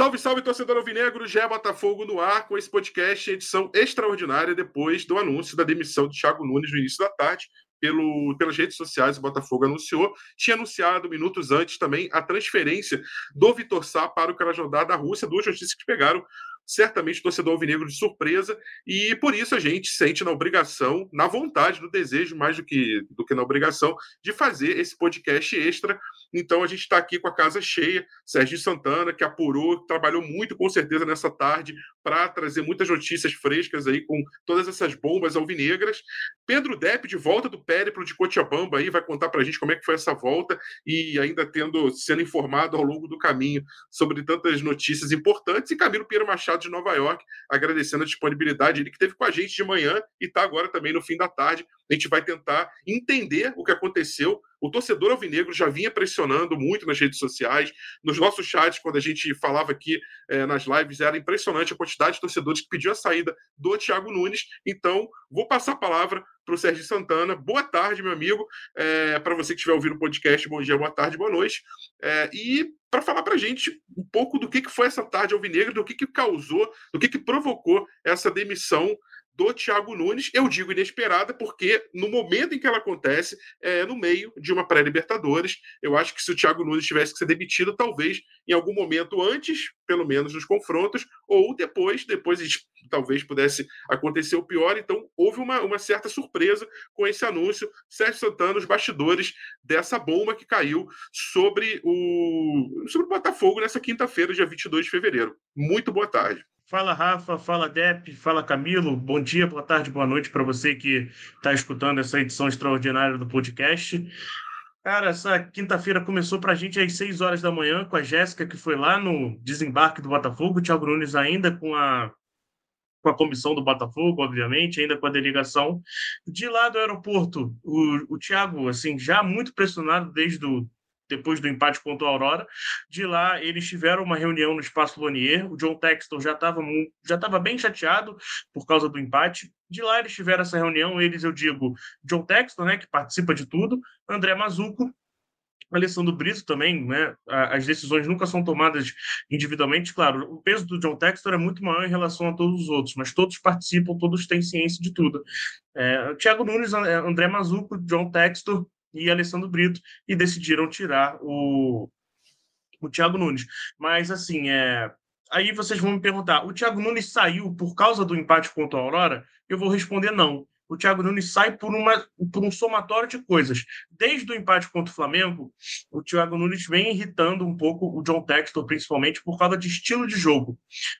Salve, 0.00 0.16
salve, 0.16 0.40
torcedor 0.40 0.78
alvinegro, 0.78 1.26
Gé 1.26 1.46
Botafogo 1.46 2.06
no 2.06 2.20
ar 2.20 2.48
com 2.48 2.56
esse 2.56 2.70
podcast, 2.70 3.32
edição 3.32 3.70
extraordinária 3.74 4.54
depois 4.54 5.04
do 5.04 5.18
anúncio 5.18 5.54
da 5.54 5.62
demissão 5.62 6.08
de 6.08 6.18
Thiago 6.18 6.42
Nunes 6.42 6.72
no 6.72 6.78
início 6.78 7.04
da 7.04 7.10
tarde. 7.10 7.46
Pelo, 7.78 8.34
pelas 8.38 8.56
redes 8.56 8.78
sociais, 8.78 9.18
o 9.18 9.20
Botafogo 9.20 9.66
anunciou. 9.66 10.14
Tinha 10.38 10.56
anunciado 10.56 11.06
minutos 11.06 11.50
antes 11.50 11.76
também 11.76 12.08
a 12.12 12.22
transferência 12.22 13.02
do 13.34 13.52
Vitor 13.52 13.84
Sá 13.84 14.08
para 14.08 14.32
o 14.32 14.34
Krasnodar 14.34 14.86
da 14.86 14.96
Rússia, 14.96 15.28
duas 15.28 15.44
notícias 15.44 15.74
que 15.74 15.84
pegaram 15.84 16.24
certamente 16.66 17.20
torcedor 17.20 17.52
alvinegro 17.52 17.86
de 17.86 17.96
surpresa, 17.96 18.56
e 18.86 19.14
por 19.16 19.34
isso 19.34 19.56
a 19.56 19.60
gente 19.60 19.90
sente 19.90 20.22
na 20.22 20.30
obrigação, 20.30 21.08
na 21.12 21.26
vontade, 21.26 21.82
no 21.82 21.90
desejo, 21.90 22.36
mais 22.36 22.56
do 22.56 22.64
que, 22.64 23.04
do 23.10 23.24
que 23.24 23.34
na 23.34 23.42
obrigação, 23.42 23.96
de 24.22 24.32
fazer 24.32 24.78
esse 24.78 24.96
podcast 24.96 25.56
extra. 25.56 26.00
Então 26.32 26.62
a 26.62 26.66
gente 26.66 26.80
está 26.80 26.98
aqui 26.98 27.18
com 27.18 27.28
a 27.28 27.34
casa 27.34 27.60
cheia, 27.60 28.06
Sérgio 28.24 28.58
Santana, 28.58 29.12
que 29.12 29.24
apurou, 29.24 29.84
trabalhou 29.86 30.22
muito 30.22 30.56
com 30.56 30.68
certeza 30.68 31.04
nessa 31.04 31.30
tarde 31.30 31.74
para 32.02 32.28
trazer 32.28 32.62
muitas 32.62 32.88
notícias 32.88 33.32
frescas 33.32 33.86
aí 33.86 34.04
com 34.04 34.22
todas 34.46 34.68
essas 34.68 34.94
bombas 34.94 35.36
alvinegras. 35.36 36.02
Pedro 36.46 36.76
Depp, 36.76 37.06
de 37.06 37.16
volta 37.16 37.48
do 37.48 37.62
périplo 37.62 38.04
de 38.04 38.14
Cochabamba, 38.14 38.78
aí, 38.78 38.90
vai 38.90 39.04
contar 39.04 39.28
para 39.28 39.40
a 39.40 39.44
gente 39.44 39.58
como 39.58 39.72
é 39.72 39.76
que 39.76 39.84
foi 39.84 39.94
essa 39.94 40.14
volta 40.14 40.58
e 40.86 41.18
ainda 41.18 41.44
tendo 41.44 41.90
sendo 41.90 42.22
informado 42.22 42.76
ao 42.76 42.82
longo 42.82 43.06
do 43.06 43.18
caminho 43.18 43.62
sobre 43.90 44.22
tantas 44.22 44.62
notícias 44.62 45.12
importantes. 45.12 45.70
E 45.70 45.76
Camilo 45.76 46.06
Pinheiro 46.06 46.26
Machado 46.26 46.62
de 46.62 46.70
Nova 46.70 46.92
York, 46.94 47.24
agradecendo 47.50 48.02
a 48.02 48.06
disponibilidade, 48.06 48.80
ele 48.80 48.90
que 48.90 48.98
teve 48.98 49.14
com 49.14 49.24
a 49.24 49.30
gente 49.30 49.54
de 49.54 49.64
manhã 49.64 50.00
e 50.20 50.26
está 50.26 50.42
agora 50.42 50.68
também 50.68 50.92
no 50.92 51.02
fim 51.02 51.16
da 51.16 51.28
tarde. 51.28 51.66
A 51.90 51.94
gente 51.94 52.08
vai 52.08 52.24
tentar 52.24 52.70
entender 52.86 53.52
o 53.56 53.64
que 53.64 53.72
aconteceu. 53.72 54.40
O 54.60 54.70
torcedor 54.70 55.12
alvinegro 55.12 55.52
já 55.52 55.68
vinha 55.68 55.90
pressionando 55.90 56.56
muito 56.56 56.86
nas 56.86 57.00
redes 57.00 57.18
sociais, 57.18 57.72
nos 58.04 58.18
nossos 58.18 58.46
chats, 58.46 58.78
quando 58.78 58.96
a 58.96 59.00
gente 59.00 59.34
falava 59.34 59.72
aqui 59.72 59.98
é, 60.28 60.44
nas 60.46 60.64
lives, 60.64 61.00
era 61.00 61.16
impressionante 61.16 61.72
a 61.72 61.76
quantidade 61.76 62.14
de 62.14 62.20
torcedores 62.20 62.60
que 62.60 62.68
pediu 62.68 62.92
a 62.92 62.94
saída 62.94 63.34
do 63.56 63.76
Thiago 63.78 64.12
Nunes. 64.12 64.42
Então, 64.66 65.08
vou 65.30 65.48
passar 65.48 65.72
a 65.72 65.76
palavra 65.76 66.22
para 66.44 66.54
o 66.54 66.58
Sérgio 66.58 66.84
Santana. 66.84 67.36
Boa 67.36 67.62
tarde, 67.62 68.02
meu 68.02 68.12
amigo. 68.12 68.46
É, 68.76 69.18
para 69.20 69.34
você 69.34 69.54
que 69.54 69.58
estiver 69.58 69.74
ouvindo 69.74 69.94
o 69.94 69.98
podcast, 69.98 70.48
bom 70.48 70.60
dia, 70.60 70.76
boa 70.76 70.90
tarde, 70.90 71.16
boa 71.16 71.30
noite. 71.30 71.62
É, 72.02 72.28
e 72.32 72.66
para 72.90 73.02
falar 73.02 73.22
para 73.22 73.34
a 73.34 73.38
gente 73.38 73.70
um 73.96 74.04
pouco 74.10 74.38
do 74.38 74.48
que, 74.48 74.60
que 74.60 74.70
foi 74.70 74.88
essa 74.88 75.04
tarde 75.04 75.32
alvinegra, 75.32 75.72
do 75.72 75.84
que, 75.84 75.94
que 75.94 76.06
causou, 76.06 76.68
do 76.92 76.98
que, 76.98 77.08
que 77.08 77.18
provocou 77.18 77.86
essa 78.04 78.30
demissão 78.30 78.96
do 79.34 79.52
Thiago 79.52 79.94
Nunes. 79.94 80.30
Eu 80.34 80.48
digo 80.48 80.72
inesperada 80.72 81.32
porque 81.32 81.82
no 81.94 82.08
momento 82.08 82.54
em 82.54 82.58
que 82.58 82.66
ela 82.66 82.78
acontece, 82.78 83.36
é 83.62 83.84
no 83.86 83.96
meio 83.96 84.32
de 84.36 84.52
uma 84.52 84.66
pré-Libertadores. 84.66 85.58
Eu 85.82 85.96
acho 85.96 86.14
que 86.14 86.22
se 86.22 86.30
o 86.30 86.36
Thiago 86.36 86.64
Nunes 86.64 86.86
tivesse 86.86 87.12
que 87.12 87.18
ser 87.18 87.26
demitido, 87.26 87.76
talvez 87.76 88.20
em 88.46 88.52
algum 88.52 88.74
momento 88.74 89.22
antes, 89.22 89.70
pelo 89.86 90.06
menos 90.06 90.34
nos 90.34 90.44
confrontos, 90.44 91.06
ou 91.28 91.54
depois, 91.54 92.04
depois 92.04 92.40
talvez 92.90 93.22
pudesse 93.22 93.66
acontecer 93.88 94.36
o 94.36 94.46
pior. 94.46 94.76
Então, 94.78 95.08
houve 95.16 95.40
uma, 95.40 95.60
uma 95.60 95.78
certa 95.78 96.08
surpresa 96.08 96.68
com 96.92 97.06
esse 97.06 97.24
anúncio. 97.24 97.70
Sérgio 97.88 98.18
Santana, 98.18 98.58
os 98.58 98.64
bastidores 98.64 99.32
dessa 99.62 99.98
bomba 99.98 100.34
que 100.34 100.46
caiu 100.46 100.86
sobre 101.12 101.80
o, 101.84 102.86
sobre 102.88 103.06
o 103.06 103.10
Botafogo 103.10 103.60
nessa 103.60 103.80
quinta-feira, 103.80 104.34
dia 104.34 104.46
22 104.46 104.84
de 104.84 104.90
fevereiro. 104.90 105.36
Muito 105.56 105.92
boa 105.92 106.06
tarde. 106.06 106.44
Fala 106.70 106.94
Rafa, 106.94 107.36
fala 107.36 107.68
Dep, 107.68 108.12
fala 108.12 108.44
Camilo. 108.44 108.96
Bom 108.96 109.20
dia, 109.20 109.44
boa 109.44 109.60
tarde, 109.60 109.90
boa 109.90 110.06
noite 110.06 110.30
para 110.30 110.44
você 110.44 110.72
que 110.76 111.10
está 111.34 111.52
escutando 111.52 111.98
essa 111.98 112.20
edição 112.20 112.46
extraordinária 112.46 113.18
do 113.18 113.26
podcast. 113.26 114.08
Cara, 114.84 115.10
essa 115.10 115.40
quinta-feira 115.42 116.00
começou 116.00 116.38
para 116.38 116.52
a 116.52 116.54
gente 116.54 116.78
às 116.78 116.92
6 116.92 117.22
horas 117.22 117.42
da 117.42 117.50
manhã 117.50 117.84
com 117.84 117.96
a 117.96 118.02
Jéssica, 118.04 118.46
que 118.46 118.56
foi 118.56 118.76
lá 118.76 119.00
no 119.00 119.36
desembarque 119.40 120.00
do 120.00 120.10
Botafogo, 120.10 120.60
o 120.60 120.62
Thiago 120.62 120.86
Nunes 120.86 121.16
ainda 121.16 121.50
com 121.50 121.74
a, 121.74 122.12
com 123.02 123.08
a 123.08 123.16
comissão 123.16 123.52
do 123.52 123.64
Botafogo, 123.64 124.22
obviamente, 124.22 124.80
ainda 124.80 124.96
com 124.96 125.08
a 125.08 125.10
delegação. 125.10 125.82
De 126.24 126.48
lá 126.48 126.68
do 126.68 126.78
aeroporto, 126.78 127.52
o, 127.64 128.14
o 128.14 128.16
Thiago, 128.16 128.68
assim, 128.68 128.96
já 128.96 129.24
muito 129.24 129.52
pressionado 129.54 130.12
desde 130.12 130.46
o 130.46 130.68
depois 131.10 131.40
do 131.40 131.48
empate 131.48 131.82
contra 131.82 132.06
o 132.06 132.10
Aurora. 132.10 132.46
De 132.88 133.04
lá, 133.04 133.42
eles 133.42 133.68
tiveram 133.68 134.02
uma 134.02 134.16
reunião 134.16 134.54
no 134.54 134.60
Espaço 134.60 135.00
Lonier. 135.00 135.52
O 135.52 135.56
John 135.56 135.74
Texton 135.74 136.20
já 136.20 136.32
estava 136.32 136.62
já 137.04 137.38
bem 137.38 137.58
chateado 137.58 138.16
por 138.54 138.64
causa 138.64 138.88
do 138.88 138.98
empate. 138.98 139.52
De 139.68 139.82
lá, 139.82 139.98
eles 139.98 140.14
tiveram 140.14 140.42
essa 140.42 140.56
reunião. 140.56 141.00
Eles, 141.00 141.24
eu 141.24 141.32
digo, 141.32 141.74
John 142.02 142.22
Texton, 142.22 142.64
né, 142.64 142.78
que 142.78 142.88
participa 142.88 143.34
de 143.34 143.44
tudo, 143.44 143.78
André 144.08 144.34
Mazuco, 144.34 144.90
Alessandro 145.72 146.14
Brito 146.14 146.44
também, 146.44 146.84
né? 146.84 147.14
As 147.28 147.64
decisões 147.64 148.06
nunca 148.06 148.26
são 148.26 148.42
tomadas 148.42 148.92
individualmente. 149.30 149.94
Claro, 149.94 150.32
o 150.32 150.42
peso 150.42 150.66
do 150.66 150.80
John 150.80 150.96
Textor 150.96 151.32
é 151.32 151.36
muito 151.36 151.62
maior 151.62 151.84
em 151.84 151.88
relação 151.88 152.28
a 152.28 152.34
todos 152.34 152.62
os 152.62 152.68
outros, 152.68 152.96
mas 152.96 153.14
todos 153.14 153.38
participam, 153.38 153.96
todos 153.96 154.26
têm 154.26 154.42
ciência 154.42 154.82
de 154.82 154.92
tudo. 154.92 155.22
É, 155.76 156.14
Thiago 156.16 156.44
Nunes, 156.44 156.74
André 156.74 157.28
Mazuco, 157.28 157.78
John 157.78 158.10
Textor, 158.10 158.66
e 158.92 159.10
Alessandro 159.10 159.48
Brito 159.48 159.80
e 160.06 160.14
decidiram 160.14 160.68
tirar 160.68 161.18
o, 161.20 161.90
o 162.80 162.88
Thiago 162.88 163.18
Nunes. 163.18 163.46
Mas, 163.78 164.10
assim, 164.10 164.48
é... 164.48 164.90
aí 165.30 165.52
vocês 165.52 165.80
vão 165.80 165.92
me 165.92 166.00
perguntar: 166.00 166.44
o 166.44 166.52
Thiago 166.52 166.80
Nunes 166.80 167.12
saiu 167.12 167.54
por 167.54 167.74
causa 167.74 168.04
do 168.04 168.16
empate 168.16 168.52
contra 168.52 168.78
a 168.78 168.82
Aurora? 168.82 169.24
Eu 169.48 169.58
vou 169.58 169.68
responder 169.68 170.10
não. 170.10 170.46
O 170.68 170.76
Thiago 170.76 171.02
Nunes 171.02 171.32
sai 171.32 171.56
por, 171.56 171.74
uma, 171.74 172.06
por 172.32 172.44
um 172.44 172.50
somatório 172.50 173.08
de 173.08 173.18
coisas. 173.24 173.64
Desde 173.90 174.30
o 174.30 174.36
empate 174.36 174.70
contra 174.70 174.92
o 174.92 174.94
Flamengo, 174.94 175.52
o 175.90 176.00
Thiago 176.00 176.38
Nunes 176.38 176.64
vem 176.64 176.92
irritando 176.92 177.44
um 177.44 177.56
pouco 177.56 177.98
o 177.98 178.00
John 178.04 178.22
Textor, 178.22 178.64
principalmente 178.64 179.20
por 179.24 179.36
causa 179.36 179.56
de 179.56 179.66
estilo 179.66 180.06
de 180.06 180.14
jogo. 180.14 180.56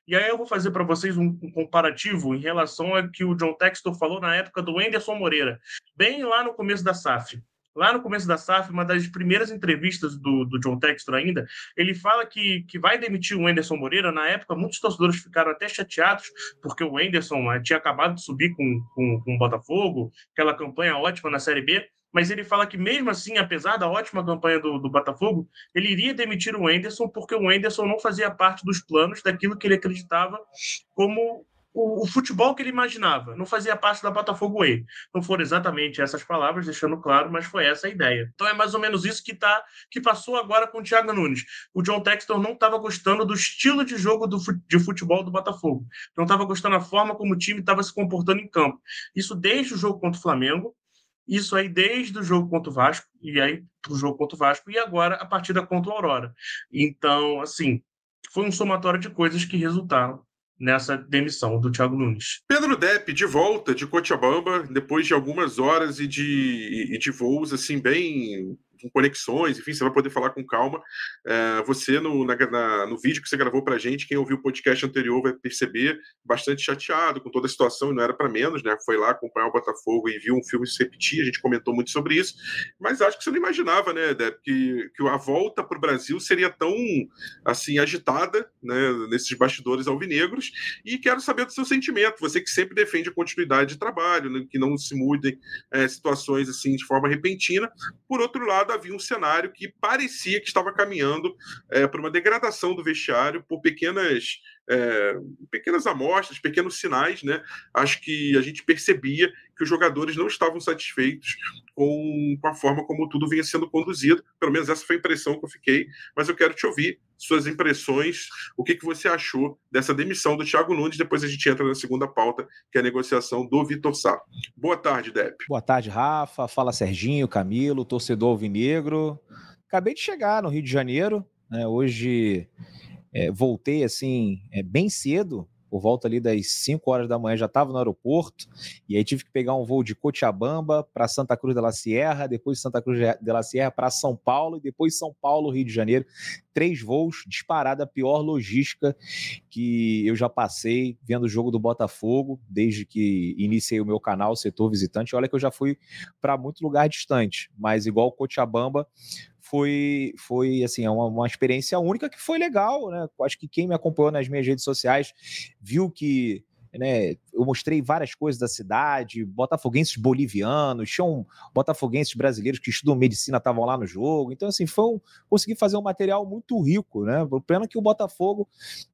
E 0.08 0.16
aí 0.16 0.28
eu 0.28 0.36
vou 0.36 0.44
fazer 0.44 0.72
para 0.72 0.82
vocês 0.82 1.16
um, 1.16 1.38
um, 1.40 1.52
comparativo 1.52 2.34
em 2.34 2.40
relação 2.40 2.96
ao 2.96 3.08
que 3.12 3.22
o 3.22 3.36
John 3.36 3.54
Textor 3.54 3.96
falou 3.96 4.20
na 4.20 4.34
época 4.34 4.60
do 4.60 4.76
Anderson 4.76 5.14
Moreira, 5.14 5.60
bem 5.94 6.24
lá 6.24 6.42
no 6.42 6.52
começo 6.52 6.82
da 6.82 6.92
SAF 6.92 7.40
lá 7.74 7.92
no 7.92 8.02
começo 8.02 8.26
da 8.26 8.36
SAF, 8.36 8.70
uma 8.70 8.84
das 8.84 9.06
primeiras 9.06 9.50
entrevistas 9.50 10.16
do, 10.16 10.44
do 10.44 10.58
John 10.58 10.78
Textor 10.78 11.14
ainda, 11.14 11.46
ele 11.76 11.94
fala 11.94 12.26
que, 12.26 12.64
que 12.68 12.78
vai 12.78 12.98
demitir 12.98 13.36
o 13.36 13.46
Anderson 13.46 13.76
Moreira. 13.76 14.12
Na 14.12 14.28
época, 14.28 14.54
muitos 14.54 14.80
torcedores 14.80 15.22
ficaram 15.22 15.50
até 15.50 15.68
chateados, 15.68 16.30
porque 16.62 16.84
o 16.84 16.98
Anderson 16.98 17.52
eh, 17.52 17.60
tinha 17.60 17.78
acabado 17.78 18.14
de 18.14 18.24
subir 18.24 18.54
com, 18.54 18.80
com, 18.94 19.20
com 19.24 19.34
o 19.34 19.38
Botafogo, 19.38 20.12
aquela 20.32 20.54
campanha 20.54 20.96
ótima 20.96 21.30
na 21.30 21.38
Série 21.38 21.62
B, 21.62 21.86
mas 22.12 22.30
ele 22.30 22.42
fala 22.42 22.66
que 22.66 22.76
mesmo 22.76 23.10
assim, 23.10 23.38
apesar 23.38 23.76
da 23.76 23.88
ótima 23.88 24.24
campanha 24.24 24.58
do, 24.58 24.78
do 24.78 24.90
Botafogo, 24.90 25.48
ele 25.74 25.90
iria 25.90 26.12
demitir 26.12 26.56
o 26.56 26.66
Anderson 26.66 27.08
porque 27.08 27.34
o 27.34 27.48
Anderson 27.48 27.86
não 27.86 28.00
fazia 28.00 28.30
parte 28.30 28.64
dos 28.64 28.80
planos 28.80 29.22
daquilo 29.22 29.56
que 29.56 29.66
ele 29.66 29.74
acreditava 29.74 30.38
como 30.94 31.46
o, 31.72 32.02
o, 32.02 32.06
futebol 32.06 32.54
que 32.54 32.62
ele 32.62 32.70
imaginava. 32.70 33.36
Não 33.36 33.46
fazia 33.46 33.76
parte 33.76 34.02
da 34.02 34.10
Botafogo 34.10 34.58
Way. 34.58 34.84
Não 35.14 35.22
foram 35.22 35.42
exatamente 35.42 36.00
essas 36.00 36.22
palavras, 36.22 36.66
deixando 36.66 37.00
claro, 37.00 37.30
mas 37.30 37.46
foi 37.46 37.64
essa 37.64 37.86
a 37.86 37.90
ideia. 37.90 38.30
Então 38.34 38.46
é 38.46 38.52
mais 38.52 38.74
ou 38.74 38.80
menos 38.80 39.04
isso 39.04 39.22
que 39.22 39.34
tá, 39.34 39.64
que 39.90 40.00
passou 40.00 40.36
agora 40.36 40.66
com 40.66 40.78
o 40.78 40.82
Thiago 40.82 41.12
Nunes. 41.12 41.44
O 41.72 41.82
John 41.82 42.00
Textor 42.00 42.40
não 42.40 42.52
estava 42.52 42.76
gostando 42.78 43.24
do 43.24 43.34
estilo 43.34 43.84
de 43.84 43.96
jogo 43.96 44.26
do, 44.26 44.38
de 44.68 44.78
futebol 44.78 45.22
do 45.22 45.30
Botafogo. 45.30 45.86
Não 46.16 46.24
estava 46.24 46.44
gostando 46.44 46.76
da 46.76 46.80
forma 46.80 47.14
como 47.14 47.34
o 47.34 47.38
time 47.38 47.60
estava 47.60 47.82
se 47.82 47.94
comportando 47.94 48.40
em 48.40 48.48
campo. 48.48 48.80
Isso 49.14 49.34
desde 49.34 49.74
o 49.74 49.78
jogo 49.78 50.00
contra 50.00 50.18
o 50.18 50.22
Flamengo, 50.22 50.74
isso 51.26 51.54
aí 51.54 51.68
desde 51.68 52.18
o 52.18 52.22
jogo 52.22 52.48
contra 52.48 52.70
o 52.70 52.74
Vasco, 52.74 53.06
e 53.22 53.40
aí 53.40 53.62
o 53.88 53.94
jogo 53.94 54.18
contra 54.18 54.34
o 54.34 54.38
Vasco, 54.38 54.70
e 54.70 54.78
agora 54.78 55.14
a 55.16 55.24
partida 55.24 55.64
contra 55.64 55.92
o 55.92 55.94
Aurora. 55.94 56.34
Então, 56.72 57.40
assim, 57.40 57.80
foi 58.32 58.46
um 58.46 58.52
somatório 58.52 58.98
de 58.98 59.10
coisas 59.10 59.44
que 59.44 59.56
resultaram 59.56 60.24
nessa 60.60 60.96
demissão 60.96 61.58
do 61.58 61.72
Thiago 61.72 61.96
Nunes. 61.96 62.42
Pedro 62.46 62.76
Depp 62.76 63.12
de 63.12 63.24
volta 63.24 63.74
de 63.74 63.86
Cochabamba 63.86 64.64
depois 64.70 65.06
de 65.06 65.14
algumas 65.14 65.58
horas 65.58 65.98
e 65.98 66.06
de, 66.06 66.90
e 66.92 66.98
de 66.98 67.10
voos 67.10 67.52
assim 67.52 67.78
bem 67.78 68.58
com 68.80 68.90
conexões, 68.90 69.58
enfim, 69.58 69.72
você 69.72 69.84
vai 69.84 69.92
poder 69.92 70.10
falar 70.10 70.30
com 70.30 70.44
calma. 70.44 70.82
É, 71.26 71.62
você, 71.62 72.00
no, 72.00 72.24
na, 72.24 72.36
na, 72.36 72.86
no 72.86 72.98
vídeo 72.98 73.22
que 73.22 73.28
você 73.28 73.36
gravou 73.36 73.62
para 73.62 73.78
gente, 73.78 74.06
quem 74.06 74.16
ouviu 74.16 74.36
o 74.36 74.42
podcast 74.42 74.84
anterior 74.84 75.22
vai 75.22 75.32
perceber 75.32 75.98
bastante 76.24 76.62
chateado 76.62 77.20
com 77.20 77.30
toda 77.30 77.46
a 77.46 77.50
situação, 77.50 77.90
e 77.90 77.94
não 77.94 78.02
era 78.02 78.14
para 78.14 78.28
menos, 78.28 78.62
né? 78.62 78.76
Foi 78.84 78.96
lá 78.96 79.10
acompanhar 79.10 79.48
o 79.48 79.52
Botafogo 79.52 80.08
e 80.08 80.18
viu 80.18 80.34
um 80.34 80.44
filme 80.44 80.66
se 80.66 80.82
repetir, 80.82 81.22
a 81.22 81.24
gente 81.24 81.40
comentou 81.40 81.74
muito 81.74 81.90
sobre 81.90 82.14
isso, 82.14 82.34
mas 82.78 83.00
acho 83.00 83.18
que 83.18 83.24
você 83.24 83.30
não 83.30 83.38
imaginava, 83.38 83.92
né, 83.92 84.14
Deb, 84.14 84.34
que, 84.42 84.90
que 84.94 85.08
a 85.08 85.16
volta 85.16 85.62
para 85.62 85.76
o 85.76 85.80
Brasil 85.80 86.18
seria 86.20 86.50
tão, 86.50 86.74
assim, 87.44 87.78
agitada, 87.78 88.50
né, 88.62 88.92
nesses 89.08 89.36
bastidores 89.36 89.86
alvinegros, 89.86 90.52
e 90.84 90.98
quero 90.98 91.20
saber 91.20 91.44
do 91.44 91.52
seu 91.52 91.64
sentimento, 91.64 92.20
você 92.20 92.40
que 92.40 92.50
sempre 92.50 92.74
defende 92.74 93.08
a 93.08 93.14
continuidade 93.14 93.74
de 93.74 93.78
trabalho, 93.78 94.30
né, 94.30 94.46
que 94.48 94.58
não 94.58 94.76
se 94.76 94.94
mudem 94.94 95.38
é, 95.72 95.86
situações, 95.88 96.48
assim, 96.48 96.76
de 96.76 96.84
forma 96.84 97.08
repentina. 97.08 97.70
Por 98.08 98.20
outro 98.20 98.44
lado, 98.46 98.69
havia 98.70 98.94
um 98.94 98.98
cenário 98.98 99.52
que 99.52 99.68
parecia 99.80 100.40
que 100.40 100.46
estava 100.46 100.72
caminhando 100.72 101.36
é, 101.70 101.86
para 101.86 102.00
uma 102.00 102.10
degradação 102.10 102.74
do 102.74 102.82
vestiário 102.82 103.44
por 103.48 103.60
pequenas, 103.60 104.40
é, 104.68 105.14
pequenas 105.50 105.86
amostras, 105.86 106.38
pequenos 106.38 106.78
sinais. 106.78 107.22
Né? 107.22 107.42
Acho 107.74 108.00
que 108.00 108.36
a 108.36 108.42
gente 108.42 108.64
percebia 108.64 109.30
que 109.56 109.62
os 109.62 109.68
jogadores 109.68 110.16
não 110.16 110.26
estavam 110.26 110.60
satisfeitos 110.60 111.36
com, 111.74 112.38
com 112.40 112.48
a 112.48 112.54
forma 112.54 112.86
como 112.86 113.08
tudo 113.08 113.28
vinha 113.28 113.44
sendo 113.44 113.70
conduzido. 113.70 114.24
Pelo 114.38 114.52
menos 114.52 114.68
essa 114.68 114.86
foi 114.86 114.96
a 114.96 114.98
impressão 114.98 115.38
que 115.38 115.44
eu 115.44 115.50
fiquei. 115.50 115.86
Mas 116.16 116.28
eu 116.28 116.36
quero 116.36 116.54
te 116.54 116.66
ouvir 116.66 116.98
suas 117.20 117.46
impressões, 117.46 118.28
o 118.56 118.64
que, 118.64 118.74
que 118.74 118.84
você 118.84 119.06
achou 119.06 119.58
dessa 119.70 119.92
demissão 119.92 120.36
do 120.36 120.44
Thiago 120.44 120.74
Nunes. 120.74 120.96
Depois 120.96 121.22
a 121.22 121.28
gente 121.28 121.46
entra 121.48 121.66
na 121.66 121.74
segunda 121.74 122.08
pauta, 122.08 122.48
que 122.72 122.78
é 122.78 122.80
a 122.80 122.84
negociação 122.84 123.46
do 123.46 123.64
Vitor 123.64 123.94
Sá. 123.94 124.18
Boa 124.56 124.76
tarde, 124.76 125.12
Depp. 125.12 125.36
Boa 125.46 125.60
tarde, 125.60 125.90
Rafa. 125.90 126.48
Fala 126.48 126.72
Serginho, 126.72 127.28
Camilo, 127.28 127.84
torcedor 127.84 128.30
alvinegro. 128.30 129.20
Acabei 129.68 129.92
de 129.92 130.00
chegar 130.00 130.42
no 130.42 130.48
Rio 130.48 130.62
de 130.62 130.70
Janeiro, 130.70 131.24
né? 131.50 131.66
hoje 131.66 132.48
é, 133.12 133.30
voltei 133.30 133.84
assim 133.84 134.40
é, 134.50 134.62
bem 134.62 134.88
cedo 134.88 135.46
por 135.70 135.80
volta 135.80 136.08
ali 136.08 136.18
das 136.18 136.50
5 136.50 136.90
horas 136.90 137.08
da 137.08 137.18
manhã 137.18 137.36
já 137.36 137.46
estava 137.46 137.70
no 137.70 137.78
aeroporto, 137.78 138.46
e 138.88 138.96
aí 138.96 139.04
tive 139.04 139.24
que 139.24 139.30
pegar 139.30 139.54
um 139.54 139.64
voo 139.64 139.84
de 139.84 139.94
Cochabamba 139.94 140.82
para 140.92 141.06
Santa 141.06 141.36
Cruz 141.36 141.54
de 141.54 141.60
la 141.60 141.70
Sierra, 141.70 142.26
depois 142.26 142.60
Santa 142.60 142.82
Cruz 142.82 142.98
de 142.98 143.32
la 143.32 143.42
Sierra 143.42 143.70
para 143.70 143.88
São 143.90 144.16
Paulo, 144.16 144.56
e 144.56 144.60
depois 144.60 144.98
São 144.98 145.14
Paulo, 145.22 145.50
Rio 145.50 145.64
de 145.64 145.72
Janeiro. 145.72 146.04
Três 146.52 146.82
voos, 146.82 147.24
disparada 147.28 147.84
a 147.84 147.86
pior 147.86 148.18
logística 148.18 148.96
que 149.48 150.04
eu 150.04 150.16
já 150.16 150.28
passei 150.28 150.98
vendo 151.02 151.24
o 151.24 151.28
jogo 151.28 151.50
do 151.50 151.60
Botafogo, 151.60 152.40
desde 152.48 152.84
que 152.84 153.36
iniciei 153.38 153.80
o 153.80 153.86
meu 153.86 154.00
canal, 154.00 154.34
Setor 154.34 154.68
Visitante. 154.70 155.14
Olha 155.14 155.28
que 155.28 155.34
eu 155.34 155.40
já 155.40 155.52
fui 155.52 155.78
para 156.20 156.36
muito 156.36 156.62
lugar 156.62 156.88
distante, 156.88 157.50
mas 157.56 157.86
igual 157.86 158.10
Cochabamba, 158.10 158.88
foi, 159.50 160.14
foi 160.16 160.62
assim, 160.62 160.84
é 160.84 160.90
uma, 160.90 161.06
uma 161.06 161.26
experiência 161.26 161.76
única 161.80 162.08
que 162.08 162.20
foi 162.20 162.38
legal, 162.38 162.88
né? 162.88 163.08
Acho 163.22 163.36
que 163.36 163.48
quem 163.48 163.66
me 163.66 163.74
acompanhou 163.74 164.12
nas 164.12 164.28
minhas 164.28 164.46
redes 164.46 164.62
sociais 164.62 165.12
viu 165.60 165.90
que 165.90 166.44
né, 166.72 167.16
eu 167.32 167.44
mostrei 167.44 167.82
várias 167.82 168.14
coisas 168.14 168.38
da 168.38 168.46
cidade, 168.46 169.24
botafoguenses 169.24 169.96
bolivianos, 169.96 170.88
tinham 170.88 171.26
botafoguenses 171.52 172.14
brasileiros 172.14 172.60
que 172.60 172.70
estudam 172.70 172.94
medicina 172.94 173.38
estavam 173.38 173.64
lá 173.64 173.76
no 173.76 173.84
jogo. 173.84 174.32
Então, 174.32 174.48
assim, 174.48 174.68
foi 174.68 174.84
um, 174.84 175.00
consegui 175.28 175.56
fazer 175.56 175.76
um 175.76 175.82
material 175.82 176.24
muito 176.24 176.60
rico, 176.62 177.04
né? 177.04 177.26
O 177.28 177.40
pena 177.40 177.66
que 177.66 177.76
o 177.76 177.82
Botafogo 177.82 178.48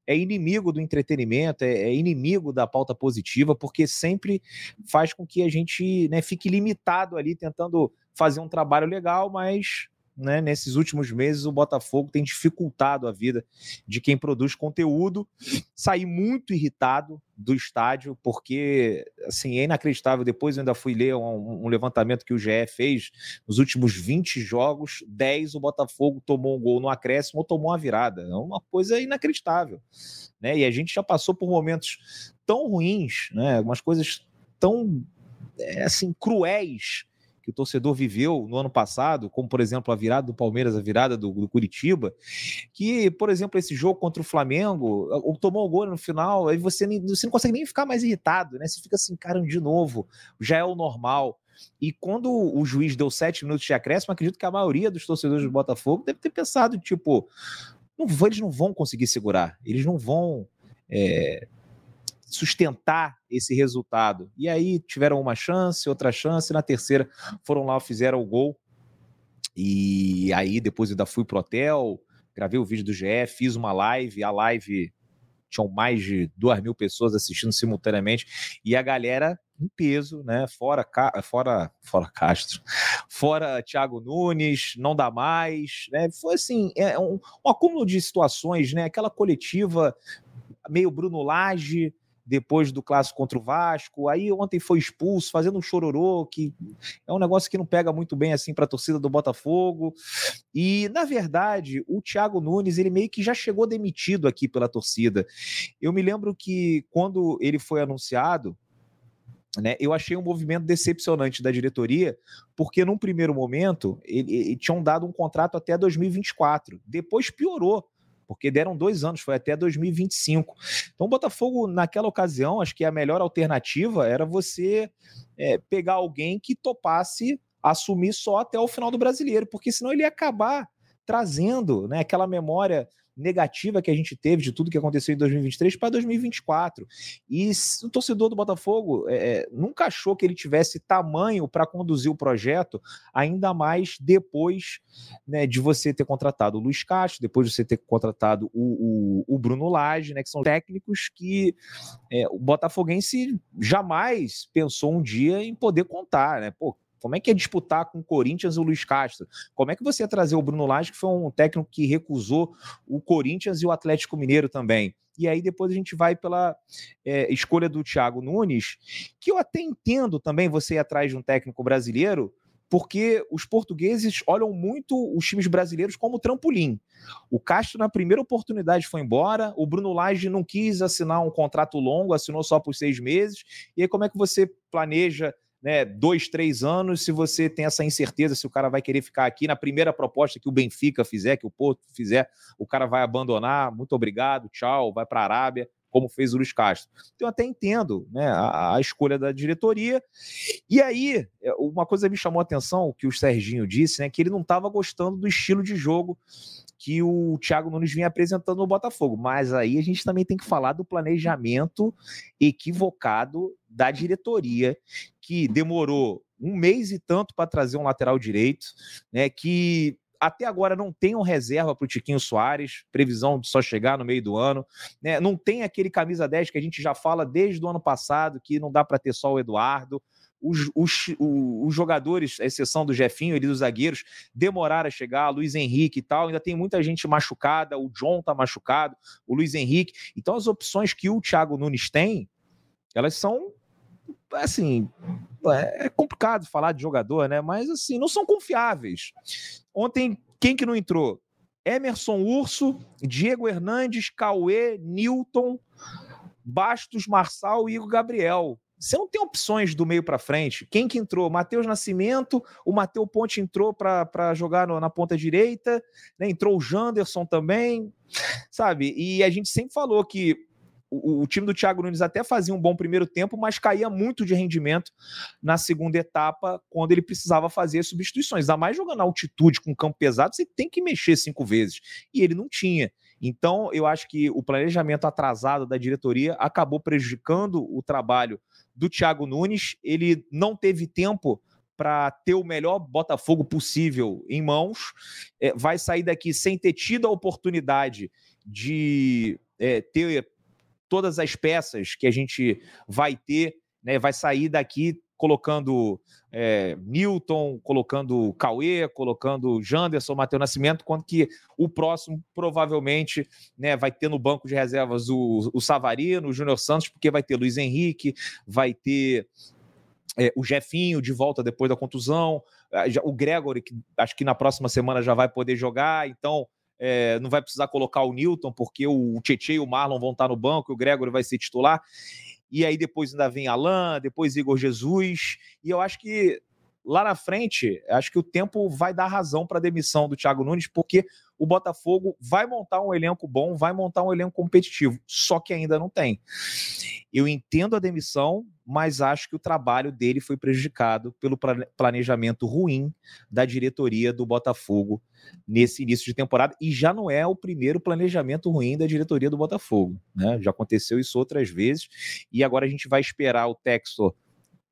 é 0.07 0.17
inimigo 0.17 0.73
do 0.73 0.81
entretenimento, 0.81 1.65
é, 1.65 1.83
é, 1.83 1.95
inimigo 1.95 2.51
da 2.51 2.67
pauta 2.67 2.95
positiva, 2.95 3.55
porque 3.55 3.87
sempre 3.87 4.41
faz 4.87 5.13
com 5.13 5.27
que 5.27 5.43
a 5.43 5.51
gente 5.51 6.09
né, 6.09 6.23
fique 6.23 6.49
limitado 6.49 7.19
ali 7.19 7.37
tentando 7.37 7.93
fazer 8.15 8.41
um 8.41 8.49
trabalho 8.49 8.87
legal, 8.87 9.29
mas 9.29 9.89
né, 10.17 10.41
nesses 10.41 10.77
últimos 10.77 11.13
meses 11.13 11.45
o 11.45 11.53
Botafogo 11.53 12.11
tem 12.11 12.25
dificultado 12.25 13.07
a 13.07 13.13
vida 13.13 13.45
de 13.87 14.01
quem 14.01 14.17
produz 14.17 14.55
conteúdo. 14.55 15.29
Saí 15.75 16.07
muito 16.07 16.55
irritado 16.55 17.21
do 17.37 17.55
estádio, 17.55 18.17
porque 18.23 19.05
assim, 19.27 19.59
é 19.59 19.65
inacreditável. 19.65 20.25
Depois 20.25 20.57
eu 20.57 20.63
ainda 20.63 20.75
fui 20.75 20.95
ler 20.95 21.15
um, 21.15 21.65
um, 21.65 21.69
levantamento 21.69 22.25
que 22.25 22.33
o 22.33 22.39
GE 22.39 22.67
fez. 22.67 23.11
Nos 23.47 23.59
últimos 23.59 23.95
20 23.95 24.41
jogos, 24.41 25.05
10 25.07 25.55
o 25.55 25.61
Botafogo 25.61 26.23
tomou 26.25 26.57
um 26.57 26.61
gol 26.61 26.81
no 26.81 26.89
acréscimo 26.89 27.41
ou 27.41 27.45
tomou 27.45 27.71
uma 27.71 27.79
virada. 27.79 28.23
É 28.23 28.35
uma 28.35 28.61
coisa 28.71 28.99
inacreditável. 28.99 29.83
Né? 30.41 30.59
E 30.59 30.65
a 30.65 30.71
gente 30.71 30.95
já 30.95 31.03
passou 31.03 31.35
por 31.35 31.49
momentos 31.49 32.33
tão 32.47 32.69
ruins, 32.69 33.29
né? 33.33 33.61
umas 33.61 33.83
coisas 33.83 34.27
tão 34.59 35.05
é, 35.59 35.83
assim 35.83 36.15
cruéis 36.19 37.05
que 37.47 37.51
o 37.51 37.55
torcedor 37.55 37.95
viveu 37.95 38.45
no 38.51 38.57
ano 38.57 38.69
passado, 38.69 39.31
como 39.31 39.49
por 39.49 39.61
exemplo 39.61 39.95
a 39.95 39.97
virada 39.97 40.27
do 40.27 40.35
Palmeiras, 40.35 40.75
a 40.75 40.81
virada 40.81 41.17
do, 41.17 41.31
do 41.31 41.49
Curitiba, 41.49 42.13
que, 42.73 43.09
por 43.09 43.31
exemplo, 43.31 43.57
esse 43.57 43.73
jogo 43.73 44.01
contra 44.01 44.21
o 44.21 44.25
Flamengo, 44.25 45.09
tomou 45.41 45.65
o 45.65 45.69
gol 45.69 45.87
no 45.87 45.97
final, 45.97 46.49
aí 46.49 46.59
você, 46.59 46.89
nem, 46.89 47.01
você 47.07 47.25
não 47.25 47.31
consegue 47.31 47.53
nem 47.53 47.65
ficar 47.65 47.87
mais 47.87 48.03
irritado, 48.03 48.59
né? 48.59 48.67
Você 48.67 48.83
fica 48.83 48.97
assim, 48.97 49.15
cara, 49.15 49.41
de 49.41 49.61
novo, 49.61 50.09
já 50.41 50.57
é 50.57 50.65
o 50.65 50.75
normal. 50.75 51.39
E 51.81 51.93
quando 51.93 52.33
o 52.33 52.65
juiz 52.65 52.97
deu 52.97 53.13
sete 53.13 53.45
minutos 53.45 53.65
de 53.65 53.73
acréscimo, 53.73 54.13
acredito 54.13 54.41
que 54.41 54.45
a 54.45 54.51
maioria 54.51 54.91
dos 54.91 55.07
torcedores 55.07 55.45
do 55.45 55.51
Botafogo 55.53 56.03
deve 56.05 56.19
ter 56.19 56.31
pensado, 56.31 56.77
tipo, 56.81 57.29
não, 57.97 58.07
eles 58.27 58.41
não 58.41 58.51
vão 58.51 58.75
conseguir 58.75 59.07
segurar, 59.07 59.57
eles 59.65 59.87
não 59.87 59.97
vão 59.97 60.49
é, 60.91 61.47
sustentar 62.27 63.17
esse 63.31 63.55
resultado. 63.55 64.31
E 64.37 64.49
aí 64.49 64.81
tiveram 64.81 65.21
uma 65.21 65.35
chance, 65.35 65.89
outra 65.89 66.13
chance, 66.13 66.53
na 66.53 66.61
terceira 66.61 67.09
foram 67.45 67.65
lá, 67.65 67.81
fizeram 67.81 68.21
o 68.21 68.27
gol. 68.27 68.59
E 69.57 70.33
aí 70.35 70.61
depois 70.61 70.91
ainda 70.91 71.07
fui 71.07 71.25
pro 71.25 71.39
hotel, 71.39 71.99
gravei 72.35 72.59
o 72.59 72.65
vídeo 72.65 72.85
do 72.85 72.93
GE, 72.93 73.27
fiz 73.27 73.57
uma 73.57 73.73
live, 73.73 74.23
a 74.23 74.31
live 74.31 74.93
tinham 75.49 75.69
mais 75.69 76.03
de 76.03 76.31
duas 76.37 76.61
mil 76.61 76.75
pessoas 76.75 77.15
assistindo 77.15 77.53
simultaneamente 77.53 78.61
e 78.65 78.77
a 78.77 78.83
galera 78.83 79.39
em 79.59 79.69
peso, 79.69 80.23
né? 80.23 80.47
Fora, 80.47 80.87
fora, 81.23 81.71
fora 81.81 82.11
Castro, 82.11 82.61
fora 83.09 83.63
Thiago 83.63 84.01
Nunes, 84.01 84.75
não 84.77 84.95
dá 84.95 85.11
mais, 85.11 85.87
né? 85.91 86.11
Foi 86.21 86.35
assim, 86.35 86.73
é 86.77 86.99
um, 86.99 87.19
um 87.45 87.51
acúmulo 87.51 87.87
de 87.87 88.01
situações, 88.01 88.75
né? 88.75 88.85
Aquela 88.85 89.09
coletiva 89.09 89.97
meio 90.69 90.91
Bruno 90.91 91.23
Lage, 91.23 91.95
depois 92.27 92.73
do 92.73 92.83
clássico 92.83 93.17
contra 93.17 93.39
o 93.39 93.43
Vasco. 93.43 94.09
Aí 94.09 94.33
ontem 94.33 94.59
foi 94.59 94.79
expulso, 94.79 95.31
fazendo 95.31 95.59
um 95.59 95.63
chororô, 95.63 96.27
que 96.27 96.53
é 97.07 97.13
um 97.13 97.19
negócio 97.19 97.49
que 97.49 97.57
não 97.57 97.65
pega 97.65 97.93
muito 97.93 98.17
bem 98.17 98.33
assim 98.33 98.53
para 98.53 98.65
a 98.65 98.69
torcida 98.69 98.99
do 98.99 99.09
Botafogo. 99.09 99.95
E, 100.53 100.89
na 100.93 101.05
verdade, 101.05 101.85
o 101.87 102.03
Thiago 102.03 102.41
Nunes, 102.41 102.79
ele 102.79 102.91
meio 102.91 103.09
que 103.09 103.23
já 103.23 103.33
chegou 103.33 103.67
demitido 103.67 104.27
aqui 104.27 104.49
pela 104.49 104.69
torcida. 104.69 105.25
Eu 105.81 105.93
me 105.93 106.03
lembro 106.03 106.35
que 106.35 106.85
quando 106.91 107.39
ele 107.41 107.59
foi 107.59 107.81
anunciado, 107.81 108.57
né, 109.59 109.77
eu 109.79 109.93
achei 109.93 110.17
um 110.17 110.23
movimento 110.23 110.65
decepcionante 110.65 111.43
da 111.43 111.51
diretoria, 111.51 112.19
porque 112.55 112.85
num 112.85 112.99
primeiro 112.99 113.35
momento 113.35 113.99
ele, 114.05 114.35
ele 114.35 114.57
tinham 114.57 114.83
dado 114.83 115.07
um 115.07 115.13
contrato 115.13 115.57
até 115.57 115.79
2024, 115.79 116.81
depois 116.85 117.31
piorou 117.31 117.89
porque 118.27 118.51
deram 118.51 118.77
dois 118.77 119.05
anos, 119.05 119.21
foi 119.21 119.35
até 119.35 119.57
2025. 119.57 120.55
Então, 120.95 121.07
o 121.07 121.11
Botafogo, 121.11 121.67
naquela 121.67 122.09
ocasião, 122.09 122.61
acho 122.61 122.75
que 122.75 122.85
a 122.85 122.91
melhor 122.91 123.21
alternativa 123.21 124.07
era 124.07 124.25
você 124.25 124.91
é, 125.39 125.59
pegar 125.59 125.95
alguém 125.95 126.39
que 126.39 126.55
topasse 126.55 127.41
assumir 127.63 128.13
só 128.13 128.39
até 128.39 128.59
o 128.59 128.69
final 128.69 128.91
do 128.91 128.99
brasileiro, 128.99 129.47
porque 129.47 129.73
senão 129.73 129.93
ele 129.93 130.03
ia 130.03 130.09
acabar 130.09 130.69
trazendo 131.05 131.89
né, 131.89 132.01
aquela 132.01 132.27
memória 132.27 132.89
negativa 133.17 133.81
que 133.81 133.91
a 133.91 133.95
gente 133.95 134.15
teve 134.15 134.43
de 134.43 134.53
tudo 134.53 134.71
que 134.71 134.77
aconteceu 134.77 135.15
em 135.15 135.19
2023 135.19 135.77
para 135.77 135.91
2024. 135.91 136.87
E 137.29 137.51
o 137.83 137.91
torcedor 137.91 138.29
do 138.29 138.37
Botafogo 138.37 139.09
é, 139.09 139.17
é, 139.17 139.49
nunca 139.51 139.87
achou 139.87 140.15
que 140.15 140.25
ele 140.25 140.35
tivesse 140.35 140.79
tamanho 140.81 141.49
para 141.49 141.67
conduzir 141.67 142.11
o 142.11 142.17
projeto, 142.17 142.81
ainda 143.13 143.55
mais 143.55 143.97
depois 144.01 144.81
né, 145.27 145.47
de 145.47 145.61
você 145.61 145.95
ter 145.95 146.05
contratado 146.05 146.59
o 146.59 146.61
Luiz 146.61 146.85
Castro, 146.85 147.23
depois 147.23 147.49
de 147.49 147.55
você 147.55 147.65
ter 147.65 147.79
contratado 147.79 148.51
o, 148.53 149.25
o, 149.29 149.37
o 149.37 149.39
Bruno 149.39 149.69
Lage, 149.69 150.13
né, 150.13 150.23
que 150.23 150.29
são 150.29 150.43
técnicos 150.43 151.11
que 151.15 151.55
é, 152.13 152.27
o 152.29 152.39
Botafoguense 152.39 153.41
jamais 153.61 154.49
pensou 154.53 154.95
um 154.95 155.03
dia 155.03 155.43
em 155.43 155.55
poder 155.55 155.85
contar. 155.85 156.41
Né? 156.41 156.51
Pô, 156.51 156.77
como 157.01 157.17
é 157.17 157.21
que 157.21 157.31
é 157.31 157.35
disputar 157.35 157.87
com 157.87 157.99
o 157.99 158.05
Corinthians 158.05 158.57
o 158.57 158.63
Luiz 158.63 158.85
Castro? 158.85 159.27
Como 159.55 159.71
é 159.71 159.77
que 159.77 159.85
você 159.85 160.03
ia 160.03 160.09
trazer 160.09 160.37
o 160.37 160.43
Bruno 160.43 160.67
Lage, 160.67 160.93
que 160.93 160.99
foi 160.99 161.11
um 161.11 161.31
técnico 161.31 161.69
que 161.71 161.87
recusou 161.87 162.55
o 162.87 163.01
Corinthians 163.01 163.63
e 163.63 163.67
o 163.67 163.71
Atlético 163.71 164.17
Mineiro 164.17 164.49
também? 164.49 164.95
E 165.19 165.27
aí 165.27 165.41
depois 165.41 165.73
a 165.73 165.75
gente 165.75 165.97
vai 165.97 166.15
pela 166.15 166.55
é, 167.05 167.33
escolha 167.33 167.69
do 167.69 167.83
Thiago 167.83 168.21
Nunes, 168.21 168.77
que 169.19 169.31
eu 169.31 169.39
até 169.39 169.61
entendo 169.61 170.21
também 170.21 170.49
você 170.49 170.75
ir 170.75 170.79
atrás 170.79 171.11
de 171.11 171.17
um 171.17 171.23
técnico 171.23 171.63
brasileiro, 171.65 172.33
porque 172.69 173.25
os 173.31 173.45
portugueses 173.45 174.23
olham 174.27 174.53
muito 174.53 175.17
os 175.17 175.25
times 175.25 175.47
brasileiros 175.47 175.97
como 175.97 176.19
trampolim. 176.19 176.81
O 177.31 177.39
Castro, 177.39 177.79
na 177.79 177.89
primeira 177.89 178.21
oportunidade, 178.21 178.89
foi 178.89 179.01
embora, 179.01 179.55
o 179.57 179.67
Bruno 179.67 179.93
Lage 179.93 180.29
não 180.29 180.43
quis 180.43 180.83
assinar 180.83 181.25
um 181.25 181.31
contrato 181.31 181.79
longo, 181.79 182.13
assinou 182.13 182.43
só 182.43 182.59
por 182.59 182.75
seis 182.75 182.99
meses. 182.99 183.45
E 183.77 183.83
aí, 183.83 183.89
como 183.89 184.05
é 184.05 184.09
que 184.09 184.19
você 184.19 184.51
planeja 184.71 185.33
né, 185.63 185.85
dois, 185.85 186.29
três 186.29 186.63
anos, 186.63 187.05
se 187.05 187.11
você 187.11 187.49
tem 187.49 187.65
essa 187.65 187.85
incerteza 187.85 188.35
se 188.35 188.47
o 188.47 188.51
cara 188.51 188.69
vai 188.69 188.83
querer 188.83 189.03
ficar 189.03 189.27
aqui 189.27 189.47
na 189.47 189.57
primeira 189.57 189.93
proposta 189.93 190.39
que 190.39 190.49
o 190.49 190.53
Benfica 190.53 191.05
fizer, 191.05 191.37
que 191.37 191.47
o 191.47 191.51
Porto 191.51 191.81
fizer, 191.95 192.29
o 192.59 192.67
cara 192.67 192.87
vai 192.87 193.03
abandonar, 193.03 193.75
muito 193.75 193.93
obrigado, 193.95 194.49
tchau, 194.49 194.93
vai 194.93 195.07
para 195.07 195.21
a 195.21 195.25
Arábia, 195.25 195.69
como 195.91 196.09
fez 196.09 196.35
o 196.35 196.37
Luiz 196.37 196.53
Castro. 196.53 196.91
Então, 197.15 197.27
eu 197.27 197.31
até 197.31 197.43
entendo 197.43 198.07
né, 198.13 198.27
a, 198.27 198.77
a, 198.77 198.81
escolha 198.81 199.19
da 199.19 199.33
diretoria. 199.33 200.03
E 200.69 200.81
aí, 200.83 201.27
é, 201.43 201.55
uma 201.55 201.87
coisa 201.87 202.09
me 202.09 202.17
chamou 202.19 202.41
a 202.41 202.43
atenção, 202.43 202.95
que 202.99 203.07
o 203.07 203.13
Serginho 203.13 203.67
disse, 203.67 204.03
né, 204.03 204.11
que 204.11 204.21
ele 204.21 204.29
não 204.29 204.43
estava 204.43 204.69
gostando 204.69 205.17
do 205.17 205.27
estilo 205.27 205.63
de 205.63 205.75
jogo 205.75 206.19
que 206.79 207.03
o 207.03 207.39
Thiago 207.39 207.71
Nunes 207.71 207.93
vinha 207.93 208.07
apresentando 208.07 208.59
no 208.59 208.67
Botafogo. 208.67 209.17
Mas 209.17 209.53
aí 209.53 209.79
a 209.79 209.83
gente 209.83 210.05
também 210.05 210.25
tem 210.25 210.37
que 210.37 210.45
falar 210.45 210.73
do 210.73 210.85
planejamento 210.85 211.95
equivocado 212.41 213.53
da 213.69 213.91
diretoria, 213.91 214.77
que 215.21 215.49
demorou 215.49 216.23
um 216.41 216.55
mês 216.55 216.93
e 216.93 216.99
tanto 216.99 217.35
para 217.35 217.49
trazer 217.49 217.79
um 217.79 217.83
lateral 217.83 218.19
direito, 218.19 218.67
né? 219.13 219.29
Que 219.29 219.99
até 220.21 220.45
agora 220.45 220.75
não 220.75 220.93
tem 220.93 221.15
um 221.15 221.23
reserva 221.23 221.75
para 221.75 221.85
o 221.85 221.89
Tiquinho 221.89 222.19
Soares, 222.19 222.85
previsão 222.91 223.39
de 223.39 223.49
só 223.49 223.61
chegar 223.61 223.99
no 223.99 224.05
meio 224.05 224.23
do 224.23 224.37
ano. 224.37 224.67
Né? 225.01 225.21
Não 225.21 225.37
tem 225.37 225.63
aquele 225.63 225.91
camisa 225.91 226.27
10 226.27 226.51
que 226.51 226.59
a 226.59 226.61
gente 226.61 226.83
já 226.83 226.95
fala 226.95 227.25
desde 227.25 227.65
o 227.65 227.69
ano 227.69 227.81
passado, 227.81 228.41
que 228.43 228.59
não 228.59 228.73
dá 228.73 228.85
para 228.85 228.99
ter 228.99 229.13
só 229.13 229.33
o 229.33 229.39
Eduardo. 229.39 230.03
Os, 230.49 230.71
os, 230.75 231.17
os, 231.19 231.75
jogadores, 231.75 232.39
a 232.41 232.45
exceção 232.45 232.87
do 232.87 232.95
Jefinho, 232.95 233.35
ali 233.35 233.47
dos 233.47 233.59
zagueiros, 233.59 234.05
demoraram 234.35 234.89
a 234.89 234.91
chegar, 234.91 235.31
Luiz 235.31 235.55
Henrique 235.55 235.99
e 235.99 236.03
tal, 236.03 236.27
ainda 236.27 236.41
tem 236.41 236.55
muita 236.55 236.83
gente 236.83 237.07
machucada, 237.09 237.79
o 237.79 237.89
John 237.91 238.23
tá 238.23 238.35
machucado, 238.35 238.97
o 239.27 239.35
Luiz 239.35 239.55
Henrique. 239.55 239.93
Então 240.17 240.35
as 240.37 240.47
opções 240.47 240.93
que 240.93 241.11
o 241.11 241.21
Thiago 241.21 241.57
Nunes 241.57 241.91
tem, 241.91 242.29
elas 242.95 243.15
são 243.15 243.53
assim, 244.33 244.91
é, 245.47 245.87
é 245.87 245.89
complicado 245.89 246.47
falar 246.47 246.73
de 246.73 246.83
jogador, 246.83 247.29
né? 247.29 247.41
Mas 247.41 247.71
assim, 247.71 247.99
não 247.99 248.09
são 248.09 248.25
confiáveis. 248.27 249.13
Ontem, 249.75 250.19
quem 250.41 250.57
que 250.57 250.67
não 250.67 250.77
entrou? 250.77 251.21
Emerson 251.65 252.21
Urso, 252.21 252.79
Diego 253.03 253.49
Hernandes, 253.49 254.11
Cauê, 254.11 254.79
Newton, 254.79 255.59
Bastos, 256.45 257.09
Marçal 257.09 257.69
e 257.69 257.75
Igor 257.75 257.89
Gabriel. 257.89 258.59
Você 258.79 258.99
não 258.99 259.09
tem 259.09 259.21
opções 259.21 259.75
do 259.75 259.87
meio 259.87 260.03
para 260.03 260.19
frente. 260.19 260.67
Quem 260.71 260.87
que 260.87 260.99
entrou? 260.99 261.31
Matheus 261.31 261.67
Nascimento, 261.67 262.43
o 262.65 262.73
Matheus 262.73 263.09
Ponte 263.11 263.41
entrou 263.41 263.73
para 263.73 264.35
jogar 264.35 264.67
no, 264.67 264.79
na 264.79 264.91
ponta 264.91 265.17
direita, 265.17 265.83
né? 266.19 266.29
entrou 266.29 266.57
o 266.57 266.61
Janderson 266.61 267.25
também, 267.25 267.93
sabe? 268.51 268.95
E 268.97 269.23
a 269.25 269.31
gente 269.31 269.49
sempre 269.49 269.73
falou 269.73 270.05
que 270.05 270.47
o, 270.91 271.23
o, 271.23 271.27
time 271.27 271.47
do 271.47 271.55
Thiago 271.55 271.83
Nunes 271.83 272.01
até 272.01 272.23
fazia 272.23 272.55
um 272.55 272.61
bom 272.61 272.77
primeiro 272.77 273.07
tempo, 273.07 273.37
mas 273.37 273.59
caía 273.59 273.91
muito 273.91 274.25
de 274.25 274.35
rendimento 274.35 274.93
na 275.43 275.59
segunda 275.59 275.99
etapa, 275.99 276.63
quando 276.71 276.93
ele 276.93 277.03
precisava 277.03 277.51
fazer 277.51 277.83
substituições. 277.83 278.45
Ainda 278.45 278.57
mais 278.57 278.77
jogando 278.77 278.99
na 278.99 279.05
altitude 279.05 279.61
com 279.61 279.75
campo 279.75 279.97
pesado, 279.99 280.35
você 280.35 280.47
tem 280.47 280.69
que 280.69 280.83
mexer 280.83 281.17
cinco 281.17 281.45
vezes. 281.45 281.81
E 282.15 282.23
ele 282.23 282.35
não 282.35 282.49
tinha. 282.49 282.93
Então, 283.21 283.71
eu 283.73 283.87
acho 283.87 284.07
que 284.09 284.31
o 284.31 284.43
planejamento 284.43 285.07
atrasado 285.07 285.67
da 285.67 285.79
diretoria 285.79 286.35
acabou 286.35 286.79
prejudicando 286.79 287.65
o 287.65 287.83
trabalho 287.83 288.41
do 288.77 288.89
Thiago 288.89 289.27
Nunes. 289.27 289.77
Ele 289.83 290.25
não 290.31 290.55
teve 290.55 290.87
tempo 290.87 291.41
para 291.77 292.11
ter 292.11 292.35
o 292.35 292.45
melhor 292.45 292.79
Botafogo 292.79 293.45
possível 293.45 294.25
em 294.29 294.43
mãos. 294.43 294.93
É, 295.41 295.53
vai 295.55 295.79
sair 295.79 296.03
daqui 296.03 296.33
sem 296.33 296.59
ter 296.59 296.73
tido 296.73 297.07
a 297.07 297.11
oportunidade 297.11 298.11
de 298.45 299.41
é, 299.59 299.81
ter 299.81 300.29
todas 300.89 301.19
as 301.19 301.35
peças 301.35 301.95
que 301.95 302.07
a 302.07 302.11
gente 302.11 302.61
vai 302.87 303.17
ter, 303.17 303.57
né, 303.83 303.99
vai 303.99 304.13
sair 304.13 304.49
daqui 304.49 305.01
colocando 305.17 306.01
é, 306.33 306.77
Newton, 306.85 307.59
colocando 307.63 308.35
Cauê, 308.35 308.89
colocando 308.89 309.63
Janderson, 309.63 310.15
Matheus 310.15 310.41
Nascimento, 310.41 310.85
quando 310.85 311.05
que 311.05 311.29
o 311.57 311.69
próximo 311.69 312.23
provavelmente 312.35 313.29
né, 313.59 313.77
vai 313.77 313.91
ter 313.91 314.09
no 314.09 314.19
banco 314.19 314.47
de 314.47 314.55
reservas 314.55 315.09
o, 315.09 315.51
o 315.55 315.61
Savarino, 315.61 316.29
o 316.29 316.33
Júnior 316.33 316.59
Santos, 316.59 316.89
porque 316.89 317.11
vai 317.11 317.23
ter 317.23 317.37
Luiz 317.37 317.57
Henrique, 317.57 318.15
vai 318.47 318.75
ter 318.75 319.27
é, 320.19 320.33
o 320.37 320.45
Jefinho 320.45 321.01
de 321.01 321.13
volta 321.13 321.43
depois 321.43 321.69
da 321.69 321.77
contusão, 321.77 322.43
o 323.03 323.13
Gregory, 323.13 323.63
que 323.63 323.75
acho 323.97 324.17
que 324.17 324.25
na 324.25 324.35
próxima 324.35 324.69
semana 324.69 325.01
já 325.03 325.15
vai 325.15 325.29
poder 325.29 325.57
jogar, 325.57 326.09
então 326.09 326.47
é, 326.79 327.19
não 327.21 327.31
vai 327.31 327.41
precisar 327.41 327.69
colocar 327.69 328.03
o 328.03 328.13
Newton, 328.13 328.53
porque 328.53 328.87
o 328.87 329.21
Tietchan 329.23 329.55
e 329.55 329.59
o 329.59 329.67
Marlon 329.67 329.99
vão 329.99 330.13
estar 330.13 330.29
no 330.29 330.37
banco, 330.37 330.73
o 330.73 330.77
Gregory 330.77 331.11
vai 331.11 331.25
ser 331.25 331.39
titular. 331.39 331.81
E 332.51 332.65
aí 332.65 332.77
depois 332.77 333.13
ainda 333.13 333.29
vem 333.29 333.49
Alain, 333.49 334.01
depois 334.01 334.37
Igor 334.37 334.57
Jesus. 334.57 335.39
E 335.63 335.71
eu 335.71 335.81
acho 335.81 335.99
que 335.99 336.41
lá 336.85 337.03
na 337.03 337.15
frente, 337.15 337.83
acho 337.89 338.13
que 338.13 338.19
o 338.19 338.23
tempo 338.23 338.69
vai 338.71 338.95
dar 338.95 339.09
razão 339.09 339.47
para 339.47 339.59
a 339.59 339.61
demissão 339.61 340.09
do 340.09 340.17
Thiago 340.17 340.45
Nunes, 340.45 340.69
porque 340.69 341.05
o 341.39 341.47
Botafogo 341.47 342.17
vai 342.21 342.47
montar 342.47 342.81
um 342.81 342.95
elenco 342.95 343.27
bom, 343.29 343.57
vai 343.57 343.73
montar 343.73 344.03
um 344.03 344.13
elenco 344.13 344.33
competitivo, 344.33 344.99
só 345.07 345.39
que 345.41 345.53
ainda 345.53 345.79
não 345.79 345.89
tem. 345.89 346.21
Eu 347.13 347.27
entendo 347.29 347.77
a 347.77 347.79
demissão, 347.79 348.45
mas 348.67 349.01
acho 349.01 349.29
que 349.29 349.37
o 349.37 349.39
trabalho 349.39 349.93
dele 349.93 350.21
foi 350.21 350.37
prejudicado 350.37 351.13
pelo 351.21 351.39
planejamento 351.77 352.47
ruim 352.47 352.93
da 353.31 353.45
diretoria 353.45 354.13
do 354.13 354.27
Botafogo 354.27 355.01
nesse 355.47 355.83
início 355.83 356.05
de 356.05 356.15
temporada, 356.15 356.55
e 356.61 356.71
já 356.73 356.93
não 356.93 357.11
é 357.11 357.27
o 357.27 357.37
primeiro 357.37 357.81
planejamento 357.81 358.51
ruim 358.51 358.77
da 358.77 358.87
diretoria 358.87 359.31
do 359.31 359.37
Botafogo, 359.37 360.01
né? 360.15 360.39
Já 360.41 360.51
aconteceu 360.51 360.99
isso 360.99 361.19
outras 361.19 361.49
vezes, 361.49 362.27
e 362.31 362.43
agora 362.45 362.67
a 362.67 362.69
gente 362.69 362.89
vai 362.89 363.01
esperar 363.01 363.47
o 363.47 363.55
Textor 363.55 364.15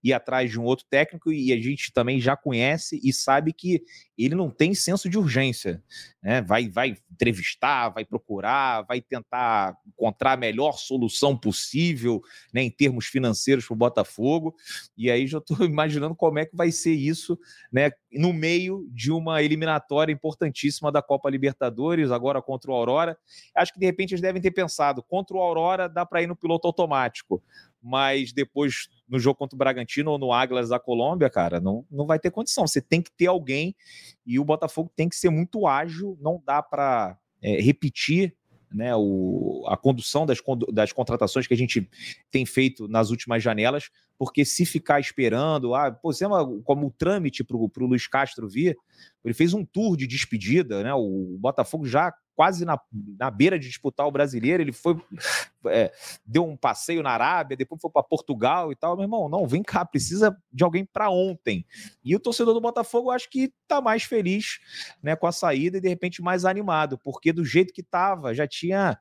ir 0.05 0.13
atrás 0.13 0.51
de 0.51 0.61
um 0.61 0.65
outro 0.65 0.85
técnico 0.89 1.33
e 1.33 1.51
a 1.51 1.57
gente 1.57 1.91
também 1.91 2.21
já 2.21 2.37
conhece 2.37 3.01
e 3.03 3.11
sabe 3.11 3.55
que 3.55 3.83
ele 4.19 4.35
não 4.35 4.51
tem 4.51 4.75
senso 4.75 5.09
de 5.09 5.17
urgência. 5.17 5.83
Né? 6.23 6.43
Vai, 6.43 6.69
vai 6.69 6.97
entrevistar, 7.11 7.89
vai 7.89 8.05
procurar, 8.05 8.83
vai 8.83 9.01
tentar 9.01 9.75
encontrar 9.87 10.33
a 10.33 10.37
melhor 10.37 10.79
solução 10.79 11.37
possível 11.37 12.21
né, 12.53 12.63
em 12.63 12.71
termos 12.71 13.07
financeiros 13.07 13.65
para 13.65 13.73
o 13.73 13.79
Botafogo. 13.79 14.55
E 14.95 15.11
aí 15.11 15.27
já 15.27 15.39
estou 15.39 15.57
imaginando 15.65 16.15
como 16.15 16.39
é 16.39 16.45
que 16.45 16.55
vai 16.55 16.71
ser 16.71 16.93
isso 16.93 17.39
né, 17.73 17.91
no 18.13 18.33
meio 18.33 18.87
de 18.91 19.11
uma 19.11 19.43
eliminatória 19.43 20.13
importantíssima 20.13 20.93
da 20.93 21.01
Copa 21.01 21.31
Libertadores, 21.31 22.11
agora 22.11 22.43
contra 22.43 22.71
o 22.71 22.75
Aurora. 22.75 23.17
Acho 23.57 23.73
que 23.73 23.81
de 23.81 23.87
repente 23.87 24.13
eles 24.13 24.21
devem 24.23 24.43
ter 24.43 24.51
pensado: 24.51 25.03
contra 25.03 25.35
o 25.35 25.41
Aurora 25.41 25.89
dá 25.89 26.05
para 26.05 26.23
ir 26.23 26.27
no 26.27 26.37
piloto 26.37 26.67
automático 26.67 27.43
mas 27.85 28.33
depois 28.33 28.89
no 29.07 29.19
jogo 29.19 29.37
contra 29.37 29.55
o 29.55 29.59
Bragantino 29.59 30.11
ou 30.11 30.19
no 30.19 30.33
Águilas 30.33 30.71
da 30.71 30.81
Colômbia, 30.81 31.29
cara, 31.29 31.61
não, 31.61 31.85
não 31.91 32.07
vai 32.07 32.19
ter 32.19 32.31
condição. 32.31 32.67
Você 32.67 32.81
tem 32.81 33.03
que 33.03 33.13
ter 33.13 33.27
alguém 33.27 33.77
e 34.27 34.39
o 34.39 34.45
Botafogo 34.45 34.91
tem 34.97 35.07
que 35.07 35.17
ser 35.17 35.29
muito 35.29 35.67
ágil, 35.67 36.17
não 36.21 36.43
dá 36.45 36.63
para 36.63 37.19
é, 37.43 37.61
repetir 37.61 38.35
né, 38.73 38.97
o, 38.97 39.65
a 39.69 39.77
condução 39.77 40.25
das, 40.25 40.39
das 40.73 40.93
contratações 40.93 41.47
que 41.47 41.55
a 41.55 41.57
gente 41.57 41.89
tem 42.31 42.47
feito 42.47 42.89
nas 42.89 43.11
últimas 43.11 43.43
janelas, 43.43 43.91
porque 44.19 44.45
se 44.45 44.65
ficar 44.65 45.01
esperando, 45.01 45.75
ah, 45.75 45.91
pô, 45.91 46.13
você 46.13 46.25
é 46.25 46.29
como 46.65 46.87
o 46.87 46.91
trâmite 46.91 47.43
para 47.43 47.57
o 47.57 47.71
Luiz 47.79 48.07
Castro 48.07 48.49
vir, 48.49 48.77
ele 49.25 49.35
fez 49.35 49.55
um 49.55 49.65
tour 49.65 49.97
de 49.97 50.07
despedida, 50.07 50.83
né? 50.83 50.93
O 50.95 51.37
Botafogo 51.39 51.87
já 51.87 52.13
quase 52.35 52.65
na, 52.65 52.79
na 53.19 53.31
beira 53.31 53.59
de 53.59 53.67
disputar 53.67 54.07
o 54.07 54.11
brasileiro. 54.11 54.63
Ele 54.63 54.73
foi, 54.73 54.97
é, 55.67 55.93
deu 56.27 56.45
um 56.45 56.57
passeio 56.57 57.03
na 57.03 57.11
Arábia, 57.11 57.57
depois 57.57 57.81
foi 57.81 57.91
para 57.91 58.03
Portugal 58.03 58.71
e 58.71 58.77
tal. 58.77 58.97
Meu 58.97 59.05
irmão, 59.05 59.29
não, 59.29 59.47
vem 59.47 59.63
cá, 59.63 59.85
precisa 59.85 60.37
de 60.53 60.65
alguém 60.65 60.85
para 60.85 61.11
ontem. 61.11 61.65
E 62.05 62.15
o 62.15 62.21
torcedor 62.21 62.55
do 62.55 62.61
Botafogo, 62.61 63.11
acho 63.11 63.31
que 63.31 63.53
está 63.63 63.81
mais 63.81 64.03
feliz 64.05 64.59
né, 65.03 65.17
com 65.17 65.27
a 65.27 65.33
saída 65.33 65.79
e 65.79 65.81
de 65.81 65.89
repente 65.89 66.23
mais 66.23 66.45
animado, 66.45 66.99
porque 66.99 67.33
do 67.33 67.45
jeito 67.45 67.73
que 67.73 67.81
estava, 67.81 68.35
já 68.35 68.47
tinha 68.47 68.99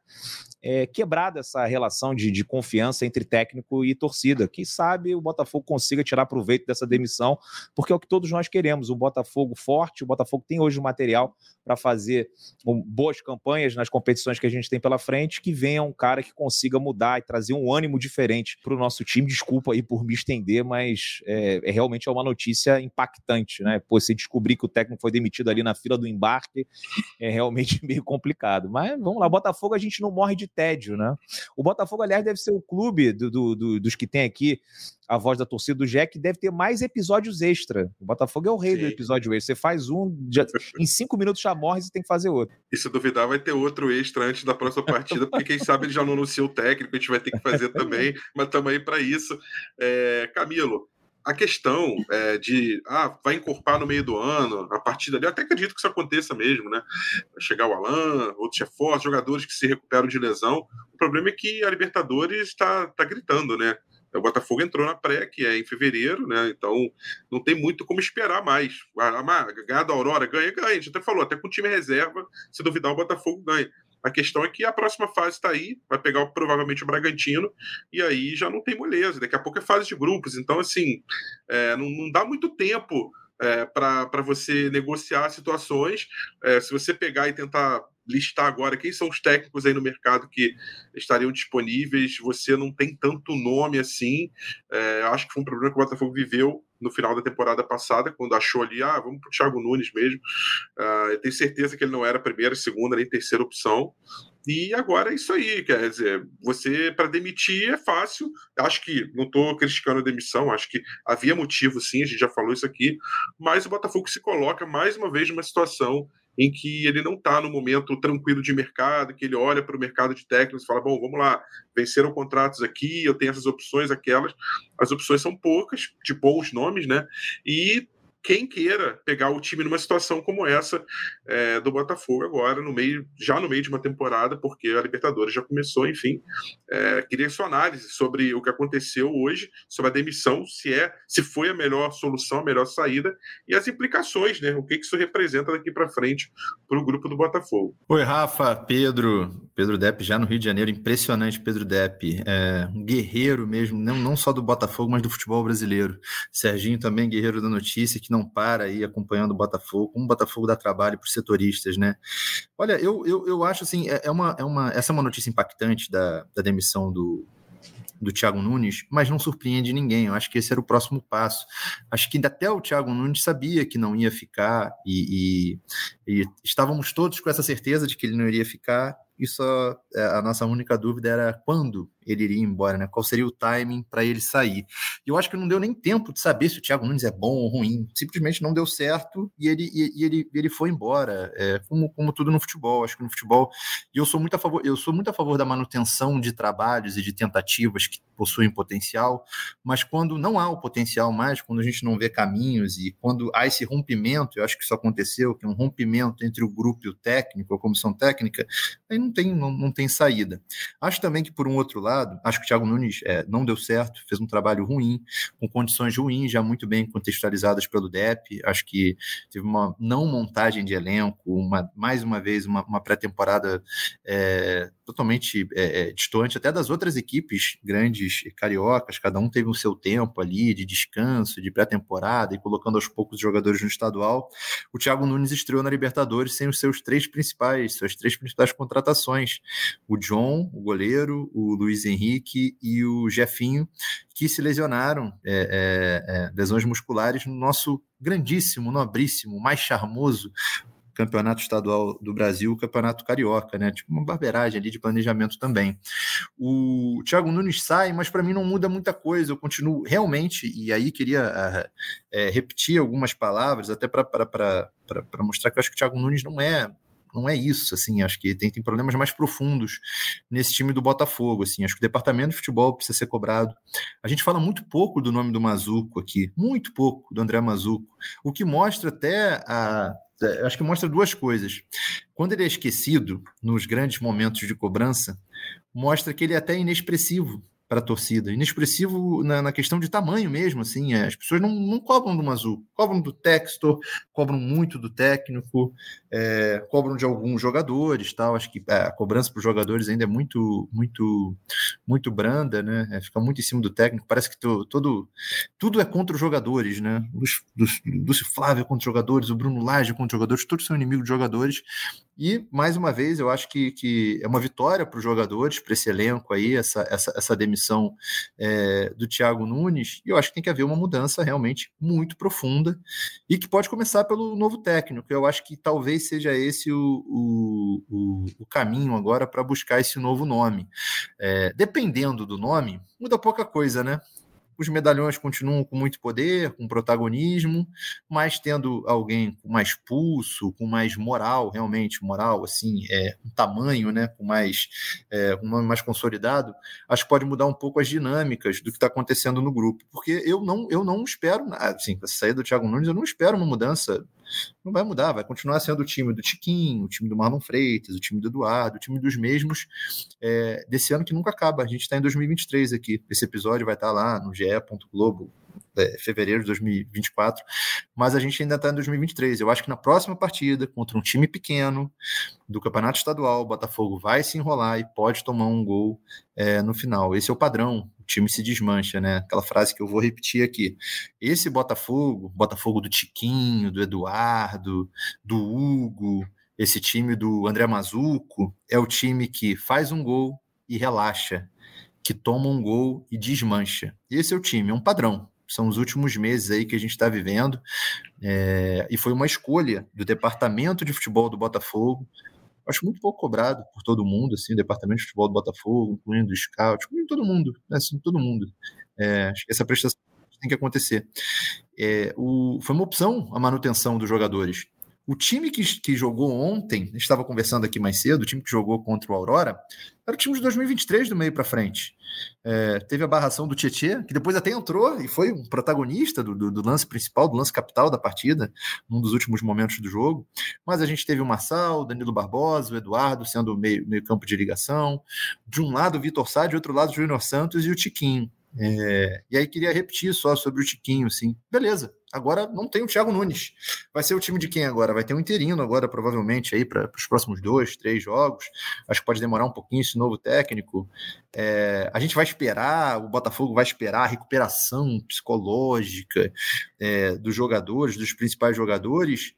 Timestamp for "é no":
376.36-376.74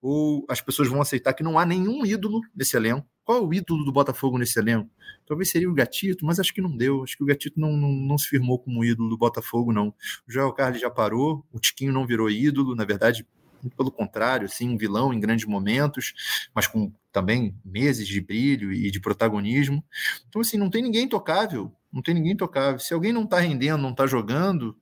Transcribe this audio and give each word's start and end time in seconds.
ou 0.00 0.46
as 0.48 0.60
pessoas 0.60 0.88
vão 0.88 1.00
aceitar 1.00 1.34
que 1.34 1.42
não 1.42 1.58
há 1.58 1.66
nenhum 1.66 2.06
ídolo 2.06 2.40
nesse 2.54 2.76
elenco? 2.76 3.06
Qual 3.24 3.38
é 3.38 3.40
o 3.40 3.52
ídolo 3.52 3.84
do 3.84 3.92
Botafogo 3.92 4.38
nesse 4.38 4.58
elenco? 4.58 4.90
Talvez 5.26 5.50
seria 5.50 5.70
o 5.70 5.74
Gatito, 5.74 6.24
mas 6.26 6.40
acho 6.40 6.52
que 6.52 6.60
não 6.60 6.76
deu. 6.76 7.04
Acho 7.04 7.16
que 7.16 7.22
o 7.22 7.26
Gatito 7.26 7.60
não, 7.60 7.76
não, 7.76 7.90
não 7.92 8.18
se 8.18 8.26
firmou 8.26 8.58
como 8.58 8.84
ídolo 8.84 9.08
do 9.08 9.16
Botafogo, 9.16 9.72
não. 9.72 9.88
O 10.26 10.32
Joel 10.32 10.52
Carlos 10.52 10.80
já 10.80 10.90
parou, 10.90 11.44
o 11.52 11.60
Tiquinho 11.60 11.92
não 11.92 12.06
virou 12.06 12.28
ídolo, 12.28 12.74
na 12.74 12.84
verdade, 12.84 13.26
muito 13.62 13.76
pelo 13.76 13.92
contrário, 13.92 14.46
assim, 14.46 14.68
um 14.68 14.76
vilão 14.76 15.12
em 15.12 15.20
grandes 15.20 15.46
momentos, 15.46 16.14
mas 16.54 16.66
com 16.66 16.92
também 17.12 17.54
meses 17.64 18.06
de 18.06 18.20
brilho 18.20 18.72
e 18.72 18.90
de 18.90 19.00
protagonismo. 19.00 19.84
Então, 20.28 20.40
assim, 20.40 20.56
não 20.56 20.70
tem 20.70 20.82
ninguém 20.82 21.04
intocável, 21.04 21.72
não 21.92 22.02
tem 22.02 22.14
ninguém 22.14 22.32
intocável. 22.32 22.78
Se 22.78 22.94
alguém 22.94 23.12
não 23.12 23.24
está 23.24 23.38
rendendo, 23.40 23.82
não 23.82 23.90
está 23.90 24.06
jogando, 24.06 24.76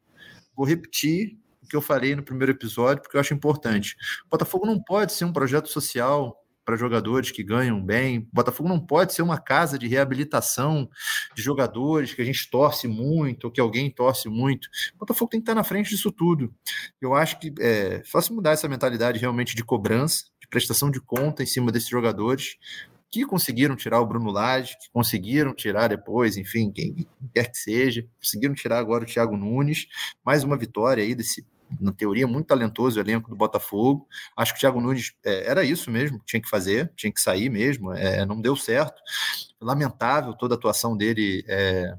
vou 0.55 0.66
repetir 0.66 1.38
o 1.62 1.66
que 1.68 1.77
eu 1.77 1.83
falei 1.83 2.14
no 2.14 2.22
primeiro 2.22 2.53
episódio, 2.53 3.03
porque 3.03 3.16
eu 3.16 3.20
acho 3.20 3.35
importante. 3.35 3.96
O 4.27 4.31
Botafogo 4.31 4.66
não 4.66 4.83
pode 4.83 5.12
ser 5.12 5.24
um 5.24 5.33
projeto 5.33 5.68
social 5.68 6.42
para 6.68 6.76
jogadores 6.76 7.31
que 7.31 7.42
ganham 7.42 7.83
bem. 7.83 8.18
O 8.18 8.28
Botafogo 8.31 8.68
não 8.68 8.78
pode 8.78 9.14
ser 9.14 9.22
uma 9.22 9.38
casa 9.38 9.78
de 9.78 9.88
reabilitação 9.88 10.87
de 11.35 11.40
jogadores 11.40 12.12
que 12.12 12.20
a 12.20 12.24
gente 12.26 12.50
torce 12.50 12.87
muito, 12.87 13.44
ou 13.44 13.50
que 13.50 13.59
alguém 13.59 13.90
torce 13.90 14.28
muito. 14.28 14.68
O 14.94 14.98
Botafogo 14.98 15.31
tem 15.31 15.40
que 15.40 15.44
estar 15.44 15.54
na 15.54 15.64
frente 15.64 15.88
disso 15.88 16.12
tudo. 16.12 16.52
Eu 17.00 17.14
acho 17.14 17.40
que 17.40 17.54
é 17.59 18.02
fácil 18.04 18.35
mudar 18.35 18.50
essa 18.50 18.68
mentalidade 18.68 19.18
realmente 19.18 19.57
de 19.57 19.64
cobrança, 19.64 20.24
de 20.38 20.46
prestação 20.46 20.90
de 20.90 21.00
conta 21.00 21.42
em 21.42 21.46
cima 21.46 21.72
desses 21.72 21.88
jogadores 21.88 22.59
que 23.11 23.24
conseguiram 23.24 23.74
tirar 23.74 24.02
o 24.02 24.07
Bruno 24.07 24.31
Lage, 24.31 24.76
que 24.78 24.90
conseguiram 24.92 25.54
tirar 25.54 25.88
depois, 25.88 26.37
enfim, 26.37 26.70
quem 26.70 27.07
quer 27.35 27.50
que 27.50 27.57
seja, 27.57 28.07
conseguiram 28.20 28.54
tirar 28.54 28.78
agora 28.78 29.04
o 29.04 29.07
Thiago 29.07 29.38
Nunes, 29.38 29.87
mais 30.22 30.44
uma 30.44 30.59
vitória 30.59 31.02
aí 31.02 31.14
desse 31.14 31.46
na 31.81 31.92
teoria, 31.92 32.26
muito 32.26 32.46
talentoso 32.46 32.98
o 32.98 33.02
elenco 33.02 33.31
do 33.31 33.37
Botafogo. 33.37 34.07
Acho 34.37 34.52
que 34.52 34.59
o 34.59 34.61
Thiago 34.61 34.81
Nunes 34.81 35.12
é, 35.24 35.50
era 35.50 35.64
isso 35.64 35.90
mesmo, 35.90 36.20
tinha 36.24 36.40
que 36.40 36.48
fazer, 36.48 36.92
tinha 36.96 37.12
que 37.12 37.20
sair 37.20 37.48
mesmo, 37.48 37.92
é, 37.92 38.24
não 38.24 38.40
deu 38.40 38.57
certo. 38.57 39.00
Lamentável 39.61 40.35
toda 40.35 40.54
a 40.54 40.57
atuação 40.57 40.96
dele 40.96 41.44
é, 41.48 41.96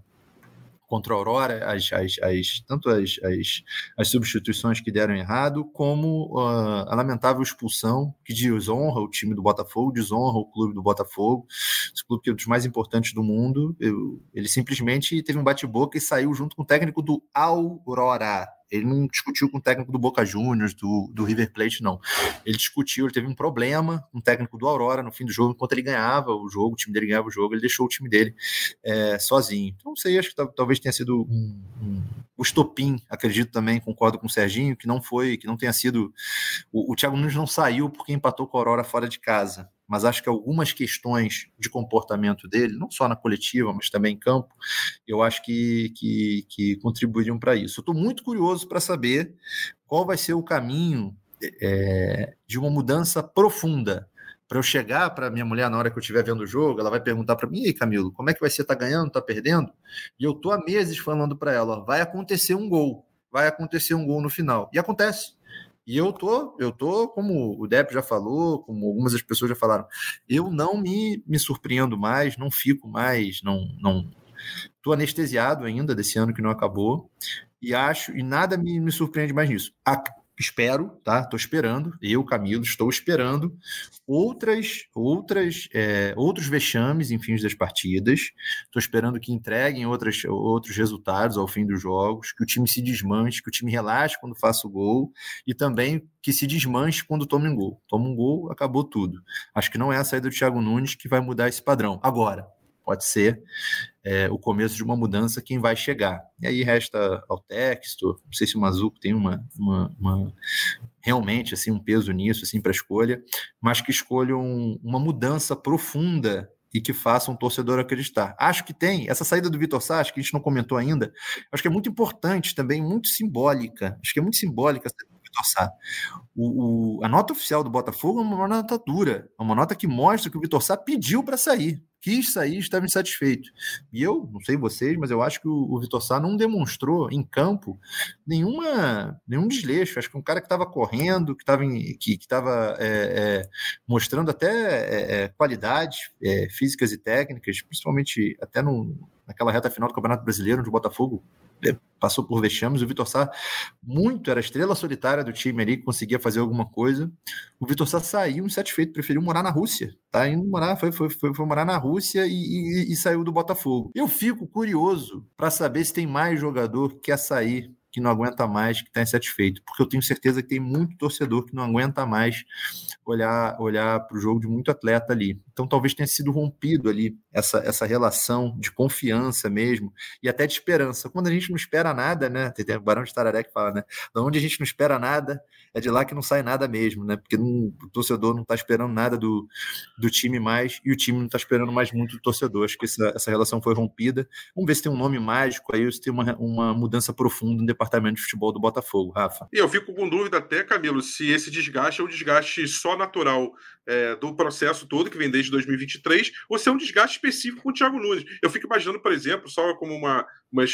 contra 0.90 1.14
a 1.14 1.18
Aurora, 1.18 1.72
as, 1.72 1.94
as, 1.94 2.18
as 2.20 2.60
tanto 2.68 2.90
as, 2.90 3.20
as, 3.24 3.64
as, 3.96 4.08
substituições 4.10 4.82
que 4.82 4.92
deram 4.92 5.16
errado, 5.16 5.64
como 5.66 6.36
uh, 6.36 6.90
a 6.90 6.96
lamentável 6.96 7.44
expulsão 7.44 8.14
que 8.26 8.34
desonra 8.34 9.00
o 9.00 9.08
time 9.08 9.36
do 9.36 9.42
Botafogo, 9.42 9.92
desonra 9.92 10.40
o 10.40 10.46
clube 10.46 10.74
do 10.74 10.82
Botafogo, 10.82 11.46
esse 11.94 12.04
clube 12.04 12.24
que 12.24 12.30
é 12.32 12.34
um 12.34 12.36
dos 12.36 12.48
mais 12.48 12.66
importantes 12.66 13.14
do 13.14 13.22
mundo. 13.22 13.76
Eu, 13.80 14.20
ele 14.34 14.50
simplesmente 14.50 15.22
teve 15.22 15.38
um 15.38 15.44
bate-boca 15.44 15.96
e 15.96 16.02
saiu 16.02 16.34
junto 16.34 16.56
com 16.56 16.64
o 16.64 16.66
técnico 16.66 17.04
do 17.04 17.22
Aurora 17.32 18.48
ele 18.72 18.86
não 18.86 19.08
discutiu 19.08 19.50
com 19.50 19.58
o 19.58 19.62
técnico 19.62 19.92
do 19.92 20.00
Boca 20.00 20.26
Juniors, 20.26 20.74
do, 20.74 21.10
do 21.14 21.24
River 21.24 21.52
Plate, 21.52 21.82
não. 21.82 22.00
Ele 22.46 22.58
discutiu, 22.58 23.06
ele 23.06 23.14
teve 23.14 23.28
um 23.28 23.34
problema 23.34 24.08
com 24.12 24.20
o 24.20 24.22
técnico 24.22 24.58
do 24.58 24.68
Aurora 24.68 25.02
no 25.02 25.12
fim 25.12 25.26
do 25.26 25.32
jogo, 25.32 25.54
enquanto 25.54 25.74
ele 25.74 25.82
ganhava 25.82 26.32
o 26.32 26.50
jogo, 26.50 26.74
o 26.74 26.76
time 26.76 26.94
dele 26.94 27.08
ganhava 27.08 27.28
o 27.28 27.32
jogo, 27.32 27.54
ele 27.54 27.62
deixou 27.62 27.86
o 27.86 27.90
time 27.90 28.10
dele 28.10 28.36
é, 28.84 29.18
sozinho. 29.18 29.74
Então, 29.76 29.92
não 29.92 29.96
sei, 29.96 30.18
acho 30.20 30.30
que 30.30 30.36
talvez 30.56 30.80
tenha 30.80 30.94
sido 30.94 31.22
um, 31.22 31.62
um, 31.82 32.04
o 32.38 32.44
estopim, 32.44 33.02
acredito 33.10 33.52
também, 33.52 33.80
concordo 33.80 34.20
com 34.20 34.28
o 34.28 34.30
Serginho, 34.30 34.76
que 34.76 34.88
não 34.88 35.02
foi, 35.02 35.38
que 35.38 35.48
não 35.48 35.58
tenha 35.58 35.74
sido. 35.74 36.14
O, 36.72 36.94
o 36.94 36.96
Thiago 36.96 37.18
Nunes 37.18 37.36
não 37.36 37.48
saiu 37.48 37.90
porque 37.90 38.14
empatou 38.14 38.48
com 38.48 38.58
o 38.58 38.60
Aurora 38.60 38.84
fora 38.84 39.08
de 39.08 39.20
casa 39.20 39.70
mas 39.90 40.06
acho 40.06 40.22
que 40.22 40.30
algumas 40.30 40.72
questões 40.72 41.48
de 41.58 41.68
comportamento 41.68 42.48
dele, 42.48 42.78
não 42.78 42.92
só 42.92 43.08
na 43.08 43.16
coletiva, 43.16 43.74
mas 43.74 43.90
também 43.90 44.14
em 44.14 44.20
campo, 44.20 44.54
eu 45.08 45.24
acho 45.24 45.44
que, 45.44 45.92
que, 45.98 46.46
que 46.48 46.76
contribuiriam 46.76 47.40
para 47.40 47.56
isso. 47.56 47.80
Eu 47.80 47.82
estou 47.82 47.96
muito 47.96 48.24
curioso 48.24 48.68
para 48.68 48.80
saber 48.80 49.34
qual 49.88 50.06
vai 50.06 50.16
ser 50.16 50.36
o 50.36 50.44
caminho 50.44 51.18
é, 51.60 52.36
de 52.46 52.60
uma 52.60 52.70
mudança 52.70 53.24
profunda. 53.24 54.08
Para 54.48 54.60
eu 54.60 54.64
chegar 54.64 55.10
para 55.12 55.30
minha 55.30 55.46
mulher 55.46 55.70
na 55.70 55.78
hora 55.78 55.90
que 55.90 55.98
eu 55.98 56.02
estiver 56.02 56.24
vendo 56.24 56.42
o 56.42 56.48
jogo, 56.48 56.80
ela 56.80 56.90
vai 56.90 57.00
perguntar 57.00 57.36
para 57.36 57.50
mim: 57.50 57.64
e 57.64 57.68
aí, 57.68 57.74
Camilo, 57.74 58.12
como 58.12 58.30
é 58.30 58.34
que 58.34 58.42
vai 58.42 58.50
ser? 58.50 58.64
Tá 58.64 58.76
ganhando, 58.76 59.12
tá 59.12 59.22
perdendo? 59.22 59.72
E 60.20 60.24
eu 60.24 60.34
tô 60.34 60.52
há 60.52 60.64
meses 60.64 60.98
falando 61.00 61.36
para 61.36 61.52
ela: 61.52 61.84
vai 61.84 62.02
acontecer 62.02 62.56
um 62.56 62.70
gol, 62.70 63.06
vai 63.32 63.48
acontecer 63.48 63.96
um 63.96 64.06
gol 64.06 64.22
no 64.22 64.30
final. 64.30 64.70
E 64.74 64.80
acontece. 64.80 65.39
E 65.90 65.98
eu 65.98 66.14
tô, 66.14 66.56
eu 66.60 66.72
tô, 66.72 67.08
como 67.08 67.60
o 67.60 67.66
Depp 67.66 67.92
já 67.92 68.04
falou, 68.04 68.62
como 68.62 68.86
algumas 68.86 69.12
das 69.14 69.24
pessoas 69.24 69.50
já 69.50 69.56
falaram, 69.56 69.88
eu 70.30 70.52
não 70.52 70.80
me, 70.80 71.24
me 71.26 71.40
surpreendo 71.40 71.98
mais, 71.98 72.38
não 72.38 72.52
fico 72.52 72.88
mais, 72.88 73.42
não, 73.42 73.68
não 73.82 74.08
tô 74.84 74.94
anestesiado 74.94 75.66
ainda 75.66 75.96
desse 75.96 76.20
ano 76.20 76.32
que 76.32 76.44
não 76.44 76.52
acabou 76.52 77.10
e 77.60 77.74
acho 77.74 78.16
e 78.16 78.22
nada 78.22 78.56
me, 78.56 78.80
me 78.80 78.92
surpreende 78.92 79.34
mais 79.34 79.50
nisso. 79.50 79.74
A, 79.84 80.00
espero, 80.40 80.90
tá? 81.04 81.22
Estou 81.22 81.38
esperando, 81.38 81.94
eu, 82.02 82.24
Camilo, 82.24 82.64
estou 82.64 82.90
esperando 82.90 83.56
outras, 84.08 84.86
outras, 84.96 85.68
é, 85.74 86.14
outros 86.16 86.48
vexames 86.48 87.12
em 87.12 87.20
fins 87.20 87.44
das 87.44 87.54
partidas. 87.54 88.32
Estou 88.66 88.80
esperando 88.80 89.20
que 89.20 89.34
entreguem 89.34 89.86
outras, 89.86 90.24
outros 90.26 90.76
resultados 90.76 91.38
ao 91.38 91.48
fim 91.48 91.66
dos 91.66 91.82
jogos, 91.82 92.32
que 92.32 92.44
o 92.44 92.46
time 92.46 92.68
se 92.68 92.82
desmanche, 92.82 93.42
que 93.42 93.50
o 93.50 93.52
time 93.52 93.72
relaxe 93.72 94.20
quando 94.20 94.40
faça 94.40 94.68
o 94.68 94.72
gol 94.72 95.12
e 95.46 95.54
também 95.54 96.08
que 96.22 96.32
se 96.32 96.48
desmanche 96.48 97.04
quando 97.04 97.26
tome 97.26 97.50
um 97.50 97.56
gol. 97.56 97.82
Toma 97.88 98.08
um 98.08 98.16
gol, 98.16 98.52
acabou 98.52 98.84
tudo. 98.84 99.22
Acho 99.54 99.72
que 99.72 99.78
não 99.78 99.92
é 99.92 99.98
a 99.98 100.04
saída 100.04 100.30
do 100.30 100.36
Thiago 100.36 100.62
Nunes 100.62 100.96
que 100.96 101.08
vai 101.08 101.20
mudar 101.20 101.50
esse 101.50 101.62
padrão. 101.62 102.00
Agora, 102.02 102.48
pode 102.90 103.06
ser 103.06 103.40
é, 104.04 104.28
o 104.32 104.40
começo 104.40 104.76
de 104.76 104.84
uma 104.84 104.96
mudança 104.96 105.44
quem 105.44 105.60
vai 105.60 105.76
chegar. 105.76 106.24
E 106.42 106.48
aí 106.48 106.64
resta 106.64 107.24
ao 107.30 107.38
texto, 107.38 108.20
não 108.26 108.34
sei 108.34 108.48
se 108.48 108.58
o 108.58 108.60
Mazuco 108.60 109.00
tem 109.00 109.14
uma, 109.14 109.46
uma, 109.56 109.96
uma 110.00 110.34
realmente 111.00 111.54
assim 111.54 111.70
um 111.70 111.78
peso 111.78 112.12
nisso 112.12 112.46
assim 112.46 112.60
para 112.60 112.72
escolha, 112.72 113.22
mas 113.62 113.80
que 113.80 113.92
escolham 113.92 114.42
uma 114.84 115.00
mudança 115.00 115.56
profunda 115.56 116.50
e 116.74 116.82
que 116.82 116.94
faça 116.94 117.30
um 117.30 117.36
torcedor 117.36 117.78
acreditar. 117.78 118.36
Acho 118.40 118.64
que 118.64 118.74
tem 118.74 119.08
essa 119.08 119.24
saída 119.24 119.52
do 119.52 119.60
Vitor 119.60 119.82
Sá, 119.82 120.04
que 120.04 120.20
a 120.20 120.24
gente 120.24 120.34
não 120.34 120.42
comentou 120.42 120.76
ainda. 120.76 121.14
Acho 121.52 121.62
que 121.62 121.68
é 121.68 121.72
muito 121.72 121.90
importante 121.90 122.56
também, 122.56 122.82
muito 122.82 123.08
simbólica. 123.08 124.00
Acho 124.04 124.14
que 124.14 124.20
é 124.20 124.22
muito 124.24 124.38
simbólica 124.38 124.88
essa 124.88 124.96
Vitor 125.30 125.46
Sá. 125.46 125.72
O, 126.36 126.98
o, 126.98 127.06
a 127.06 127.08
nota 127.08 127.34
oficial 127.34 127.64
do 127.64 127.70
Botafogo 127.70 128.20
é 128.20 128.24
uma 128.24 128.48
nota 128.48 128.78
dura, 128.80 129.30
é 129.40 129.44
uma 129.44 129.56
nota 129.56 129.76
que 129.76 129.88
mostra 129.88 130.30
que 130.30 130.38
o 130.38 130.42
Vitor 130.42 130.62
Sá 130.62 130.76
pediu 130.76 131.24
para 131.24 131.38
sair. 131.38 131.84
Quis 132.02 132.32
sair 132.34 132.58
estava 132.58 132.86
insatisfeito. 132.86 133.50
E 133.92 134.02
eu, 134.02 134.30
não 134.32 134.40
sei 134.42 134.56
vocês, 134.56 134.98
mas 134.98 135.12
eu 135.12 135.22
acho 135.22 135.42
que 135.42 135.48
o, 135.48 135.74
o 135.74 135.80
Vitor 135.80 136.02
Sá 136.02 136.20
não 136.20 136.36
demonstrou 136.36 137.12
em 137.12 137.24
campo 137.24 137.80
nenhuma, 138.26 139.20
nenhum 139.28 139.48
desleixo. 139.48 140.00
Acho 140.00 140.10
que 140.10 140.18
um 140.18 140.22
cara 140.22 140.40
que 140.40 140.46
estava 140.46 140.66
correndo, 140.66 141.36
que 141.36 141.44
estava 141.44 141.64
que, 142.00 142.18
que 142.18 142.28
tava, 142.28 142.76
é, 142.80 142.88
é, 142.88 143.50
mostrando 143.88 144.32
até 144.32 144.50
é, 144.50 145.24
é 145.24 145.28
qualidades 145.30 146.12
é, 146.24 146.48
físicas 146.50 146.92
e 146.92 146.98
técnicas, 146.98 147.62
principalmente 147.62 148.38
até 148.42 148.62
no, 148.62 148.96
naquela 149.30 149.52
reta 149.52 149.70
final 149.70 149.88
do 149.88 149.94
Campeonato 149.94 150.24
Brasileiro, 150.24 150.60
onde 150.60 150.70
o 150.70 150.72
Botafogo 150.72 151.24
é, 151.64 151.78
passou 152.00 152.24
por 152.24 152.42
vexames. 152.42 152.82
O 152.82 152.88
Vitor 152.88 153.08
Sá 153.08 153.30
muito 153.82 154.32
era 154.32 154.40
estrela 154.40 154.74
solitária 154.74 155.24
do 155.24 155.32
time 155.32 155.62
ali, 155.62 155.78
conseguia 155.78 156.20
fazer 156.20 156.40
alguma 156.40 156.66
coisa. 156.66 157.12
O 157.60 157.68
Vitor 157.68 157.88
Sá 157.88 158.00
saiu 158.00 158.48
insatisfeito, 158.48 158.92
preferiu 158.92 159.22
morar 159.22 159.44
na 159.44 159.52
Rússia. 159.52 159.96
Tá 160.10 160.28
indo 160.28 160.44
morar, 160.50 160.76
foi, 160.78 160.92
foi, 160.92 161.12
foi, 161.12 161.32
foi 161.32 161.46
morar 161.46 161.64
na 161.64 161.78
Rússia 161.78 162.26
e, 162.26 162.32
e, 162.32 162.92
e 162.92 162.96
saiu 162.96 163.24
do 163.24 163.32
Botafogo. 163.32 163.92
Eu 163.94 164.08
fico 164.08 164.48
curioso 164.48 165.24
para 165.38 165.52
saber 165.52 165.86
se 165.86 165.94
tem 165.94 166.08
mais 166.08 166.40
jogador 166.40 166.96
que 166.96 167.02
quer 167.02 167.18
sair 167.18 167.72
que 167.92 168.00
não 168.00 168.12
aguenta 168.12 168.48
mais, 168.48 168.82
que 168.82 168.88
está 168.88 169.02
insatisfeito, 169.02 169.62
porque 169.64 169.82
eu 169.82 169.88
tenho 169.88 170.04
certeza 170.04 170.42
que 170.42 170.48
tem 170.48 170.60
muito 170.60 170.96
torcedor 170.98 171.46
que 171.46 171.56
não 171.56 171.64
aguenta 171.64 172.06
mais 172.06 172.44
olhar 173.06 173.60
olhar 173.60 174.00
para 174.02 174.18
o 174.18 174.22
jogo 174.22 174.40
de 174.40 174.48
muito 174.48 174.70
atleta 174.70 175.14
ali. 175.14 175.42
Então 175.52 175.68
talvez 175.68 175.94
tenha 175.94 176.08
sido 176.08 176.32
rompido 176.32 176.90
ali 176.90 177.18
essa, 177.32 177.60
essa 177.60 177.86
relação 177.86 178.56
de 178.60 178.72
confiança 178.72 179.50
mesmo 179.50 179.94
e 180.22 180.30
até 180.30 180.48
de 180.48 180.54
esperança. 180.54 181.10
Quando 181.10 181.28
a 181.28 181.32
gente 181.32 181.50
não 181.50 181.56
espera 181.56 181.94
nada, 181.94 182.30
né? 182.30 182.50
Tem 182.52 182.76
o 182.76 182.82
Barão 182.82 183.04
de 183.04 183.14
Tararé 183.14 183.44
que 183.44 183.54
fala, 183.54 183.72
né? 183.72 183.84
Da 184.14 184.22
onde 184.22 184.38
a 184.40 184.42
gente 184.42 184.60
não 184.60 184.64
espera 184.64 184.98
nada, 184.98 185.42
é 185.74 185.80
de 185.80 185.90
lá 185.90 186.04
que 186.04 186.16
não 186.16 186.22
sai 186.22 186.42
nada 186.42 186.68
mesmo, 186.68 187.06
né? 187.06 187.16
Porque 187.18 187.38
não, 187.38 187.74
o 187.84 187.90
torcedor 187.92 188.34
não 188.34 188.42
está 188.42 188.56
esperando 188.56 188.94
nada 188.94 189.18
do, 189.18 189.48
do 189.98 190.10
time 190.10 190.40
mais 190.40 190.82
e 190.84 190.92
o 190.92 190.96
time 190.96 191.20
não 191.20 191.26
está 191.26 191.38
esperando 191.38 191.72
mais 191.72 191.92
muito 191.92 192.16
do 192.16 192.22
torcedor. 192.22 192.66
Acho 192.66 192.78
que 192.78 192.86
essa, 192.86 193.14
essa 193.16 193.30
relação 193.30 193.62
foi 193.62 193.74
rompida. 193.74 194.28
Vamos 194.56 194.68
ver 194.68 194.76
se 194.76 194.84
tem 194.84 194.92
um 194.92 194.98
nome 194.98 195.20
mágico 195.20 195.76
aí, 195.76 195.92
se 195.92 196.02
tem 196.02 196.12
uma, 196.12 196.36
uma 196.38 196.74
mudança 196.74 197.14
profunda 197.14 197.62
no 197.62 197.68
departamento 197.68 198.16
de 198.16 198.22
futebol 198.24 198.52
do 198.52 198.60
Botafogo, 198.60 199.12
Rafa. 199.12 199.48
E 199.54 199.58
eu 199.58 199.70
fico 199.70 199.94
com 199.94 200.10
dúvida 200.10 200.38
até, 200.38 200.64
Camilo, 200.64 201.02
se 201.02 201.30
esse 201.30 201.52
desgaste 201.52 202.02
é 202.02 202.04
um 202.04 202.08
desgaste 202.08 202.68
só 202.68 202.98
natural 202.98 203.52
é, 203.86 204.16
do 204.16 204.36
processo 204.36 204.86
todo 204.88 205.10
que 205.10 205.18
vem 205.18 205.32
desde 205.32 205.50
2023 205.52 206.32
ou 206.48 206.58
se 206.58 206.70
é 206.70 206.72
um 206.72 206.78
desgaste 206.78 207.19
específico 207.20 207.64
com 207.64 207.70
o 207.70 207.74
Thiago 207.74 208.00
Nunes. 208.00 208.26
Eu 208.42 208.50
fico 208.50 208.66
imaginando, 208.66 209.00
por 209.00 209.12
exemplo, 209.12 209.50
só 209.50 209.74
como 209.76 209.94
uma, 209.94 210.26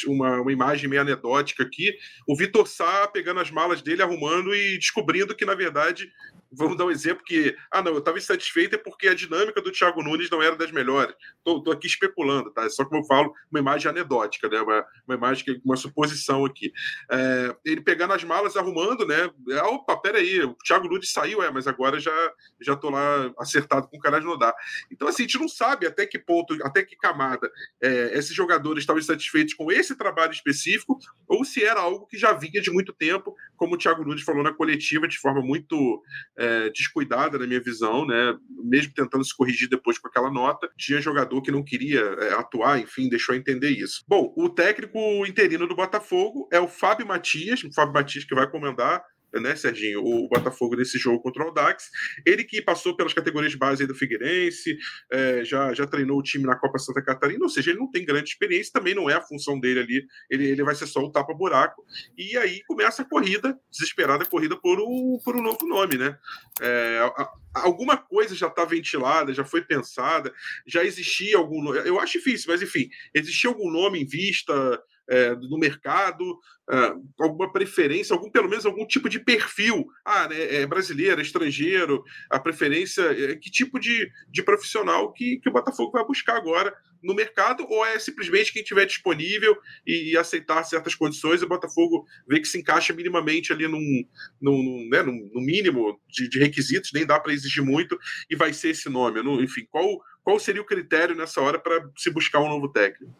uma, 0.07 0.41
uma 0.41 0.51
imagem 0.51 0.89
meio 0.89 1.01
anedótica 1.01 1.63
aqui, 1.63 1.97
o 2.27 2.35
Vitor 2.35 2.67
Sá 2.67 3.07
pegando 3.07 3.39
as 3.39 3.51
malas 3.51 3.81
dele, 3.81 4.01
arrumando 4.01 4.55
e 4.55 4.77
descobrindo 4.77 5.35
que, 5.35 5.45
na 5.45 5.55
verdade, 5.55 6.11
vamos 6.51 6.77
dar 6.77 6.85
um 6.85 6.91
exemplo 6.91 7.23
que, 7.23 7.55
ah, 7.71 7.81
não, 7.81 7.91
eu 7.91 7.99
estava 7.99 8.17
insatisfeito 8.17 8.75
é 8.75 8.77
porque 8.77 9.07
a 9.07 9.13
dinâmica 9.13 9.61
do 9.61 9.71
Thiago 9.71 10.01
Nunes 10.01 10.29
não 10.29 10.41
era 10.41 10.55
das 10.55 10.71
melhores. 10.71 11.15
Estou 11.37 11.71
aqui 11.71 11.87
especulando, 11.87 12.51
tá? 12.51 12.69
Só 12.69 12.85
como 12.85 13.01
eu 13.01 13.05
falo, 13.05 13.33
uma 13.51 13.59
imagem 13.59 13.89
anedótica, 13.89 14.47
né? 14.47 14.61
Uma, 14.61 14.85
uma 15.07 15.15
imagem, 15.15 15.61
uma 15.63 15.75
suposição 15.75 16.45
aqui. 16.45 16.71
É, 17.11 17.55
ele 17.65 17.81
pegando 17.81 18.13
as 18.13 18.23
malas, 18.23 18.55
arrumando, 18.55 19.05
né? 19.05 19.29
É, 19.49 19.61
opa, 19.63 19.97
peraí, 19.97 20.41
o 20.43 20.55
Thiago 20.65 20.87
Nunes 20.87 21.11
saiu, 21.11 21.43
é, 21.43 21.51
mas 21.51 21.67
agora 21.67 21.99
já 21.99 22.15
já 22.61 22.75
tô 22.75 22.89
lá 22.89 23.31
acertado 23.39 23.87
com 23.87 23.97
o 23.97 23.99
cara 23.99 24.19
de 24.19 24.25
dá. 24.37 24.53
Então, 24.91 25.07
assim, 25.07 25.23
a 25.23 25.25
gente 25.27 25.39
não 25.39 25.47
sabe 25.47 25.85
até 25.85 26.05
que 26.05 26.17
ponto, 26.17 26.34
até 26.63 26.83
que 26.83 26.95
camada 26.95 27.49
é, 27.81 28.17
esses 28.17 28.33
jogadores 28.33 28.83
estavam 28.83 28.99
insatisfeitos 28.99 29.53
com 29.53 29.71
esse 29.71 29.95
trabalho 29.95 30.31
específico 30.31 30.97
ou 31.27 31.43
se 31.43 31.63
era 31.63 31.79
algo 31.79 32.07
que 32.07 32.17
já 32.17 32.33
vinha 32.33 32.61
de 32.61 32.71
muito 32.71 32.93
tempo, 32.93 33.35
como 33.55 33.75
o 33.75 33.77
Thiago 33.77 34.03
Nunes 34.03 34.23
falou 34.23 34.43
na 34.43 34.53
coletiva, 34.53 35.07
de 35.07 35.17
forma 35.17 35.41
muito 35.41 36.01
é, 36.37 36.69
descuidada, 36.69 37.37
na 37.37 37.47
minha 37.47 37.61
visão, 37.61 38.05
né? 38.05 38.35
Mesmo 38.63 38.93
tentando 38.93 39.23
se 39.23 39.35
corrigir 39.35 39.69
depois 39.69 39.97
com 39.97 40.07
aquela 40.07 40.31
nota, 40.31 40.69
tinha 40.77 41.01
jogador 41.01 41.41
que 41.41 41.51
não 41.51 41.63
queria 41.63 42.01
é, 42.01 42.33
atuar, 42.33 42.79
enfim, 42.79 43.09
deixou 43.09 43.35
entender 43.35 43.69
isso. 43.69 44.03
Bom, 44.07 44.33
o 44.37 44.49
técnico 44.49 44.99
interino 45.25 45.67
do 45.67 45.75
Botafogo 45.75 46.47
é 46.51 46.59
o 46.59 46.67
Fábio 46.67 47.07
Matias, 47.07 47.63
o 47.63 47.73
Fábio 47.73 47.93
Matias 47.93 48.25
que 48.25 48.35
vai 48.35 48.49
comandar 48.49 49.03
né, 49.39 49.55
Serginho, 49.55 50.03
o 50.03 50.27
Botafogo 50.27 50.75
nesse 50.75 50.97
jogo 50.97 51.21
contra 51.21 51.43
o 51.43 51.47
Audax. 51.47 51.89
Ele 52.25 52.43
que 52.43 52.61
passou 52.61 52.95
pelas 52.95 53.13
categorias 53.13 53.51
de 53.51 53.57
base 53.57 53.85
do 53.85 53.95
Figueirense, 53.95 54.77
é, 55.11 55.43
já, 55.43 55.73
já 55.73 55.85
treinou 55.85 56.19
o 56.19 56.23
time 56.23 56.45
na 56.45 56.55
Copa 56.55 56.77
Santa 56.77 57.01
Catarina, 57.01 57.43
ou 57.43 57.49
seja, 57.49 57.71
ele 57.71 57.79
não 57.79 57.89
tem 57.89 58.05
grande 58.05 58.29
experiência, 58.29 58.73
também 58.73 58.93
não 58.93 59.09
é 59.09 59.13
a 59.13 59.21
função 59.21 59.59
dele 59.59 59.79
ali, 59.79 60.05
ele, 60.29 60.47
ele 60.49 60.63
vai 60.63 60.75
ser 60.75 60.87
só 60.87 60.99
um 60.99 61.11
tapa-buraco. 61.11 61.83
E 62.17 62.37
aí 62.37 62.61
começa 62.67 63.01
a 63.01 63.05
corrida, 63.05 63.57
desesperada 63.71 64.25
corrida 64.25 64.55
por, 64.59 64.79
o, 64.79 65.19
por 65.23 65.35
um 65.35 65.41
novo 65.41 65.65
nome, 65.67 65.97
né? 65.97 66.17
É, 66.61 66.99
a, 66.99 67.29
alguma 67.55 67.97
coisa 67.97 68.35
já 68.35 68.47
está 68.47 68.65
ventilada, 68.65 69.33
já 69.33 69.45
foi 69.45 69.61
pensada, 69.61 70.33
já 70.67 70.83
existia 70.83 71.37
algum. 71.37 71.73
Eu 71.75 71.99
acho 71.99 72.17
difícil, 72.17 72.51
mas 72.51 72.61
enfim, 72.61 72.89
existia 73.13 73.49
algum 73.49 73.71
nome 73.71 74.01
em 74.01 74.05
vista 74.05 74.81
é, 75.09 75.35
no 75.35 75.57
mercado, 75.57 76.23
é, 76.69 76.93
alguma 77.19 77.51
preferência, 77.51 78.13
algum 78.13 78.29
pelo 78.31 78.49
menos 78.49 78.65
algum 78.65 78.85
tipo 78.85 79.07
de 79.07 79.19
perfil. 79.19 79.85
Ah, 80.03 80.27
né, 80.27 80.55
é 80.55 80.65
brasileiro, 80.65 81.19
é 81.19 81.23
estrangeiro, 81.23 82.03
a 82.29 82.39
preferência, 82.39 83.03
é, 83.03 83.35
que 83.35 83.51
tipo 83.51 83.79
de, 83.79 84.09
de 84.29 84.43
profissional 84.43 85.11
que, 85.13 85.39
que 85.39 85.49
o 85.49 85.53
Botafogo 85.53 85.91
vai 85.91 86.05
buscar 86.05 86.35
agora 86.35 86.73
no 87.05 87.13
mercado, 87.13 87.65
ou 87.69 87.85
é 87.85 87.99
simplesmente 87.99 88.51
quem 88.51 88.63
tiver 88.63 88.85
disponível 88.85 89.55
e, 89.85 90.11
e 90.11 90.17
aceitar 90.17 90.63
certas 90.63 90.95
condições, 90.95 91.43
o 91.43 91.47
Botafogo 91.47 92.05
vê 92.27 92.39
que 92.39 92.47
se 92.47 92.57
encaixa 92.57 92.93
minimamente 92.93 93.53
ali 93.53 93.67
num, 93.67 94.03
num, 94.41 94.89
né, 94.89 95.03
num, 95.03 95.29
num 95.33 95.41
mínimo 95.41 95.99
de, 96.09 96.27
de, 96.27 96.39
requisitos, 96.39 96.89
nem 96.93 97.05
dá 97.05 97.19
para 97.19 97.33
exigir 97.33 97.63
muito, 97.63 97.97
e 98.27 98.35
vai 98.35 98.51
ser 98.53 98.69
esse 98.69 98.89
nome. 98.89 99.21
Não, 99.21 99.41
enfim, 99.41 99.67
qual, 99.69 99.85
qual 100.23 100.39
seria 100.39 100.61
o 100.61 100.65
critério 100.65 101.15
nessa 101.15 101.39
hora 101.41 101.59
para 101.59 101.87
se 101.95 102.09
buscar 102.09 102.39
um 102.39 102.49
novo 102.49 102.71
técnico? 102.71 103.13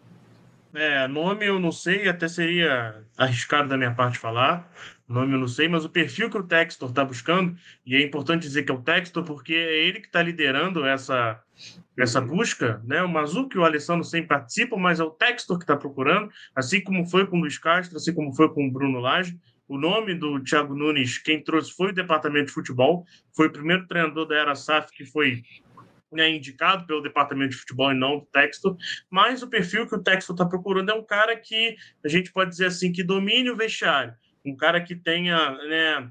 É, 0.76 1.08
nome 1.08 1.46
eu 1.46 1.58
não 1.58 1.72
sei, 1.72 2.10
até 2.10 2.28
seria 2.28 3.02
arriscado 3.18 3.70
da 3.70 3.78
minha 3.78 3.94
parte 3.94 4.20
falar. 4.20 4.70
Nome 5.08 5.34
eu 5.34 5.40
não 5.40 5.48
sei, 5.48 5.70
mas 5.70 5.86
o 5.86 5.90
perfil 5.90 6.30
que 6.30 6.38
o 6.38 6.44
Textor 6.44 6.90
está 6.90 7.06
buscando, 7.06 7.56
e 7.86 7.96
é 7.96 8.04
importante 8.04 8.42
dizer 8.42 8.64
que 8.64 8.72
é 8.72 8.76
o 8.76 8.82
Textor, 8.82 9.24
porque 9.24 9.54
é 9.54 9.86
ele 9.86 10.02
que 10.02 10.08
está 10.08 10.22
liderando 10.22 10.84
essa, 10.86 11.40
essa 11.98 12.20
busca, 12.20 12.82
né? 12.84 13.02
O 13.04 13.08
Mazuco 13.08 13.56
e 13.56 13.60
o 13.60 13.64
Alessandro 13.64 14.04
sempre 14.04 14.30
participam, 14.30 14.78
mas 14.78 15.00
é 15.00 15.04
o 15.04 15.12
Textor 15.12 15.58
que 15.58 15.64
está 15.64 15.78
procurando, 15.78 16.30
assim 16.54 16.82
como 16.82 17.06
foi 17.06 17.26
com 17.26 17.38
o 17.38 17.40
Luiz 17.42 17.58
Castro, 17.58 17.96
assim 17.96 18.14
como 18.14 18.34
foi 18.34 18.50
com 18.54 18.68
o 18.68 18.72
Bruno 18.72 19.00
Lage. 19.00 19.40
O 19.68 19.78
nome 19.78 20.14
do 20.14 20.44
Thiago 20.44 20.76
Nunes, 20.76 21.18
quem 21.20 21.42
trouxe 21.42 21.72
foi 21.72 21.90
o 21.90 21.94
departamento 21.94 22.48
de 22.48 22.52
futebol, 22.52 23.06
foi 23.36 23.48
o 23.48 23.52
primeiro 23.52 23.88
treinador 23.88 24.28
da 24.28 24.36
Era 24.36 24.56
SAF 24.56 24.92
que 24.92 25.06
foi 25.06 25.42
né, 26.16 26.30
indicado 26.30 26.86
pelo 26.88 27.02
departamento 27.02 27.52
de 27.52 27.58
futebol 27.58 27.92
e 27.92 27.96
não 27.96 28.20
do 28.20 28.26
Texto, 28.26 28.76
mas 29.10 29.44
o 29.44 29.50
perfil 29.50 29.88
que 29.88 29.96
o 29.96 30.02
Texto 30.02 30.32
está 30.32 30.46
procurando 30.46 30.92
é 30.92 30.94
um 30.94 31.04
cara 31.04 31.36
que 31.36 31.76
a 32.04 32.08
gente 32.08 32.32
pode 32.32 32.52
dizer 32.52 32.68
assim 32.68 32.92
que 32.92 33.04
domine 33.04 33.50
o 33.50 33.56
vestiário, 33.56 34.14
um 34.46 34.56
cara 34.56 34.82
que 34.82 34.96
tenha, 34.96 35.52
né, 35.52 36.10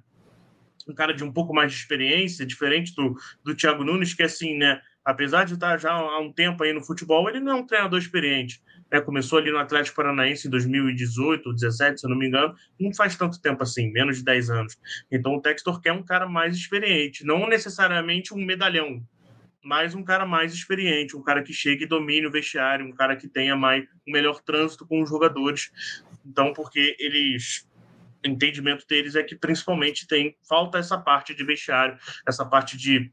um 0.88 0.94
cara 0.94 1.12
de 1.12 1.24
um 1.24 1.32
pouco 1.32 1.54
mais 1.54 1.72
de 1.72 1.78
experiência, 1.78 2.46
diferente 2.46 2.94
do, 2.94 3.14
do 3.42 3.54
Thiago 3.54 3.84
Nunes, 3.84 4.14
que 4.14 4.22
assim, 4.22 4.56
né, 4.56 4.80
apesar 5.04 5.44
de 5.44 5.54
estar 5.54 5.78
já 5.78 5.92
há 5.92 6.18
um 6.18 6.32
tempo 6.32 6.62
aí 6.62 6.72
no 6.72 6.82
futebol, 6.82 7.28
ele 7.28 7.40
não 7.40 7.52
é 7.52 7.54
um 7.56 7.66
treinador 7.66 7.98
experiente. 7.98 8.62
Né? 8.90 9.00
Começou 9.00 9.38
ali 9.38 9.50
no 9.50 9.58
Atlético 9.58 9.96
Paranaense 9.96 10.46
em 10.46 10.50
2018, 10.50 11.44
2017, 11.44 12.00
se 12.00 12.06
eu 12.06 12.10
não 12.10 12.16
me 12.16 12.28
engano, 12.28 12.54
não 12.80 12.94
faz 12.94 13.16
tanto 13.16 13.40
tempo 13.40 13.62
assim, 13.62 13.90
menos 13.92 14.18
de 14.18 14.24
10 14.24 14.50
anos. 14.50 14.78
Então 15.10 15.34
o 15.34 15.40
Textor 15.42 15.80
quer 15.80 15.92
um 15.92 16.02
cara 16.02 16.28
mais 16.28 16.56
experiente, 16.56 17.24
não 17.24 17.48
necessariamente 17.48 18.32
um 18.32 18.44
medalhão, 18.44 19.02
mas 19.64 19.94
um 19.94 20.04
cara 20.04 20.26
mais 20.26 20.52
experiente, 20.52 21.16
um 21.16 21.22
cara 21.22 21.42
que 21.42 21.52
chegue 21.52 21.84
e 21.84 21.88
domine 21.88 22.26
o 22.26 22.30
vestiário, 22.30 22.86
um 22.86 22.92
cara 22.92 23.16
que 23.16 23.26
tenha 23.26 23.56
mais 23.56 23.84
um 24.06 24.12
melhor 24.12 24.40
trânsito 24.42 24.86
com 24.86 25.02
os 25.02 25.08
jogadores. 25.08 25.70
Então, 26.24 26.52
porque 26.52 26.96
eles 26.98 27.66
o 28.24 28.28
entendimento 28.28 28.86
deles 28.86 29.14
é 29.14 29.22
que 29.22 29.36
principalmente 29.36 30.06
tem 30.06 30.36
falta 30.48 30.78
essa 30.78 30.96
parte 30.96 31.34
de 31.34 31.44
vestiário, 31.44 31.98
essa 32.26 32.44
parte 32.44 32.76
de 32.76 33.12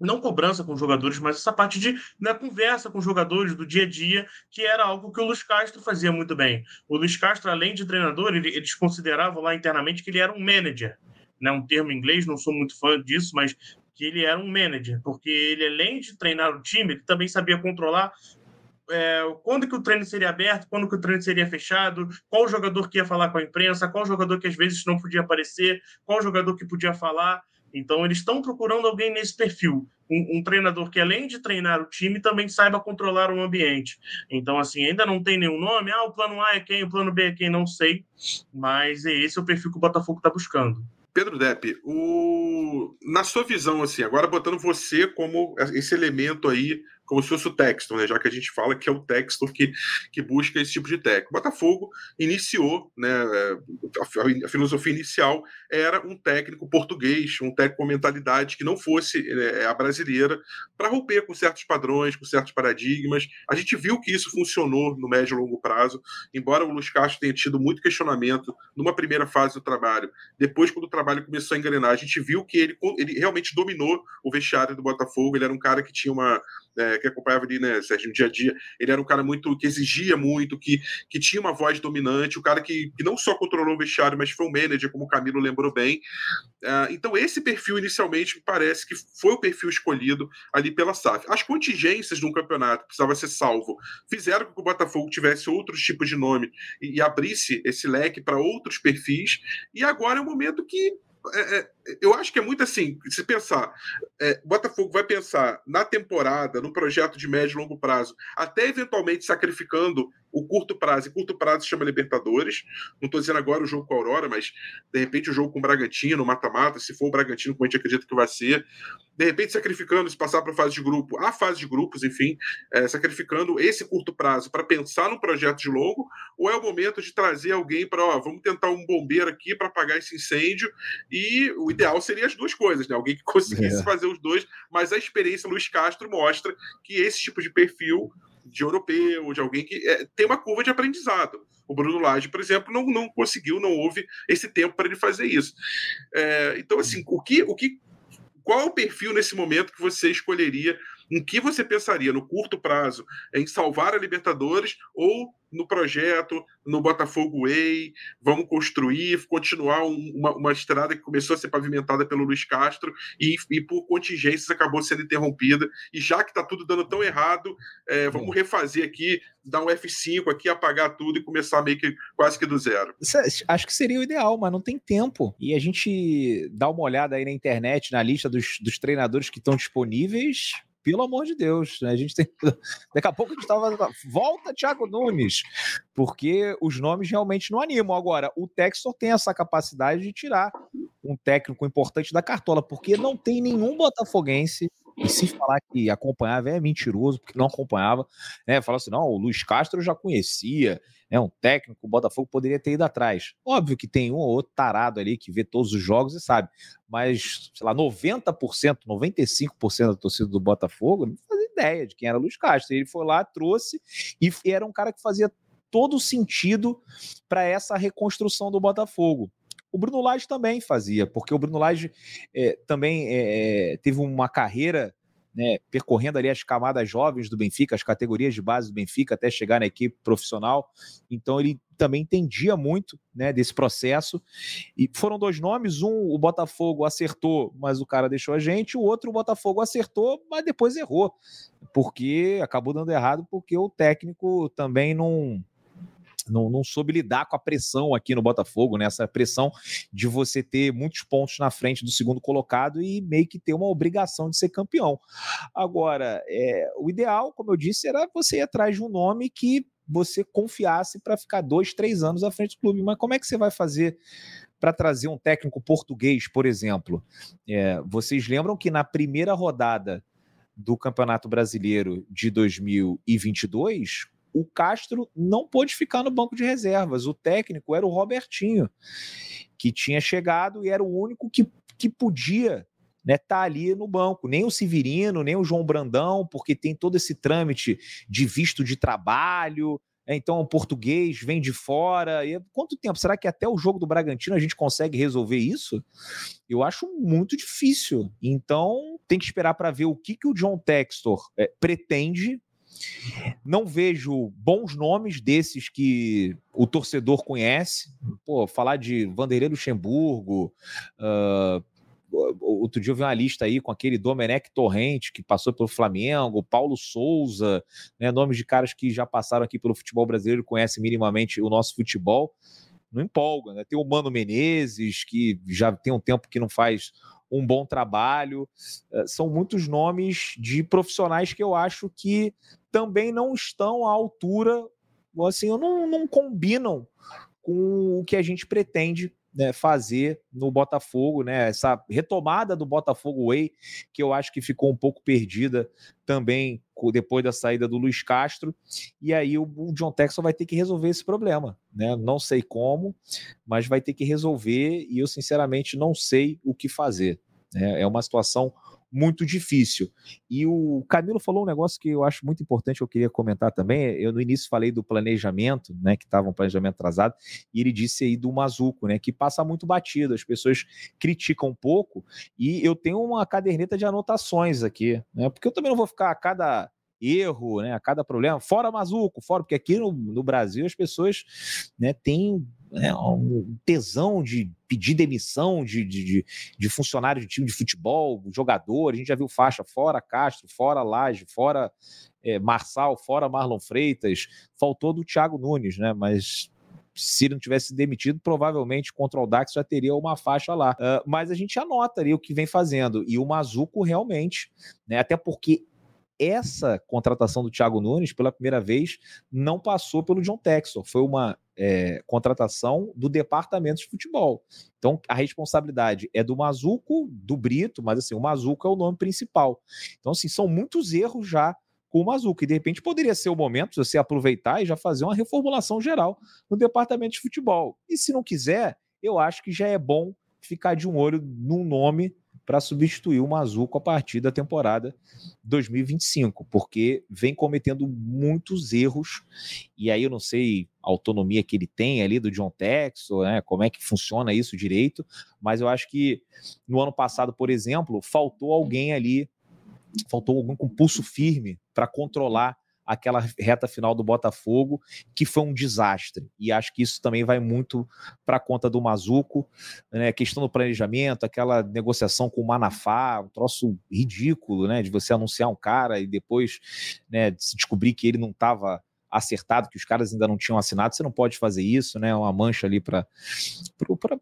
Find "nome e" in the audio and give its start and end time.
96.16-96.96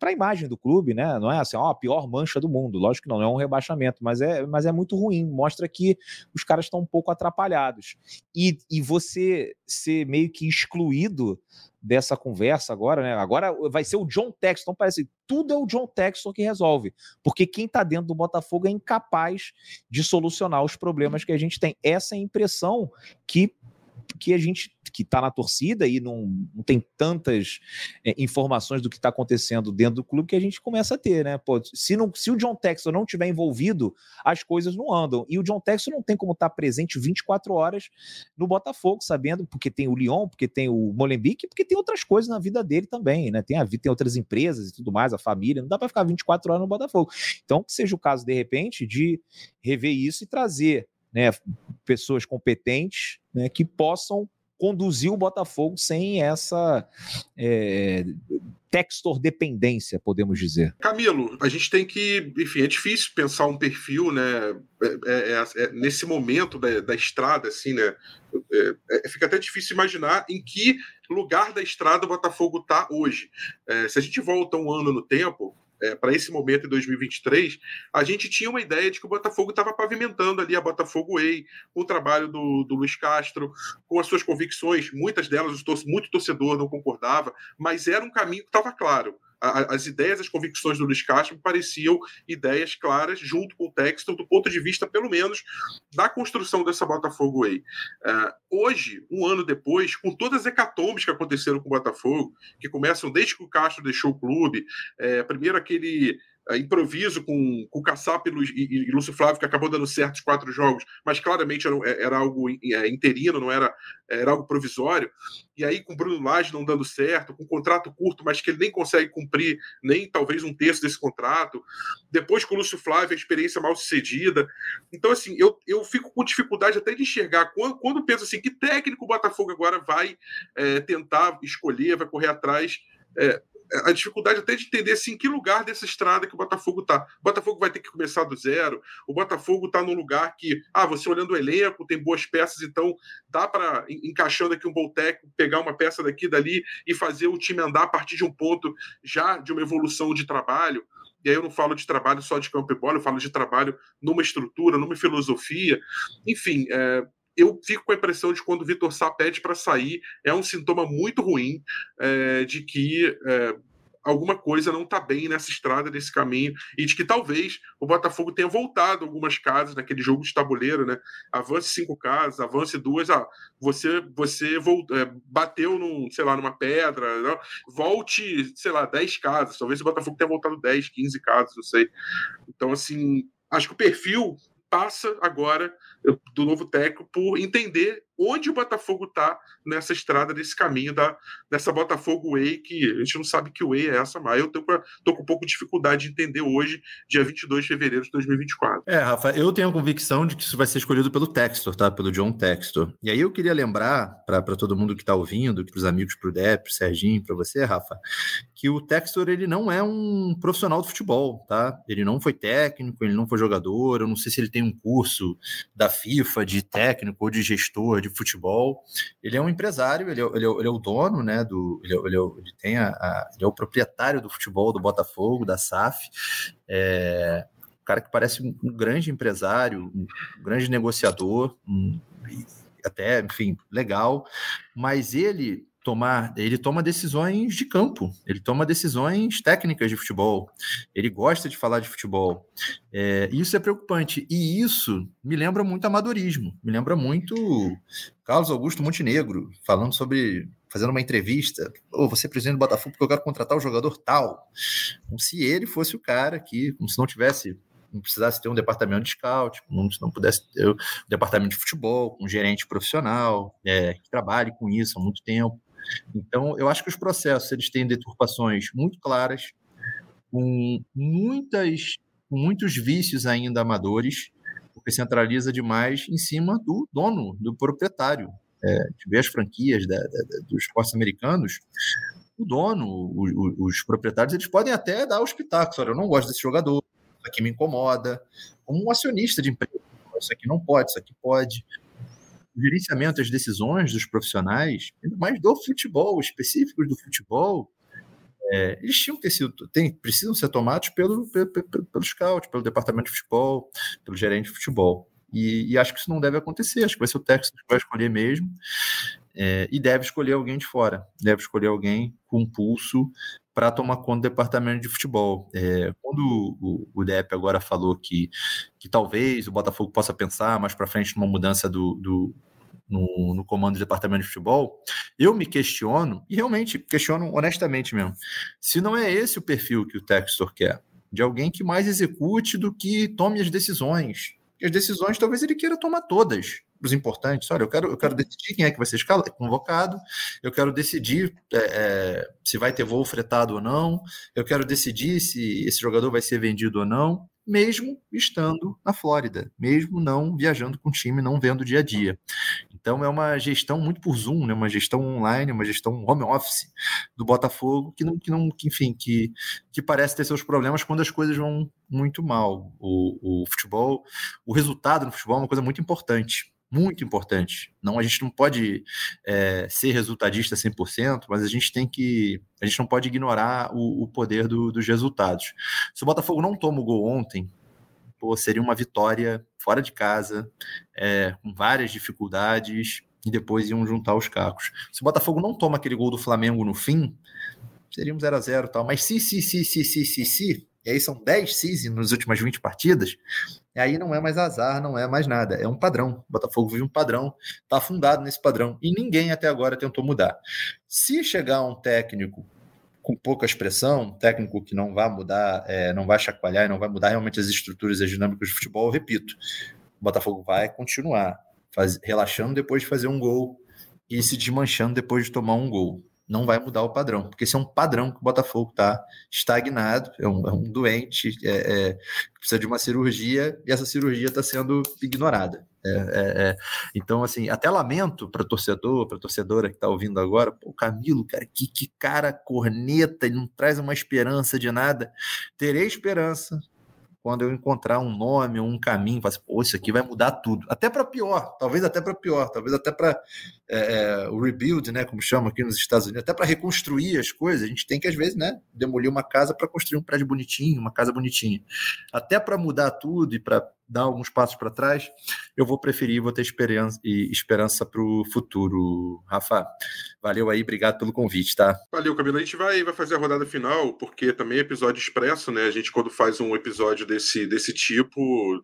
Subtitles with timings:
[0.03, 1.19] a imagem do clube, né?
[1.19, 2.79] Não é assim, ó, a pior mancha do mundo.
[2.79, 5.25] Lógico que não, não é um rebaixamento, mas é, mas é muito ruim.
[5.27, 5.99] Mostra que
[6.35, 7.97] os caras estão um pouco atrapalhados.
[8.35, 11.39] E, e você ser meio que excluído
[11.87, 13.15] dessa conversa agora, né?
[13.15, 17.47] Agora vai ser o John Texton, parece tudo é o John Texton que resolve, porque
[17.47, 19.53] quem está dentro do Botafogo é incapaz
[19.89, 21.77] de solucionar os problemas que a gente tem.
[21.83, 22.91] Essa é a impressão
[23.25, 23.55] que
[24.19, 27.61] que a gente que está na torcida e não, não tem tantas
[28.05, 31.25] é, informações do que está acontecendo dentro do clube que a gente começa a ter,
[31.25, 31.37] né?
[31.39, 33.95] Pô, se, não, se o John Texton não tiver envolvido,
[34.25, 35.27] as coisas não andam.
[35.29, 37.91] E o John Texton não tem como estar tá presente 24 horas
[38.37, 42.29] no Botafogo, sabendo, porque tem o Lyon, porque tem o Molenbeek, porque tem outras coisas
[42.29, 43.43] na vida dele também, né?
[43.43, 46.53] Tem, a, tem outras empresas e tudo mais, a família, não dá para ficar 24
[46.53, 47.11] horas no Botafogo.
[47.45, 49.21] Então, que seja o caso, de repente, de
[49.63, 51.31] rever isso e trazer né,
[51.83, 56.87] pessoas competentes né, que possam conduzir o Botafogo sem essa
[57.39, 58.05] é,
[58.71, 60.75] textor dependência, podemos dizer.
[60.79, 64.23] Camilo, a gente tem que, enfim, é difícil pensar um perfil, né,
[64.83, 67.95] é, é, é, é nesse momento da, da, estrada, assim, né,
[68.93, 70.77] é, fica até difícil imaginar em que
[71.09, 73.31] lugar da estrada o Botafogo está hoje.
[73.89, 77.59] se a gente volta um ano no tempo, é, para esse momento em 2023,
[77.93, 81.47] a gente tinha uma ideia de que o Botafogo estava pavimentando ali a Botafogo Way,
[81.75, 83.53] o trabalho do, do Luiz Castro,
[83.87, 88.49] com as suas convicções, muitas delas muito torcedor não concordava, mas era um caminho que
[88.49, 93.73] estava claro as ideias, as convicções do Luiz Castro pareciam ideias claras, junto com o
[93.73, 95.45] texto, do ponto de vista, pelo menos,
[95.95, 97.59] da construção dessa Botafogo Way.
[97.59, 102.69] Uh, hoje, um ano depois, com todas as hecatombes que aconteceram com o Botafogo, que
[102.69, 104.65] começam desde que o Castro deixou o clube,
[104.99, 106.19] é, primeiro aquele
[106.55, 110.53] improviso com, com o Caçap e, e, Lúcio Flávio, que acabou dando certo os quatro
[110.53, 113.75] jogos, mas claramente era, era algo é, interino, não era,
[114.09, 115.11] era algo provisório.
[115.57, 118.51] E aí, com o Bruno Lage não dando certo, com um contrato curto, mas que
[118.51, 121.65] ele nem consegue cumprir nem talvez um terço desse contrato.
[122.11, 124.47] Depois, com o Lúcio Flávio, a experiência mal sucedida.
[124.93, 128.51] Então, assim, eu, eu fico com dificuldade até de enxergar quando, quando penso assim, que
[128.51, 130.17] técnico o Botafogo agora vai
[130.55, 132.79] é, tentar escolher, vai correr atrás.
[133.19, 133.43] É,
[133.85, 137.07] a dificuldade até de entender assim, em que lugar dessa estrada que o Botafogo está.
[137.21, 138.81] O Botafogo vai ter que começar do zero.
[139.07, 142.95] O Botafogo está num lugar que, ah, você olhando o elenco, tem boas peças, então
[143.29, 144.93] dá para, encaixando aqui um bom
[145.37, 148.75] pegar uma peça daqui dali e fazer o time andar a partir de um ponto
[149.03, 150.85] já de uma evolução de trabalho.
[151.25, 153.31] E aí eu não falo de trabalho só de campo e bola, eu falo de
[153.31, 155.81] trabalho numa estrutura, numa filosofia.
[156.25, 157.05] Enfim, é,
[157.37, 160.43] eu fico com a impressão de quando o Vitor Sá pede para sair, é um
[160.43, 161.63] sintoma muito ruim
[162.01, 163.57] é, de que é,
[164.07, 168.33] alguma coisa não está bem nessa estrada, nesse caminho, e de que talvez o Botafogo
[168.33, 170.97] tenha voltado algumas casas naquele jogo de tabuleiro, né?
[171.33, 173.27] Avance cinco casas, avance duas, ah,
[173.61, 177.39] você você voltou, é, bateu num, sei lá, numa pedra, não?
[177.69, 181.89] volte, sei lá, dez casas, talvez o Botafogo tenha voltado 10, 15 casas, não sei.
[182.49, 184.37] Então, assim, acho que o perfil
[184.77, 185.75] passa agora
[186.35, 191.17] do novo técnico por entender onde o Botafogo está nessa estrada, nesse caminho da,
[191.51, 194.65] dessa Botafogo Way, que a gente não sabe que Way é essa, mas eu tô,
[195.05, 198.83] tô com um pouco de dificuldade de entender hoje, dia 22 de fevereiro de 2024.
[198.87, 201.91] É, Rafa, eu tenho a convicção de que isso vai ser escolhido pelo Textor, tá?
[201.91, 202.93] Pelo John Textor.
[203.03, 206.31] E aí eu queria lembrar para todo mundo que está ouvindo, para os amigos, para
[206.31, 207.99] o Dep, para Serginho, para você, Rafa,
[208.55, 211.79] que o Textor ele não é um profissional do futebol, tá?
[211.89, 214.73] Ele não foi técnico, ele não foi jogador, eu não sei se ele tem um
[214.73, 215.37] curso
[215.75, 218.83] da FIFA de técnico ou de gestor de futebol.
[219.23, 221.45] Ele é um empresário, ele é, ele é, ele é o dono, né?
[221.45, 224.73] Do, ele, é, ele, é, ele tem a, a, ele é o proprietário do futebol
[224.73, 226.09] do Botafogo, da SAF.
[226.69, 227.47] É,
[227.81, 230.07] um cara que parece um, um grande empresário, um
[230.43, 232.01] grande negociador, um,
[232.85, 234.27] até, enfim, legal,
[234.75, 240.51] mas ele tomar, ele toma decisões de campo, ele toma decisões técnicas de futebol,
[240.93, 242.45] ele gosta de falar de futebol.
[242.93, 244.27] É, isso é preocupante.
[244.29, 247.37] E isso me lembra muito amadorismo, me lembra muito
[248.25, 250.49] Carlos Augusto Montenegro falando sobre.
[250.69, 253.97] Fazendo uma entrevista, oh, você é presidente do Botafogo porque eu quero contratar o jogador
[253.97, 254.51] tal.
[255.07, 257.57] Como se ele fosse o cara que, como se não tivesse
[257.91, 260.77] não precisasse ter um departamento de scout, se não pudesse ter um
[261.09, 265.59] departamento de futebol, um gerente profissional é, que trabalhe com isso há muito tempo.
[266.15, 269.53] Então, eu acho que os processos eles têm deturpações muito claras,
[270.31, 271.97] com muitas,
[272.29, 274.31] com muitos vícios ainda amadores,
[274.75, 278.31] porque centraliza demais em cima do dono, do proprietário.
[278.65, 281.61] É, de ver as franquias da, da, dos esportes americanos,
[282.39, 285.79] o dono, os, os, proprietários, eles podem até dar os pitacos.
[285.79, 286.83] Olha, eu não gosto desse jogador,
[287.19, 288.21] isso aqui me incomoda.
[288.65, 289.79] Como um acionista de empresa,
[290.19, 291.65] isso aqui não pode, isso aqui pode
[292.57, 297.71] o gerenciamento, as decisões dos profissionais, mais do futebol, específicos do futebol,
[298.51, 302.49] é, eles tinham que ter sido, tem, precisam ser tomados pelo, pelo, pelo, pelo scout,
[302.49, 303.71] pelo departamento de futebol,
[304.05, 305.11] pelo gerente de futebol.
[305.33, 307.65] E, e, acho que isso não deve acontecer, acho que vai ser o técnico que
[307.69, 308.49] vai escolher mesmo,
[309.35, 313.11] é, e deve escolher alguém de fora, deve escolher alguém com pulso
[313.57, 315.49] para tomar conta do departamento de futebol.
[315.55, 316.21] É, quando
[316.61, 318.29] o, o agora falou que,
[318.79, 322.35] que talvez o Botafogo possa pensar mais para frente numa mudança do, do
[322.87, 324.79] no, no, comando do departamento de futebol,
[325.19, 328.13] eu me questiono, e realmente questiono honestamente mesmo,
[328.61, 332.59] se não é esse o perfil que o Textor quer, de alguém que mais execute
[332.59, 334.35] do que tome as decisões.
[334.61, 337.51] E as decisões talvez ele queira tomar todas os importantes.
[337.51, 339.99] Olha, eu quero, eu quero decidir quem é que vai ser escalado, convocado,
[340.43, 344.03] eu quero decidir é, é, se vai ter voo fretado ou não,
[344.35, 349.53] eu quero decidir se esse jogador vai ser vendido ou não, mesmo estando na Flórida,
[349.57, 352.19] mesmo não viajando com o time, não vendo dia a dia.
[352.75, 354.55] Então é uma gestão muito por Zoom, né?
[354.55, 356.73] uma gestão online, uma gestão home office
[357.17, 359.33] do Botafogo, que não, que não que, enfim, que,
[359.73, 362.73] que parece ter seus problemas quando as coisas vão muito mal.
[362.81, 364.03] O, o futebol,
[364.45, 367.73] o resultado no futebol é uma coisa muito importante muito importante.
[367.83, 368.83] Não, a gente não pode
[369.27, 372.43] é, ser resultadista 100%, mas a gente tem que.
[372.61, 375.55] A gente não pode ignorar o, o poder do, dos resultados.
[375.95, 377.51] Se o Botafogo não toma o gol ontem,
[378.19, 380.51] pô, seria uma vitória fora de casa,
[380.97, 384.71] é, com várias dificuldades, e depois iam juntar os cacos.
[384.93, 387.17] Se o Botafogo não toma aquele gol do Flamengo no fim,
[387.91, 388.85] seria um 0 a 0 tal.
[388.85, 392.39] Mas se, se, se, se, se, se, se, e aí são 10 CISI nas últimas
[392.39, 393.17] 20 partidas,
[393.77, 396.25] aí não é mais azar, não é mais nada, é um padrão.
[396.29, 400.39] O Botafogo vive um padrão, está fundado nesse padrão, e ninguém até agora tentou mudar.
[400.87, 402.47] Se chegar um técnico
[403.03, 406.79] com pouca expressão, um técnico que não vai mudar, é, não vai chacoalhar e não
[406.79, 409.35] vai mudar realmente as estruturas e as dinâmicas de futebol, eu repito,
[410.01, 411.37] o Botafogo vai continuar
[411.75, 413.61] faz, relaxando depois de fazer um gol
[414.09, 417.55] e se desmanchando depois de tomar um gol não vai mudar o padrão, porque esse
[417.55, 421.51] é um padrão que o Botafogo está estagnado, é um, é um doente, é,
[421.91, 421.99] é,
[422.39, 425.67] precisa de uma cirurgia e essa cirurgia está sendo ignorada.
[425.85, 426.57] É, é, é,
[426.97, 431.47] então, assim, até lamento para torcedor, para torcedora que está ouvindo agora, o Camilo, cara,
[431.47, 435.13] que, que cara corneta, ele não traz uma esperança de nada.
[435.57, 436.61] Terei esperança,
[437.27, 440.65] quando eu encontrar um nome ou um caminho, faço, pô, isso aqui vai mudar tudo.
[440.71, 443.21] Até para pior, talvez até para pior, talvez até para
[443.69, 447.33] é, é, o rebuild, né, como chama aqui nos Estados Unidos, até para reconstruir as
[447.33, 447.65] coisas.
[447.65, 450.81] A gente tem que, às vezes, né, demolir uma casa para construir um prédio bonitinho,
[450.81, 451.61] uma casa bonitinha.
[452.13, 455.09] Até para mudar tudo e para dar alguns passos para trás,
[455.57, 459.23] eu vou preferir, vou ter esperança e esperança para o futuro.
[459.27, 459.67] Rafa,
[460.23, 461.77] valeu aí, obrigado pelo convite, tá?
[461.91, 462.39] Valeu, Camila.
[462.39, 465.65] A gente vai, vai fazer a rodada final, porque também é episódio expresso, né?
[465.65, 468.21] A gente, quando faz um episódio desse, desse tipo,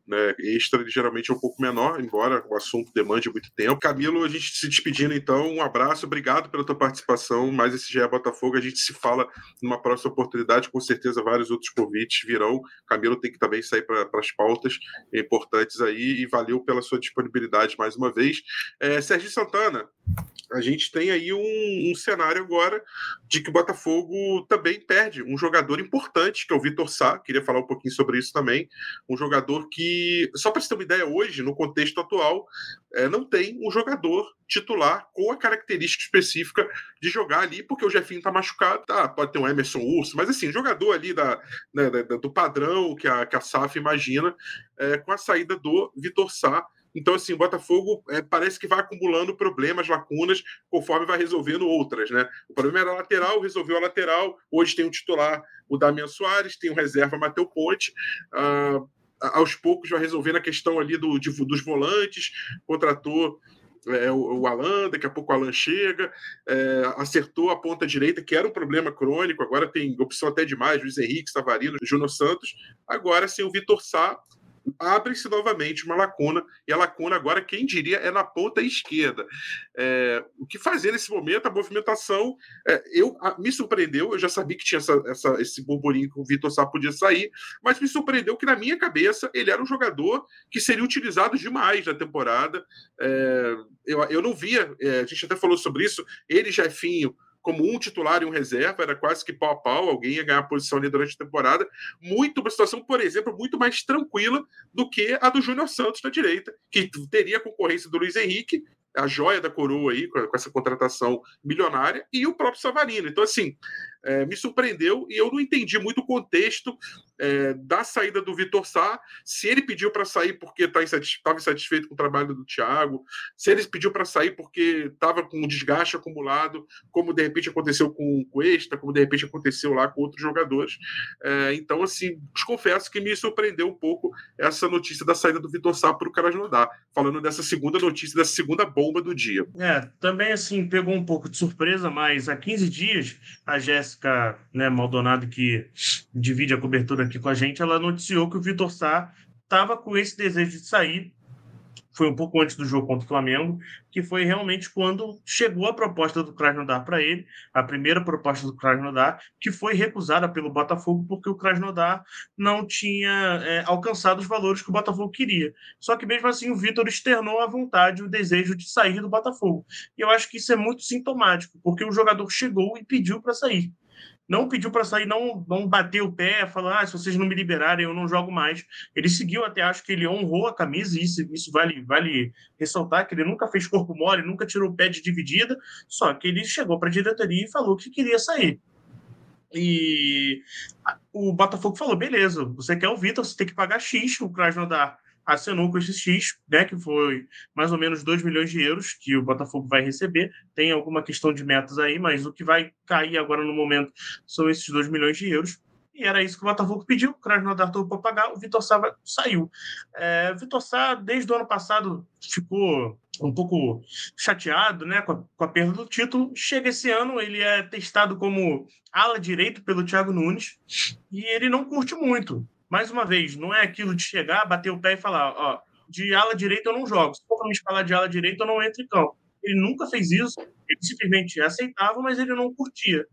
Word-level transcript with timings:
né, 0.06 0.34
extra, 0.40 0.80
ele 0.80 0.90
geralmente 0.90 1.30
é 1.30 1.34
um 1.34 1.40
pouco 1.40 1.62
menor, 1.62 2.00
embora 2.00 2.44
o 2.48 2.56
assunto 2.56 2.92
demande 2.94 3.30
muito 3.30 3.50
tempo. 3.54 3.80
Camilo, 3.80 4.24
a 4.24 4.28
gente 4.28 4.56
se 4.56 4.68
despedindo 4.68 5.14
então, 5.14 5.48
um 5.48 5.62
abraço, 5.62 6.06
obrigado 6.06 6.50
pela 6.50 6.64
tua 6.64 6.76
participação. 6.76 7.50
Mais 7.52 7.74
esse 7.74 7.92
GE 7.92 8.06
Botafogo, 8.08 8.56
a 8.56 8.60
gente 8.60 8.78
se 8.78 8.92
fala 8.92 9.26
numa 9.62 9.80
próxima 9.80 10.12
oportunidade, 10.12 10.70
com 10.70 10.80
certeza 10.80 11.22
vários 11.22 11.50
outros 11.50 11.70
convites 11.70 12.26
virão. 12.26 12.60
Camilo 12.86 13.16
tem 13.16 13.32
que 13.32 13.38
também 13.38 13.62
sair 13.62 13.82
para 13.82 14.08
as 14.14 14.32
pautas 14.32 14.78
importantes 15.20 15.80
aí 15.80 16.22
e 16.22 16.26
valeu 16.26 16.60
pela 16.60 16.82
sua 16.82 16.98
disponibilidade 16.98 17.76
mais 17.78 17.96
uma 17.96 18.12
vez. 18.12 18.42
É, 18.80 19.00
Sérgio 19.00 19.30
Santana, 19.30 19.88
a 20.52 20.60
gente 20.60 20.92
tem 20.92 21.10
aí 21.10 21.32
um, 21.32 21.90
um, 21.90 21.94
cenário 21.94 22.42
agora 22.42 22.82
de 23.26 23.42
que 23.42 23.48
o 23.48 23.52
Botafogo 23.52 24.42
também 24.48 24.80
perde 24.80 25.22
um 25.22 25.36
jogador 25.36 25.80
importante, 25.80 26.46
que 26.46 26.52
é 26.52 26.56
o 26.56 26.60
Vitor 26.60 26.88
Sá. 26.88 27.18
Queria 27.18 27.42
falar 27.42 27.60
um 27.60 27.66
pouquinho 27.66 27.94
sobre 27.94 28.18
isso 28.18 28.32
também. 28.32 28.68
Um 29.08 29.16
jogador 29.16 29.68
que, 29.70 30.30
só 30.36 30.50
para 30.50 30.60
você 30.60 30.68
ter 30.68 30.74
uma 30.74 30.82
ideia, 30.82 31.06
hoje, 31.06 31.42
no 31.42 31.54
contexto 31.54 32.00
atual, 32.00 32.46
é, 32.94 33.08
não 33.08 33.24
tem 33.24 33.58
um 33.66 33.70
jogador 33.70 34.30
titular 34.46 35.06
com 35.14 35.32
a 35.32 35.36
característica 35.36 36.04
específica 36.04 36.68
de 37.00 37.08
jogar 37.08 37.40
ali, 37.40 37.62
porque 37.62 37.86
o 37.86 37.90
Jefinho 37.90 38.18
está 38.18 38.30
machucado. 38.30 38.84
Tá, 38.84 39.08
pode 39.08 39.32
ter 39.32 39.38
um 39.38 39.48
Emerson 39.48 39.80
Urso, 39.80 40.16
mas 40.16 40.28
assim, 40.28 40.52
jogador 40.52 40.92
ali 40.92 41.14
da, 41.14 41.40
né, 41.72 41.88
da 41.90 42.02
do 42.16 42.30
padrão 42.30 42.94
que 42.94 43.08
a, 43.08 43.24
que 43.24 43.36
a 43.36 43.40
SAF 43.40 43.78
imagina, 43.78 44.34
é, 44.78 44.98
com 44.98 45.12
a 45.12 45.16
saída 45.16 45.56
do 45.56 45.92
Vitor 45.96 46.30
Sá 46.30 46.66
então, 46.94 47.14
assim, 47.14 47.32
o 47.32 47.38
Botafogo 47.38 48.02
é, 48.10 48.20
parece 48.20 48.58
que 48.58 48.66
vai 48.66 48.80
acumulando 48.80 49.36
problemas, 49.36 49.88
lacunas, 49.88 50.42
conforme 50.68 51.06
vai 51.06 51.18
resolvendo 51.18 51.66
outras, 51.66 52.10
né? 52.10 52.28
O 52.48 52.54
problema 52.54 52.80
era 52.80 52.90
a 52.90 52.94
lateral, 52.96 53.40
resolveu 53.40 53.76
a 53.76 53.80
lateral. 53.80 54.36
Hoje 54.50 54.76
tem 54.76 54.84
um 54.84 54.90
titular, 54.90 55.42
o 55.68 55.78
Damian 55.78 56.06
Soares, 56.06 56.58
tem 56.58 56.70
o 56.70 56.74
reserva, 56.74 57.18
Matheus 57.18 57.48
Ponte. 57.54 57.92
Ah, 58.32 58.80
aos 59.34 59.54
poucos 59.54 59.88
vai 59.88 60.00
resolvendo 60.00 60.36
a 60.36 60.40
questão 60.40 60.80
ali 60.80 60.96
do, 60.96 61.18
de, 61.18 61.30
dos 61.46 61.64
volantes, 61.64 62.32
contratou 62.66 63.38
é, 63.88 64.10
o, 64.10 64.40
o 64.40 64.46
Alan, 64.46 64.90
daqui 64.90 65.06
a 65.06 65.10
pouco 65.10 65.32
o 65.32 65.36
Alan 65.36 65.52
chega, 65.52 66.12
é, 66.48 66.82
acertou 66.96 67.50
a 67.50 67.60
ponta 67.60 67.86
direita, 67.86 68.22
que 68.22 68.34
era 68.34 68.46
um 68.46 68.52
problema 68.52 68.92
crônico, 68.92 69.42
agora 69.42 69.70
tem 69.70 69.96
opção 70.00 70.28
até 70.28 70.44
demais, 70.44 70.80
Luiz 70.80 70.98
Henrique, 70.98 71.30
Savarino, 71.30 71.76
Júnior 71.82 72.10
Santos, 72.10 72.54
agora 72.86 73.28
sem 73.28 73.44
o 73.44 73.50
Vitor 73.50 73.80
Sá, 73.82 74.18
abre-se 74.78 75.28
novamente 75.28 75.84
uma 75.84 75.96
lacuna, 75.96 76.44
e 76.66 76.72
a 76.72 76.76
lacuna 76.76 77.16
agora, 77.16 77.42
quem 77.42 77.66
diria, 77.66 77.98
é 77.98 78.10
na 78.10 78.24
ponta 78.24 78.60
esquerda. 78.60 79.26
É, 79.76 80.24
o 80.38 80.46
que 80.46 80.58
fazer 80.58 80.92
nesse 80.92 81.10
momento? 81.10 81.46
A 81.46 81.50
movimentação 81.50 82.36
é, 82.68 82.82
eu, 82.92 83.16
a, 83.20 83.38
me 83.38 83.50
surpreendeu, 83.50 84.12
eu 84.12 84.18
já 84.18 84.28
sabia 84.28 84.56
que 84.56 84.64
tinha 84.64 84.78
essa, 84.78 85.02
essa, 85.06 85.40
esse 85.40 85.64
burburinho 85.64 86.10
que 86.10 86.20
o 86.20 86.24
Vitor 86.24 86.50
Sá 86.50 86.66
podia 86.66 86.92
sair, 86.92 87.30
mas 87.62 87.80
me 87.80 87.88
surpreendeu 87.88 88.36
que, 88.36 88.46
na 88.46 88.56
minha 88.56 88.78
cabeça, 88.78 89.30
ele 89.34 89.50
era 89.50 89.62
um 89.62 89.66
jogador 89.66 90.24
que 90.50 90.60
seria 90.60 90.84
utilizado 90.84 91.36
demais 91.36 91.86
na 91.86 91.94
temporada. 91.94 92.64
É, 93.00 93.56
eu, 93.86 94.02
eu 94.04 94.22
não 94.22 94.34
via, 94.34 94.74
é, 94.80 95.00
a 95.00 95.06
gente 95.06 95.24
até 95.24 95.36
falou 95.36 95.56
sobre 95.56 95.84
isso, 95.84 96.04
ele, 96.28 96.50
Jefinho, 96.50 97.14
como 97.42 97.64
um 97.64 97.78
titular 97.78 98.22
e 98.22 98.24
um 98.24 98.30
reserva, 98.30 98.82
era 98.82 98.94
quase 98.94 99.24
que 99.24 99.32
pau 99.32 99.50
a 99.50 99.56
pau, 99.56 99.88
alguém 99.88 100.12
ia 100.12 100.24
ganhar 100.24 100.38
a 100.38 100.44
posição 100.44 100.78
ali 100.78 100.88
durante 100.88 101.14
a 101.14 101.24
temporada. 101.24 101.68
Muito, 102.00 102.40
uma 102.40 102.50
situação, 102.50 102.82
por 102.82 103.00
exemplo, 103.00 103.36
muito 103.36 103.58
mais 103.58 103.82
tranquila 103.82 104.44
do 104.72 104.88
que 104.88 105.18
a 105.20 105.28
do 105.28 105.42
Júnior 105.42 105.68
Santos 105.68 106.00
na 106.02 106.10
direita, 106.10 106.54
que 106.70 106.88
teria 107.10 107.38
a 107.38 107.40
concorrência 107.40 107.90
do 107.90 107.98
Luiz 107.98 108.16
Henrique, 108.16 108.62
a 108.96 109.06
joia 109.06 109.40
da 109.40 109.50
coroa 109.50 109.92
aí, 109.92 110.06
com 110.08 110.30
essa 110.34 110.50
contratação 110.50 111.22
milionária, 111.42 112.06
e 112.12 112.26
o 112.26 112.34
próprio 112.34 112.60
Savarino. 112.60 113.08
Então, 113.08 113.24
assim, 113.24 113.56
é, 114.04 114.26
me 114.26 114.36
surpreendeu 114.36 115.06
e 115.08 115.20
eu 115.20 115.30
não 115.30 115.40
entendi 115.40 115.78
muito 115.78 116.00
o 116.00 116.06
contexto 116.06 116.76
é, 117.18 117.54
da 117.54 117.84
saída 117.84 118.20
do 118.20 118.34
Vitor 118.34 118.66
Sá, 118.66 119.00
se 119.24 119.46
ele 119.46 119.62
pediu 119.62 119.92
para 119.92 120.04
sair 120.04 120.32
porque 120.34 120.64
estava 120.64 120.84
tá 121.24 121.34
insatisfeito, 121.36 121.86
com 121.86 121.94
o 121.94 121.96
trabalho 121.96 122.34
do 122.34 122.44
Thiago, 122.44 123.04
se 123.36 123.50
ele 123.50 123.64
pediu 123.64 123.92
para 123.92 124.04
sair 124.04 124.32
porque 124.32 124.90
estava 124.92 125.22
com 125.22 125.38
um 125.38 125.46
desgaste 125.46 125.94
acumulado, 125.94 126.66
como 126.90 127.12
de 127.12 127.22
repente 127.22 127.48
aconteceu 127.48 127.90
com 127.90 128.20
o 128.20 128.26
Cuesta, 128.26 128.76
como 128.76 128.92
de 128.92 129.00
repente 129.00 129.24
aconteceu 129.24 129.72
lá 129.72 129.86
com 129.86 130.00
outros 130.00 130.20
jogadores. 130.20 130.78
É, 131.22 131.54
então, 131.54 131.82
assim, 131.82 132.20
confesso 132.44 132.90
que 132.90 133.00
me 133.00 133.14
surpreendeu 133.14 133.68
um 133.68 133.74
pouco 133.74 134.10
essa 134.36 134.68
notícia 134.68 135.06
da 135.06 135.14
saída 135.14 135.38
do 135.38 135.50
Vitor 135.50 135.74
Sá 135.74 135.94
para 135.94 136.08
o 136.08 136.12
Krasnodar, 136.12 136.68
falando 136.92 137.20
dessa 137.20 137.42
segunda 137.42 137.78
notícia, 137.78 138.16
dessa 138.16 138.34
segunda 138.34 138.64
bomba 138.64 139.00
do 139.00 139.14
dia. 139.14 139.46
É, 139.58 139.88
também 140.00 140.32
assim, 140.32 140.68
pegou 140.68 140.94
um 140.94 141.04
pouco 141.04 141.28
de 141.28 141.36
surpresa, 141.36 141.88
mas 141.88 142.28
há 142.28 142.36
15 142.36 142.68
dias 142.68 143.16
a 143.46 143.58
Jéssica 143.60 143.91
né, 144.52 144.68
Maldonado, 144.68 145.26
que 145.28 145.68
divide 146.14 146.54
a 146.54 146.60
cobertura 146.60 147.04
aqui 147.04 147.18
com 147.18 147.28
a 147.28 147.34
gente, 147.34 147.62
ela 147.62 147.78
noticiou 147.78 148.28
que 148.28 148.36
o 148.36 148.42
Vitor 148.42 148.70
Sá 148.70 149.12
estava 149.42 149.76
com 149.76 149.96
esse 149.96 150.16
desejo 150.16 150.52
de 150.52 150.66
sair. 150.66 151.12
Foi 151.94 152.08
um 152.08 152.16
pouco 152.16 152.40
antes 152.40 152.56
do 152.56 152.64
jogo 152.64 152.86
contra 152.86 153.04
o 153.04 153.08
Flamengo, 153.08 153.58
que 153.90 154.02
foi 154.02 154.24
realmente 154.24 154.70
quando 154.70 155.20
chegou 155.26 155.66
a 155.66 155.74
proposta 155.74 156.22
do 156.22 156.32
Krasnodar 156.32 156.86
para 156.86 157.02
ele, 157.02 157.26
a 157.52 157.62
primeira 157.62 158.02
proposta 158.02 158.46
do 158.46 158.56
Krasnodar, 158.56 159.20
que 159.38 159.52
foi 159.52 159.74
recusada 159.74 160.26
pelo 160.26 160.50
Botafogo 160.50 161.04
porque 161.06 161.28
o 161.28 161.34
Krasnodar 161.34 162.02
não 162.36 162.66
tinha 162.66 163.42
é, 163.44 163.62
alcançado 163.66 164.20
os 164.20 164.26
valores 164.26 164.62
que 164.62 164.70
o 164.70 164.72
Botafogo 164.72 165.10
queria. 165.10 165.52
Só 165.78 165.94
que 165.94 166.06
mesmo 166.06 166.28
assim 166.28 166.50
o 166.50 166.56
Vitor 166.56 166.88
externou 166.88 167.40
a 167.40 167.46
vontade, 167.46 168.02
o 168.02 168.08
desejo 168.08 168.56
de 168.56 168.66
sair 168.70 169.00
do 169.02 169.10
Botafogo. 169.10 169.66
E 169.96 170.00
eu 170.00 170.08
acho 170.08 170.30
que 170.30 170.38
isso 170.38 170.50
é 170.50 170.56
muito 170.56 170.82
sintomático, 170.82 171.58
porque 171.62 171.84
o 171.84 171.92
jogador 171.92 172.28
chegou 172.30 172.78
e 172.78 172.84
pediu 172.84 173.20
para 173.20 173.34
sair 173.34 173.70
não 174.32 174.48
pediu 174.48 174.70
para 174.70 174.82
sair, 174.82 175.04
não, 175.04 175.44
não 175.46 175.68
bateu 175.68 176.06
o 176.06 176.12
pé, 176.12 176.46
falou: 176.46 176.70
ah, 176.70 176.86
se 176.86 176.94
vocês 176.94 177.14
não 177.16 177.26
me 177.26 177.34
liberarem, 177.34 177.84
eu 177.84 177.92
não 177.92 178.08
jogo 178.08 178.32
mais. 178.32 178.64
Ele 178.96 179.06
seguiu 179.06 179.44
até, 179.44 179.60
acho 179.60 179.84
que 179.84 179.92
ele 179.92 180.08
honrou 180.08 180.46
a 180.46 180.54
camisa, 180.54 180.98
e 180.98 181.04
isso, 181.04 181.22
isso 181.34 181.52
vale, 181.52 181.82
vale 181.82 182.32
ressaltar, 182.58 183.06
que 183.06 183.14
ele 183.14 183.24
nunca 183.24 183.46
fez 183.46 183.66
corpo 183.66 183.94
mole, 183.94 184.22
nunca 184.22 184.46
tirou 184.46 184.70
o 184.70 184.74
pé 184.74 184.88
de 184.88 185.02
dividida, 185.02 185.54
só 185.86 186.14
que 186.14 186.28
ele 186.28 186.44
chegou 186.44 186.78
para 186.80 186.88
a 186.88 186.92
diretoria 186.92 187.44
e 187.44 187.50
falou 187.50 187.76
que 187.76 187.90
queria 187.90 188.18
sair. 188.18 188.58
E 189.52 190.40
o 191.12 191.30
Botafogo 191.34 191.76
falou: 191.76 191.94
beleza, 191.94 192.42
você 192.46 192.74
quer 192.74 192.88
o 192.88 192.96
Vitor, 192.96 193.22
você 193.26 193.36
tem 193.36 193.46
que 193.46 193.54
pagar 193.54 193.80
X, 193.80 194.18
o 194.22 194.30
Krasnodar 194.30 194.98
assinou 195.24 195.70
com 195.70 195.78
esse 195.78 195.92
X, 195.92 196.38
né, 196.48 196.64
que 196.64 196.76
foi 196.76 197.26
mais 197.54 197.72
ou 197.72 197.78
menos 197.78 198.02
2 198.02 198.22
milhões 198.22 198.50
de 198.50 198.60
euros 198.60 198.92
que 198.94 199.16
o 199.16 199.22
Botafogo 199.22 199.68
vai 199.68 199.82
receber. 199.82 200.32
Tem 200.54 200.72
alguma 200.72 201.02
questão 201.02 201.32
de 201.32 201.44
metas 201.44 201.78
aí, 201.78 201.98
mas 201.98 202.26
o 202.26 202.32
que 202.32 202.44
vai 202.44 202.72
cair 202.86 203.18
agora 203.18 203.44
no 203.44 203.52
momento 203.52 203.92
são 204.26 204.48
esses 204.50 204.68
2 204.68 204.88
milhões 204.88 205.16
de 205.16 205.28
euros. 205.28 205.60
E 205.94 206.04
era 206.04 206.22
isso 206.22 206.38
que 206.38 206.44
o 206.44 206.48
Botafogo 206.48 206.84
pediu, 206.86 207.10
o 207.10 207.14
Krasnodar 207.14 207.70
topou 207.70 208.00
para 208.00 208.14
pagar, 208.14 208.32
o 208.32 208.38
Vitor 208.38 208.62
Sá 208.62 208.80
saiu. 209.04 209.50
É, 209.94 210.34
Vitor 210.34 210.60
Sá, 210.60 210.94
desde 210.94 211.30
o 211.30 211.36
ano 211.36 211.46
passado, 211.46 212.06
ficou 212.20 212.98
um 213.20 213.32
pouco 213.32 213.82
chateado 214.16 214.86
né, 214.86 215.02
com 215.02 215.12
a, 215.12 215.24
com 215.36 215.44
a, 215.44 215.48
perda 215.48 215.72
do 215.72 215.86
título. 215.86 216.32
Chega 216.34 216.70
esse 216.70 216.90
ano, 216.90 217.20
ele 217.20 217.42
é 217.42 217.62
testado 217.62 218.16
como 218.16 218.66
ala 218.90 219.20
direito 219.20 219.62
pelo 219.62 219.84
Thiago 219.84 220.12
Nunes 220.12 220.58
e 221.10 221.24
ele 221.24 221.50
não 221.50 221.66
curte 221.66 221.94
muito 221.94 222.46
mais 222.72 222.90
uma 222.90 223.04
vez, 223.04 223.36
não 223.36 223.54
é 223.54 223.60
aquilo 223.60 223.94
de 223.94 224.02
chegar, 224.02 224.46
bater 224.46 224.70
o 224.70 224.80
pé 224.80 224.94
e 224.94 224.96
falar, 224.96 225.34
ó, 225.36 225.60
de 225.90 226.14
ala 226.14 226.34
direita 226.34 226.70
eu 226.70 226.72
não 226.72 226.86
jogo. 226.86 227.14
Se 227.14 227.22
for 227.28 227.46
me 227.46 227.54
falar 227.58 227.82
de 227.82 227.92
ala 227.92 228.08
direita, 228.08 228.44
eu 228.44 228.46
não 228.46 228.62
entro 228.62 228.82
em 228.82 228.88
campo. 228.88 229.14
Ele 229.44 229.60
nunca 229.60 229.86
fez 229.88 230.10
isso, 230.10 230.40
ele 230.40 230.78
simplesmente 230.80 231.38
aceitava, 231.42 232.00
mas 232.00 232.18
ele 232.18 232.34
não 232.34 232.50
curtia. 232.54 233.04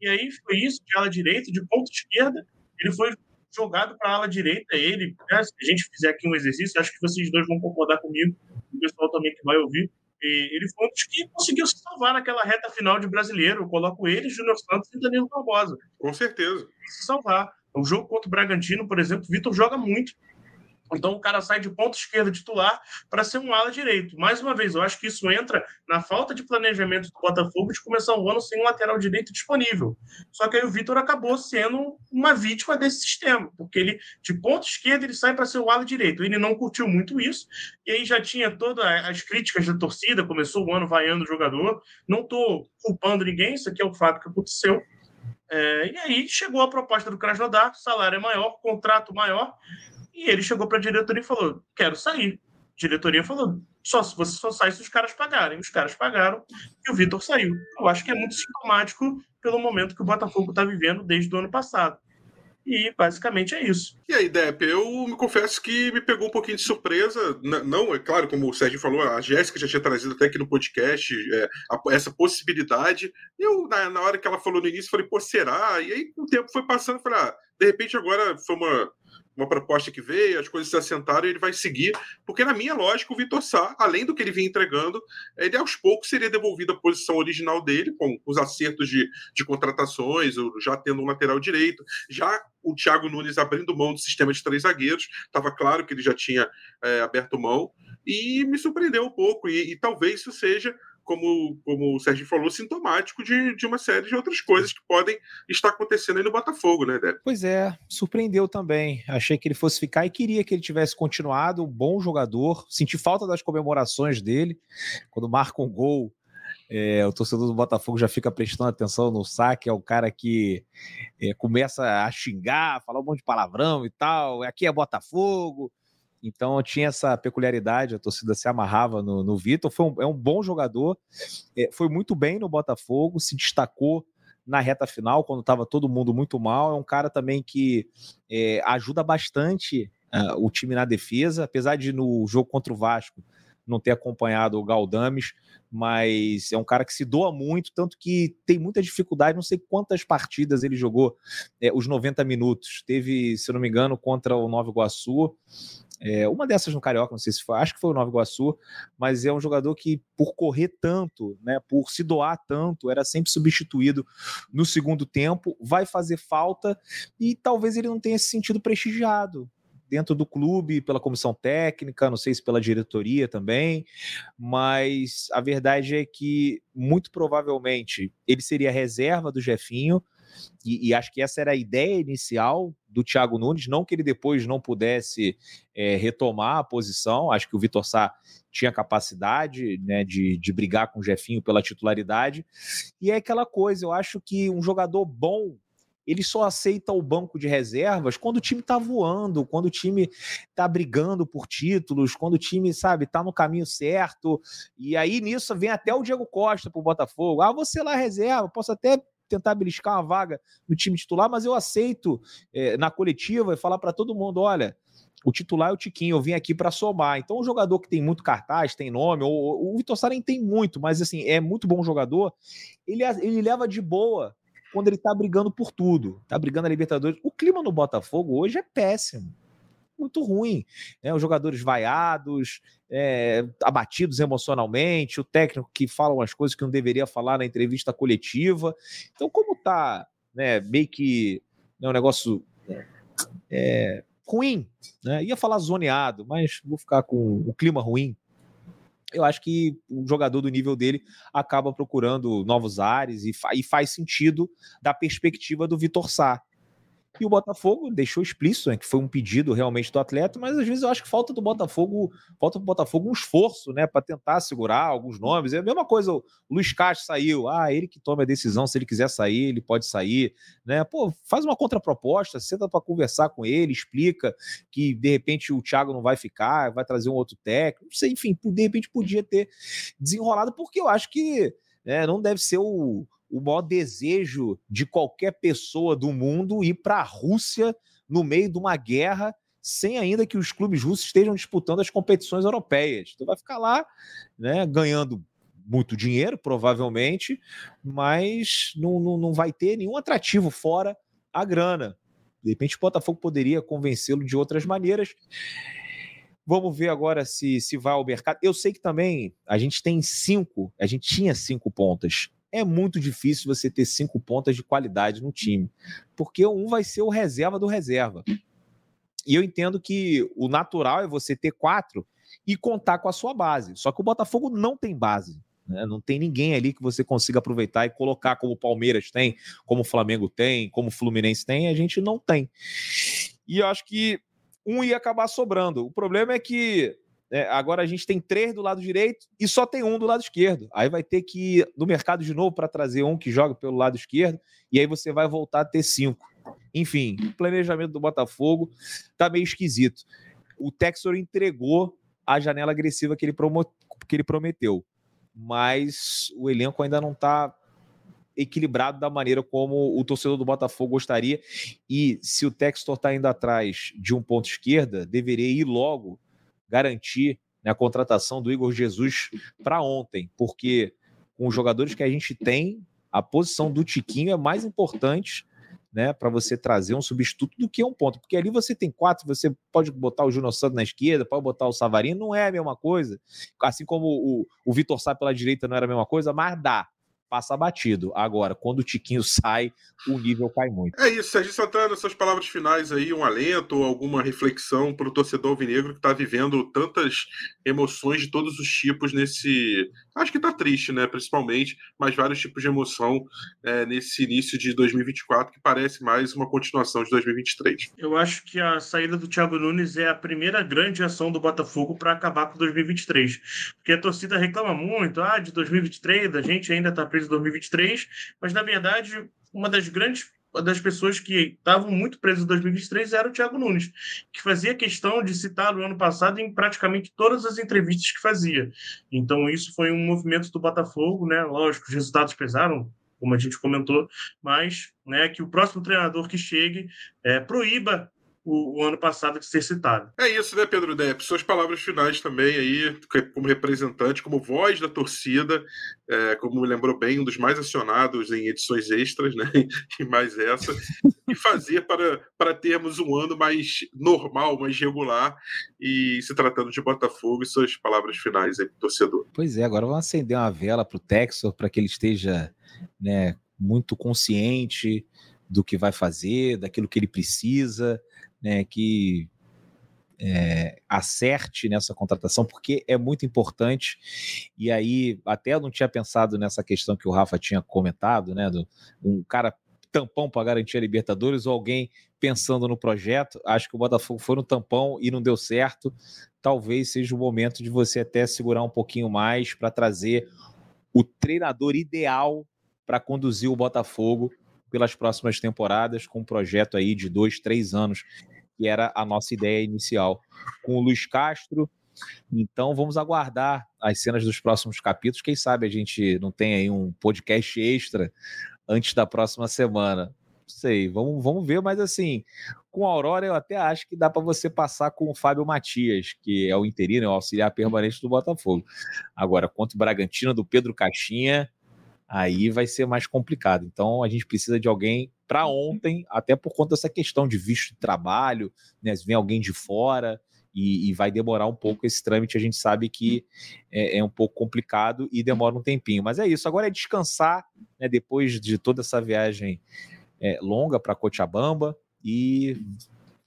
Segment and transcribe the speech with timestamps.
[0.00, 2.44] E aí foi isso, de ala direita, de ponta esquerda,
[2.80, 3.14] ele foi
[3.54, 4.76] jogado para a ala direita.
[4.76, 7.98] Ele, né, se a gente fizer aqui um exercício, acho que vocês dois vão concordar
[7.98, 8.36] comigo,
[8.74, 9.88] o pessoal também que vai ouvir.
[10.20, 13.62] E ele foi um dos que conseguiu se salvar naquela reta final de brasileiro.
[13.62, 15.76] Eu coloco ele, Júnior Santos e Danilo Barbosa.
[15.98, 16.66] Com certeza.
[16.84, 17.48] Se salvar.
[17.74, 20.12] O jogo contra o Bragantino, por exemplo, o Vitor joga muito.
[20.94, 24.16] Então o cara sai de ponta esquerda titular para ser um ala direito.
[24.18, 27.82] Mais uma vez, eu acho que isso entra na falta de planejamento do Botafogo de
[27.82, 29.96] começar o ano sem um lateral direito disponível.
[30.32, 34.66] Só que aí o Vitor acabou sendo uma vítima desse sistema, porque ele de ponta
[34.66, 36.24] esquerda ele sai para ser o ala direito.
[36.24, 37.46] Ele não curtiu muito isso,
[37.86, 41.82] e aí já tinha todas as críticas da torcida, começou o ano vaiando o jogador.
[42.08, 44.80] Não estou culpando ninguém, isso aqui é o fato que aconteceu.
[45.50, 49.54] É, e aí chegou a proposta do Krasnodar, salário é maior, contrato maior,
[50.14, 52.40] E ele chegou para a diretoria e falou: quero sair.
[52.42, 55.58] A diretoria falou: só se você só sai se os caras pagarem.
[55.58, 56.44] Os caras pagaram
[56.86, 57.54] e o Vitor saiu.
[57.78, 61.38] Eu acho que é muito sintomático pelo momento que o Botafogo está vivendo desde o
[61.38, 61.98] ano passado.
[62.70, 63.98] E basicamente é isso.
[64.06, 67.40] E aí, Depp, eu me confesso que me pegou um pouquinho de surpresa.
[67.42, 70.46] Não, é claro, como o Sérgio falou, a Jéssica já tinha trazido até aqui no
[70.46, 73.10] podcast é, a, essa possibilidade.
[73.38, 75.80] Eu, na, na, hora que ela falou no início, falei, pô, será?
[75.80, 78.92] E aí o tempo foi passando, falei, ah, de repente agora foi uma
[79.38, 81.92] uma proposta que veio, as coisas se assentaram e ele vai seguir,
[82.26, 85.00] porque na minha lógica o Vitor Sá, além do que ele vinha entregando,
[85.36, 90.34] ele aos poucos seria devolvido a posição original dele, com os acertos de, de contratações,
[90.60, 94.62] já tendo um lateral direito, já o Thiago Nunes abrindo mão do sistema de três
[94.62, 96.48] zagueiros, estava claro que ele já tinha
[96.82, 97.70] é, aberto mão,
[98.04, 100.74] e me surpreendeu um pouco, e, e talvez isso seja
[101.08, 105.18] como, como o Sérgio falou, sintomático de, de uma série de outras coisas que podem
[105.48, 107.18] estar acontecendo aí no Botafogo, né, Débora?
[107.24, 109.02] Pois é, surpreendeu também.
[109.08, 112.66] Achei que ele fosse ficar e queria que ele tivesse continuado, um bom jogador.
[112.68, 114.60] Senti falta das comemorações dele.
[115.10, 116.12] Quando marca um gol,
[116.70, 120.62] é, o torcedor do Botafogo já fica prestando atenção no saque, é o cara que
[121.18, 124.42] é, começa a xingar, falar um monte de palavrão e tal.
[124.42, 125.72] Aqui é Botafogo.
[126.22, 129.70] Então tinha essa peculiaridade, a torcida se amarrava no, no Vitor.
[129.70, 130.98] Foi um, é um bom jogador,
[131.56, 134.04] é, foi muito bem no Botafogo, se destacou
[134.46, 136.72] na reta final, quando estava todo mundo muito mal.
[136.72, 137.88] É um cara também que
[138.30, 143.22] é, ajuda bastante uh, o time na defesa, apesar de no jogo contra o Vasco
[143.68, 145.34] não ter acompanhado o Galdames,
[145.70, 149.58] mas é um cara que se doa muito, tanto que tem muita dificuldade, não sei
[149.58, 151.16] quantas partidas ele jogou
[151.60, 152.82] é, os 90 minutos.
[152.86, 155.36] Teve, se não me engano, contra o Nova Iguaçu,
[156.00, 158.56] é, uma dessas no Carioca, não sei se foi, acho que foi o Nova Iguaçu,
[158.96, 163.30] mas é um jogador que, por correr tanto, né, por se doar tanto, era sempre
[163.30, 164.06] substituído
[164.52, 166.78] no segundo tempo, vai fazer falta
[167.18, 169.50] e talvez ele não tenha se sentido prestigiado
[169.88, 173.86] dentro do clube, pela comissão técnica, não sei se pela diretoria também,
[174.38, 180.02] mas a verdade é que muito provavelmente ele seria reserva do Jefinho
[180.64, 184.02] e, e, acho que essa era a ideia inicial do Thiago Nunes, não que ele
[184.02, 185.36] depois não pudesse
[185.74, 188.14] é, retomar a posição, acho que o Vitor Sá
[188.50, 192.44] tinha capacidade né, de, de brigar com o Jefinho pela titularidade,
[193.00, 195.56] e é aquela coisa, eu acho que um jogador bom
[196.08, 200.10] ele só aceita o banco de reservas quando o time tá voando, quando o time
[200.54, 204.40] tá brigando por títulos, quando o time, sabe, tá no caminho certo.
[204.78, 207.42] E aí nisso vem até o Diego Costa pro Botafogo.
[207.42, 208.98] Ah, você lá reserva, posso até
[209.28, 212.20] tentar beliscar uma vaga no time titular, mas eu aceito
[212.52, 214.76] é, na coletiva e falar para todo mundo: olha,
[215.24, 217.18] o titular é o Tiquinho, eu vim aqui para somar.
[217.18, 220.80] Então, um jogador que tem muito cartaz, tem nome, ou, o Vitor nem tem muito,
[220.80, 222.32] mas assim, é muito bom jogador,
[222.86, 224.34] ele, ele leva de boa
[224.72, 227.18] quando ele tá brigando por tudo, tá brigando a Libertadores.
[227.22, 229.32] O clima no Botafogo hoje é péssimo
[229.98, 230.64] muito ruim.
[231.02, 231.12] Né?
[231.12, 237.06] Os jogadores vaiados, é, abatidos emocionalmente, o técnico que fala umas coisas que não deveria
[237.06, 238.74] falar na entrevista coletiva.
[239.14, 241.42] Então, como tá né, meio que
[241.80, 242.44] né, um negócio
[243.50, 244.68] é, ruim,
[245.02, 245.24] né?
[245.24, 248.16] ia falar zoneado, mas vou ficar com o clima ruim.
[249.12, 253.62] Eu acho que um jogador do nível dele acaba procurando novos ares e, fa e
[253.62, 254.50] faz sentido
[254.82, 256.42] da perspectiva do Vitor Sá.
[257.20, 260.66] E o Botafogo deixou explícito né, que foi um pedido realmente do atleta, mas às
[260.66, 264.40] vezes eu acho que falta do Botafogo, falta do Botafogo um esforço, né, para tentar
[264.40, 265.52] segurar alguns nomes.
[265.52, 268.78] É a mesma coisa, o Luiz Castro saiu, ah, ele que toma a decisão, se
[268.78, 270.84] ele quiser sair, ele pode sair, né?
[270.84, 274.34] Pô, faz uma contraproposta, senta para conversar com ele, explica
[274.70, 278.12] que de repente o Thiago não vai ficar, vai trazer um outro técnico, não sei,
[278.12, 279.48] enfim, de repente podia ter
[279.98, 281.54] desenrolado, porque eu acho que
[281.84, 286.96] né, não deve ser o o maior desejo de qualquer pessoa do mundo ir para
[286.96, 287.74] a Rússia
[288.08, 292.44] no meio de uma guerra, sem ainda que os clubes russos estejam disputando as competições
[292.44, 293.12] europeias.
[293.14, 293.84] Então vai ficar lá,
[294.38, 295.22] né, ganhando
[295.66, 297.38] muito dinheiro, provavelmente,
[297.84, 300.96] mas não, não, não vai ter nenhum atrativo fora
[301.32, 301.96] a grana.
[302.42, 305.14] De repente o Botafogo poderia convencê-lo de outras maneiras.
[306.46, 308.38] Vamos ver agora se, se vai ao mercado.
[308.42, 312.98] Eu sei que também a gente tem cinco, a gente tinha cinco pontas é muito
[312.98, 315.70] difícil você ter cinco pontas de qualidade no time,
[316.16, 318.24] porque um vai ser o reserva do reserva.
[319.26, 322.06] E eu entendo que o natural é você ter quatro
[322.46, 323.74] e contar com a sua base.
[323.76, 325.38] Só que o Botafogo não tem base.
[325.66, 325.84] Né?
[325.84, 329.36] Não tem ninguém ali que você consiga aproveitar e colocar como o Palmeiras tem,
[329.66, 331.68] como o Flamengo tem, como o Fluminense tem.
[331.68, 332.50] A gente não tem.
[333.46, 334.18] E eu acho que
[334.64, 335.84] um ia acabar sobrando.
[335.84, 336.98] O problema é que
[337.30, 340.22] é, agora a gente tem três do lado direito e só tem um do lado
[340.22, 340.68] esquerdo.
[340.72, 343.76] Aí vai ter que ir no mercado de novo para trazer um que joga pelo
[343.76, 344.40] lado esquerdo,
[344.72, 346.26] e aí você vai voltar a ter cinco.
[346.74, 348.70] Enfim, o planejamento do Botafogo
[349.16, 350.04] tá meio esquisito.
[350.58, 353.34] O Texor entregou a janela agressiva que ele,
[354.08, 354.84] que ele prometeu,
[355.34, 357.54] mas o elenco ainda não está
[358.36, 361.40] equilibrado da maneira como o torcedor do Botafogo gostaria.
[361.90, 366.18] E se o Textor está indo atrás de um ponto esquerda, deveria ir logo
[366.68, 369.30] garantir né, a contratação do Igor Jesus
[369.62, 370.94] para ontem, porque
[371.36, 375.46] com os jogadores que a gente tem, a posição do Tiquinho é mais importante
[375.92, 379.26] né, para você trazer um substituto do que um ponto, porque ali você tem quatro,
[379.26, 382.52] você pode botar o Júnior Santos na esquerda, pode botar o Savarino, não é a
[382.52, 383.20] mesma coisa,
[383.62, 386.86] assim como o, o Vitor Sá pela direita não era a mesma coisa, mas dá,
[387.28, 388.12] passa batido.
[388.14, 389.72] Agora, quando o Tiquinho sai,
[390.06, 391.00] o nível cai muito.
[391.00, 395.50] É isso, Sérgio Santana, suas palavras finais aí, um alento alguma reflexão para o torcedor
[395.50, 397.26] alvinegro que está vivendo tantas
[397.64, 399.90] emoções de todos os tipos nesse.
[400.18, 401.06] Acho que está triste, né?
[401.06, 403.24] Principalmente, mas vários tipos de emoção
[403.62, 407.92] é, nesse início de 2024 que parece mais uma continuação de 2023.
[407.96, 411.96] Eu acho que a saída do Thiago Nunes é a primeira grande ação do Botafogo
[411.96, 413.74] para acabar com 2023.
[413.76, 418.08] Porque a torcida reclama muito, ah, de 2023, a gente ainda está preso em 2023,
[418.40, 420.30] mas na verdade uma das grandes
[420.62, 423.90] das pessoas que estavam muito presas em 2023 era o Thiago Nunes,
[424.32, 428.70] que fazia questão de citar o ano passado em praticamente todas as entrevistas que fazia.
[429.10, 431.42] Então, isso foi um movimento do Botafogo, né?
[431.44, 434.08] Lógico, os resultados pesaram, como a gente comentou,
[434.42, 436.88] mas né, que o próximo treinador que chegue
[437.24, 438.10] é, proíba
[438.44, 440.10] o, o, ano passado de ser citado.
[440.18, 441.22] É isso, né, Pedro Depp?
[441.22, 442.98] Suas palavras finais também aí,
[443.34, 445.64] como representante, como voz da torcida,
[446.08, 449.50] é, como lembrou bem, um dos mais acionados em edições extras, né?
[450.00, 450.72] E mais essa,
[451.28, 455.36] e fazer para, para termos um ano mais normal, mais regular,
[455.80, 459.26] e se tratando de Botafogo, e suas palavras finais aí para o torcedor.
[459.34, 462.54] Pois é, agora vamos acender uma vela para o Texor, para que ele esteja
[463.00, 465.04] né, muito consciente
[465.48, 468.00] do que vai fazer, daquilo que ele precisa,
[468.42, 469.28] né, que
[470.20, 474.50] é, acerte nessa contratação, porque é muito importante.
[474.58, 478.50] E aí, até eu não tinha pensado nessa questão que o Rafa tinha comentado, né?
[478.50, 478.66] Do,
[479.02, 479.54] um cara
[479.90, 483.40] tampão para garantir a Libertadores ou alguém pensando no projeto.
[483.46, 485.92] Acho que o Botafogo foi no tampão e não deu certo.
[486.42, 490.28] Talvez seja o momento de você até segurar um pouquinho mais para trazer
[490.92, 492.46] o treinador ideal
[492.84, 494.32] para conduzir o Botafogo
[494.70, 498.04] pelas próximas temporadas, com um projeto aí de dois, três anos,
[498.56, 500.20] que era a nossa ideia inicial.
[500.64, 501.70] Com o Luiz Castro.
[502.32, 505.22] Então vamos aguardar as cenas dos próximos capítulos.
[505.22, 508.12] Quem sabe a gente não tem aí um podcast extra
[508.68, 510.14] antes da próxima semana.
[510.48, 512.24] Não sei, vamos, vamos ver, mas assim,
[512.70, 516.14] com a Aurora eu até acho que dá para você passar com o Fábio Matias,
[516.22, 518.64] que é o interino, é o auxiliar permanente do Botafogo.
[519.14, 521.50] Agora, quanto o Bragantino do Pedro Caixinha,
[522.08, 523.66] aí vai ser mais complicado.
[523.66, 525.72] Então a gente precisa de alguém para uhum.
[525.72, 528.50] ontem, até por conta dessa questão de visto de trabalho,
[528.82, 528.96] né?
[528.96, 530.18] Se vem alguém de fora
[530.54, 533.26] e, e vai demorar um pouco esse trâmite, a gente sabe que
[533.70, 536.02] é, é, um pouco complicado e demora um tempinho.
[536.02, 536.48] Mas é isso.
[536.48, 537.44] Agora é descansar,
[537.78, 537.88] né?
[537.88, 539.60] Depois de toda essa viagem
[540.18, 542.56] é, longa para Cochabamba e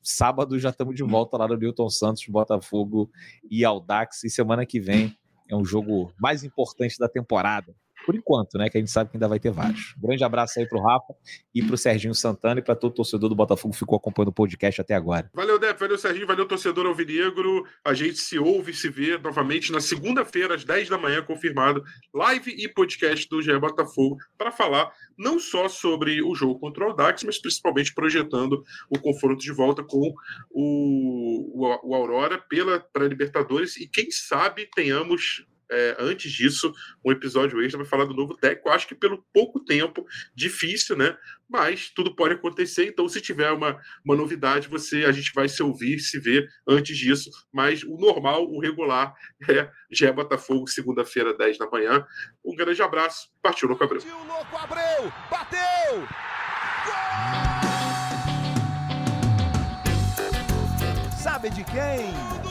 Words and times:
sábado 0.02 0.58
já 0.58 0.72
estamos 0.72 0.96
de 0.96 1.04
volta 1.04 1.38
lá 1.38 1.48
no 1.48 1.56
Milton 1.56 1.88
Santos, 1.88 2.26
Botafogo 2.28 3.12
e 3.50 3.64
Aldax. 3.64 4.24
E 4.24 4.30
semana 4.32 4.66
que 4.66 4.80
vem 4.80 5.16
é 5.48 5.56
um 5.56 5.64
jogo 5.64 6.12
mais 6.20 6.44
importante 6.44 6.98
da 6.98 7.08
temporada 7.08 7.76
por 8.06 8.16
enquanto, 8.16 8.58
né? 8.58 8.70
Que 8.70 8.78
a 8.78 8.82
gente 8.82 8.92
sabe 8.92 9.10
que 9.10 9.18
ainda 9.18 9.28
vai 9.28 9.40
ter 9.40 9.52
vários. 9.52 9.94
Grande 9.98 10.24
abraço 10.24 10.60
aí 10.60 10.68
pro 10.68 10.82
Rafa 10.82 11.14
e 11.54 11.62
pro 11.62 11.78
Serginho 11.78 12.16
Santana 12.16 12.60
e 12.60 12.64
para 12.64 12.76
todo 12.76 12.94
torcedor 12.94 13.30
do 13.30 13.36
Botafogo 13.36 13.74
que 13.74 13.80
ficou 13.80 13.98
acompanhando 13.98 14.30
o 14.30 14.34
podcast 14.34 14.82
até 14.82 14.96
agora. 14.96 15.30
Valeu, 15.34 15.60
Dep, 15.60 15.80
valeu, 15.80 15.98
Serginho, 15.98 16.28
valeu, 16.28 16.48
torcedor 16.48 16.86
alvinegro. 16.86 17.66
A 17.86 17.94
gente 17.94 18.18
se 18.18 18.38
ouve 18.40 18.72
e 18.72 18.74
se 18.74 18.90
vê 18.90 19.18
novamente 19.18 19.72
na 19.72 19.80
segunda-feira, 19.80 20.56
às 20.56 20.64
10 20.64 20.90
da 20.90 20.98
manhã, 20.98 21.22
confirmado, 21.22 21.84
live 22.14 22.52
e 22.52 22.68
podcast 22.68 23.28
do 23.30 23.42
GE 23.42 23.58
Botafogo, 23.60 24.18
para 24.38 24.52
falar 24.52 24.92
não 25.18 25.40
só 25.40 25.68
sobre 25.70 26.22
o 26.22 26.34
jogo 26.34 26.60
contra 26.60 26.84
o 26.84 26.88
Audax, 26.90 27.24
mas 27.24 27.40
principalmente 27.40 27.94
projetando 27.94 28.64
o 28.90 29.00
confronto 29.00 29.42
de 29.42 29.52
volta 29.52 29.84
com 29.84 30.14
o, 30.50 31.66
o, 31.66 31.90
o 31.90 31.96
Aurora 31.96 32.38
pela 32.38 32.80
pré-Libertadores 32.80 33.78
e 33.78 33.88
quem 33.88 34.10
sabe 34.10 34.68
tenhamos 34.74 35.46
é, 35.72 35.96
antes 36.00 36.32
disso, 36.32 36.74
um 37.04 37.12
episódio 37.12 37.62
extra 37.62 37.78
vai 37.80 37.88
falar 37.88 38.06
do 38.06 38.14
novo 38.14 38.36
técnico. 38.36 38.70
Acho 38.70 38.88
que 38.88 38.94
pelo 38.94 39.26
pouco 39.34 39.60
tempo, 39.64 40.06
difícil, 40.36 40.98
né? 40.98 41.18
Mas 41.50 41.90
tudo 41.90 42.14
pode 42.16 42.34
acontecer. 42.34 42.86
Então, 42.88 43.08
se 43.08 43.22
tiver 43.22 43.52
uma, 43.52 43.80
uma 44.04 44.16
novidade, 44.16 44.68
você 44.68 45.06
a 45.06 45.12
gente 45.12 45.34
vai 45.34 45.48
se 45.48 45.64
ouvir, 45.64 46.00
se 46.00 46.20
ver 46.20 46.48
antes 46.68 46.98
disso. 46.98 47.30
Mas 47.52 47.84
o 47.84 47.98
normal, 47.98 48.46
o 48.52 48.60
regular, 48.60 49.14
é 49.50 49.72
já 49.90 50.10
é 50.10 50.12
Botafogo, 50.12 50.68
segunda-feira, 50.68 51.34
10 51.34 51.58
da 51.58 51.70
manhã. 51.70 52.06
Um 52.44 52.56
grande 52.56 52.82
abraço. 52.82 53.30
Partiu, 53.42 53.68
Louco 53.68 53.84
Abreu. 53.84 54.02
Partiu, 54.02 54.28
Louco 54.28 54.58
Abreu! 54.58 55.14
Bateu! 55.30 56.08
Sabe 61.18 61.50
de 61.50 61.64
quem? 61.64 62.51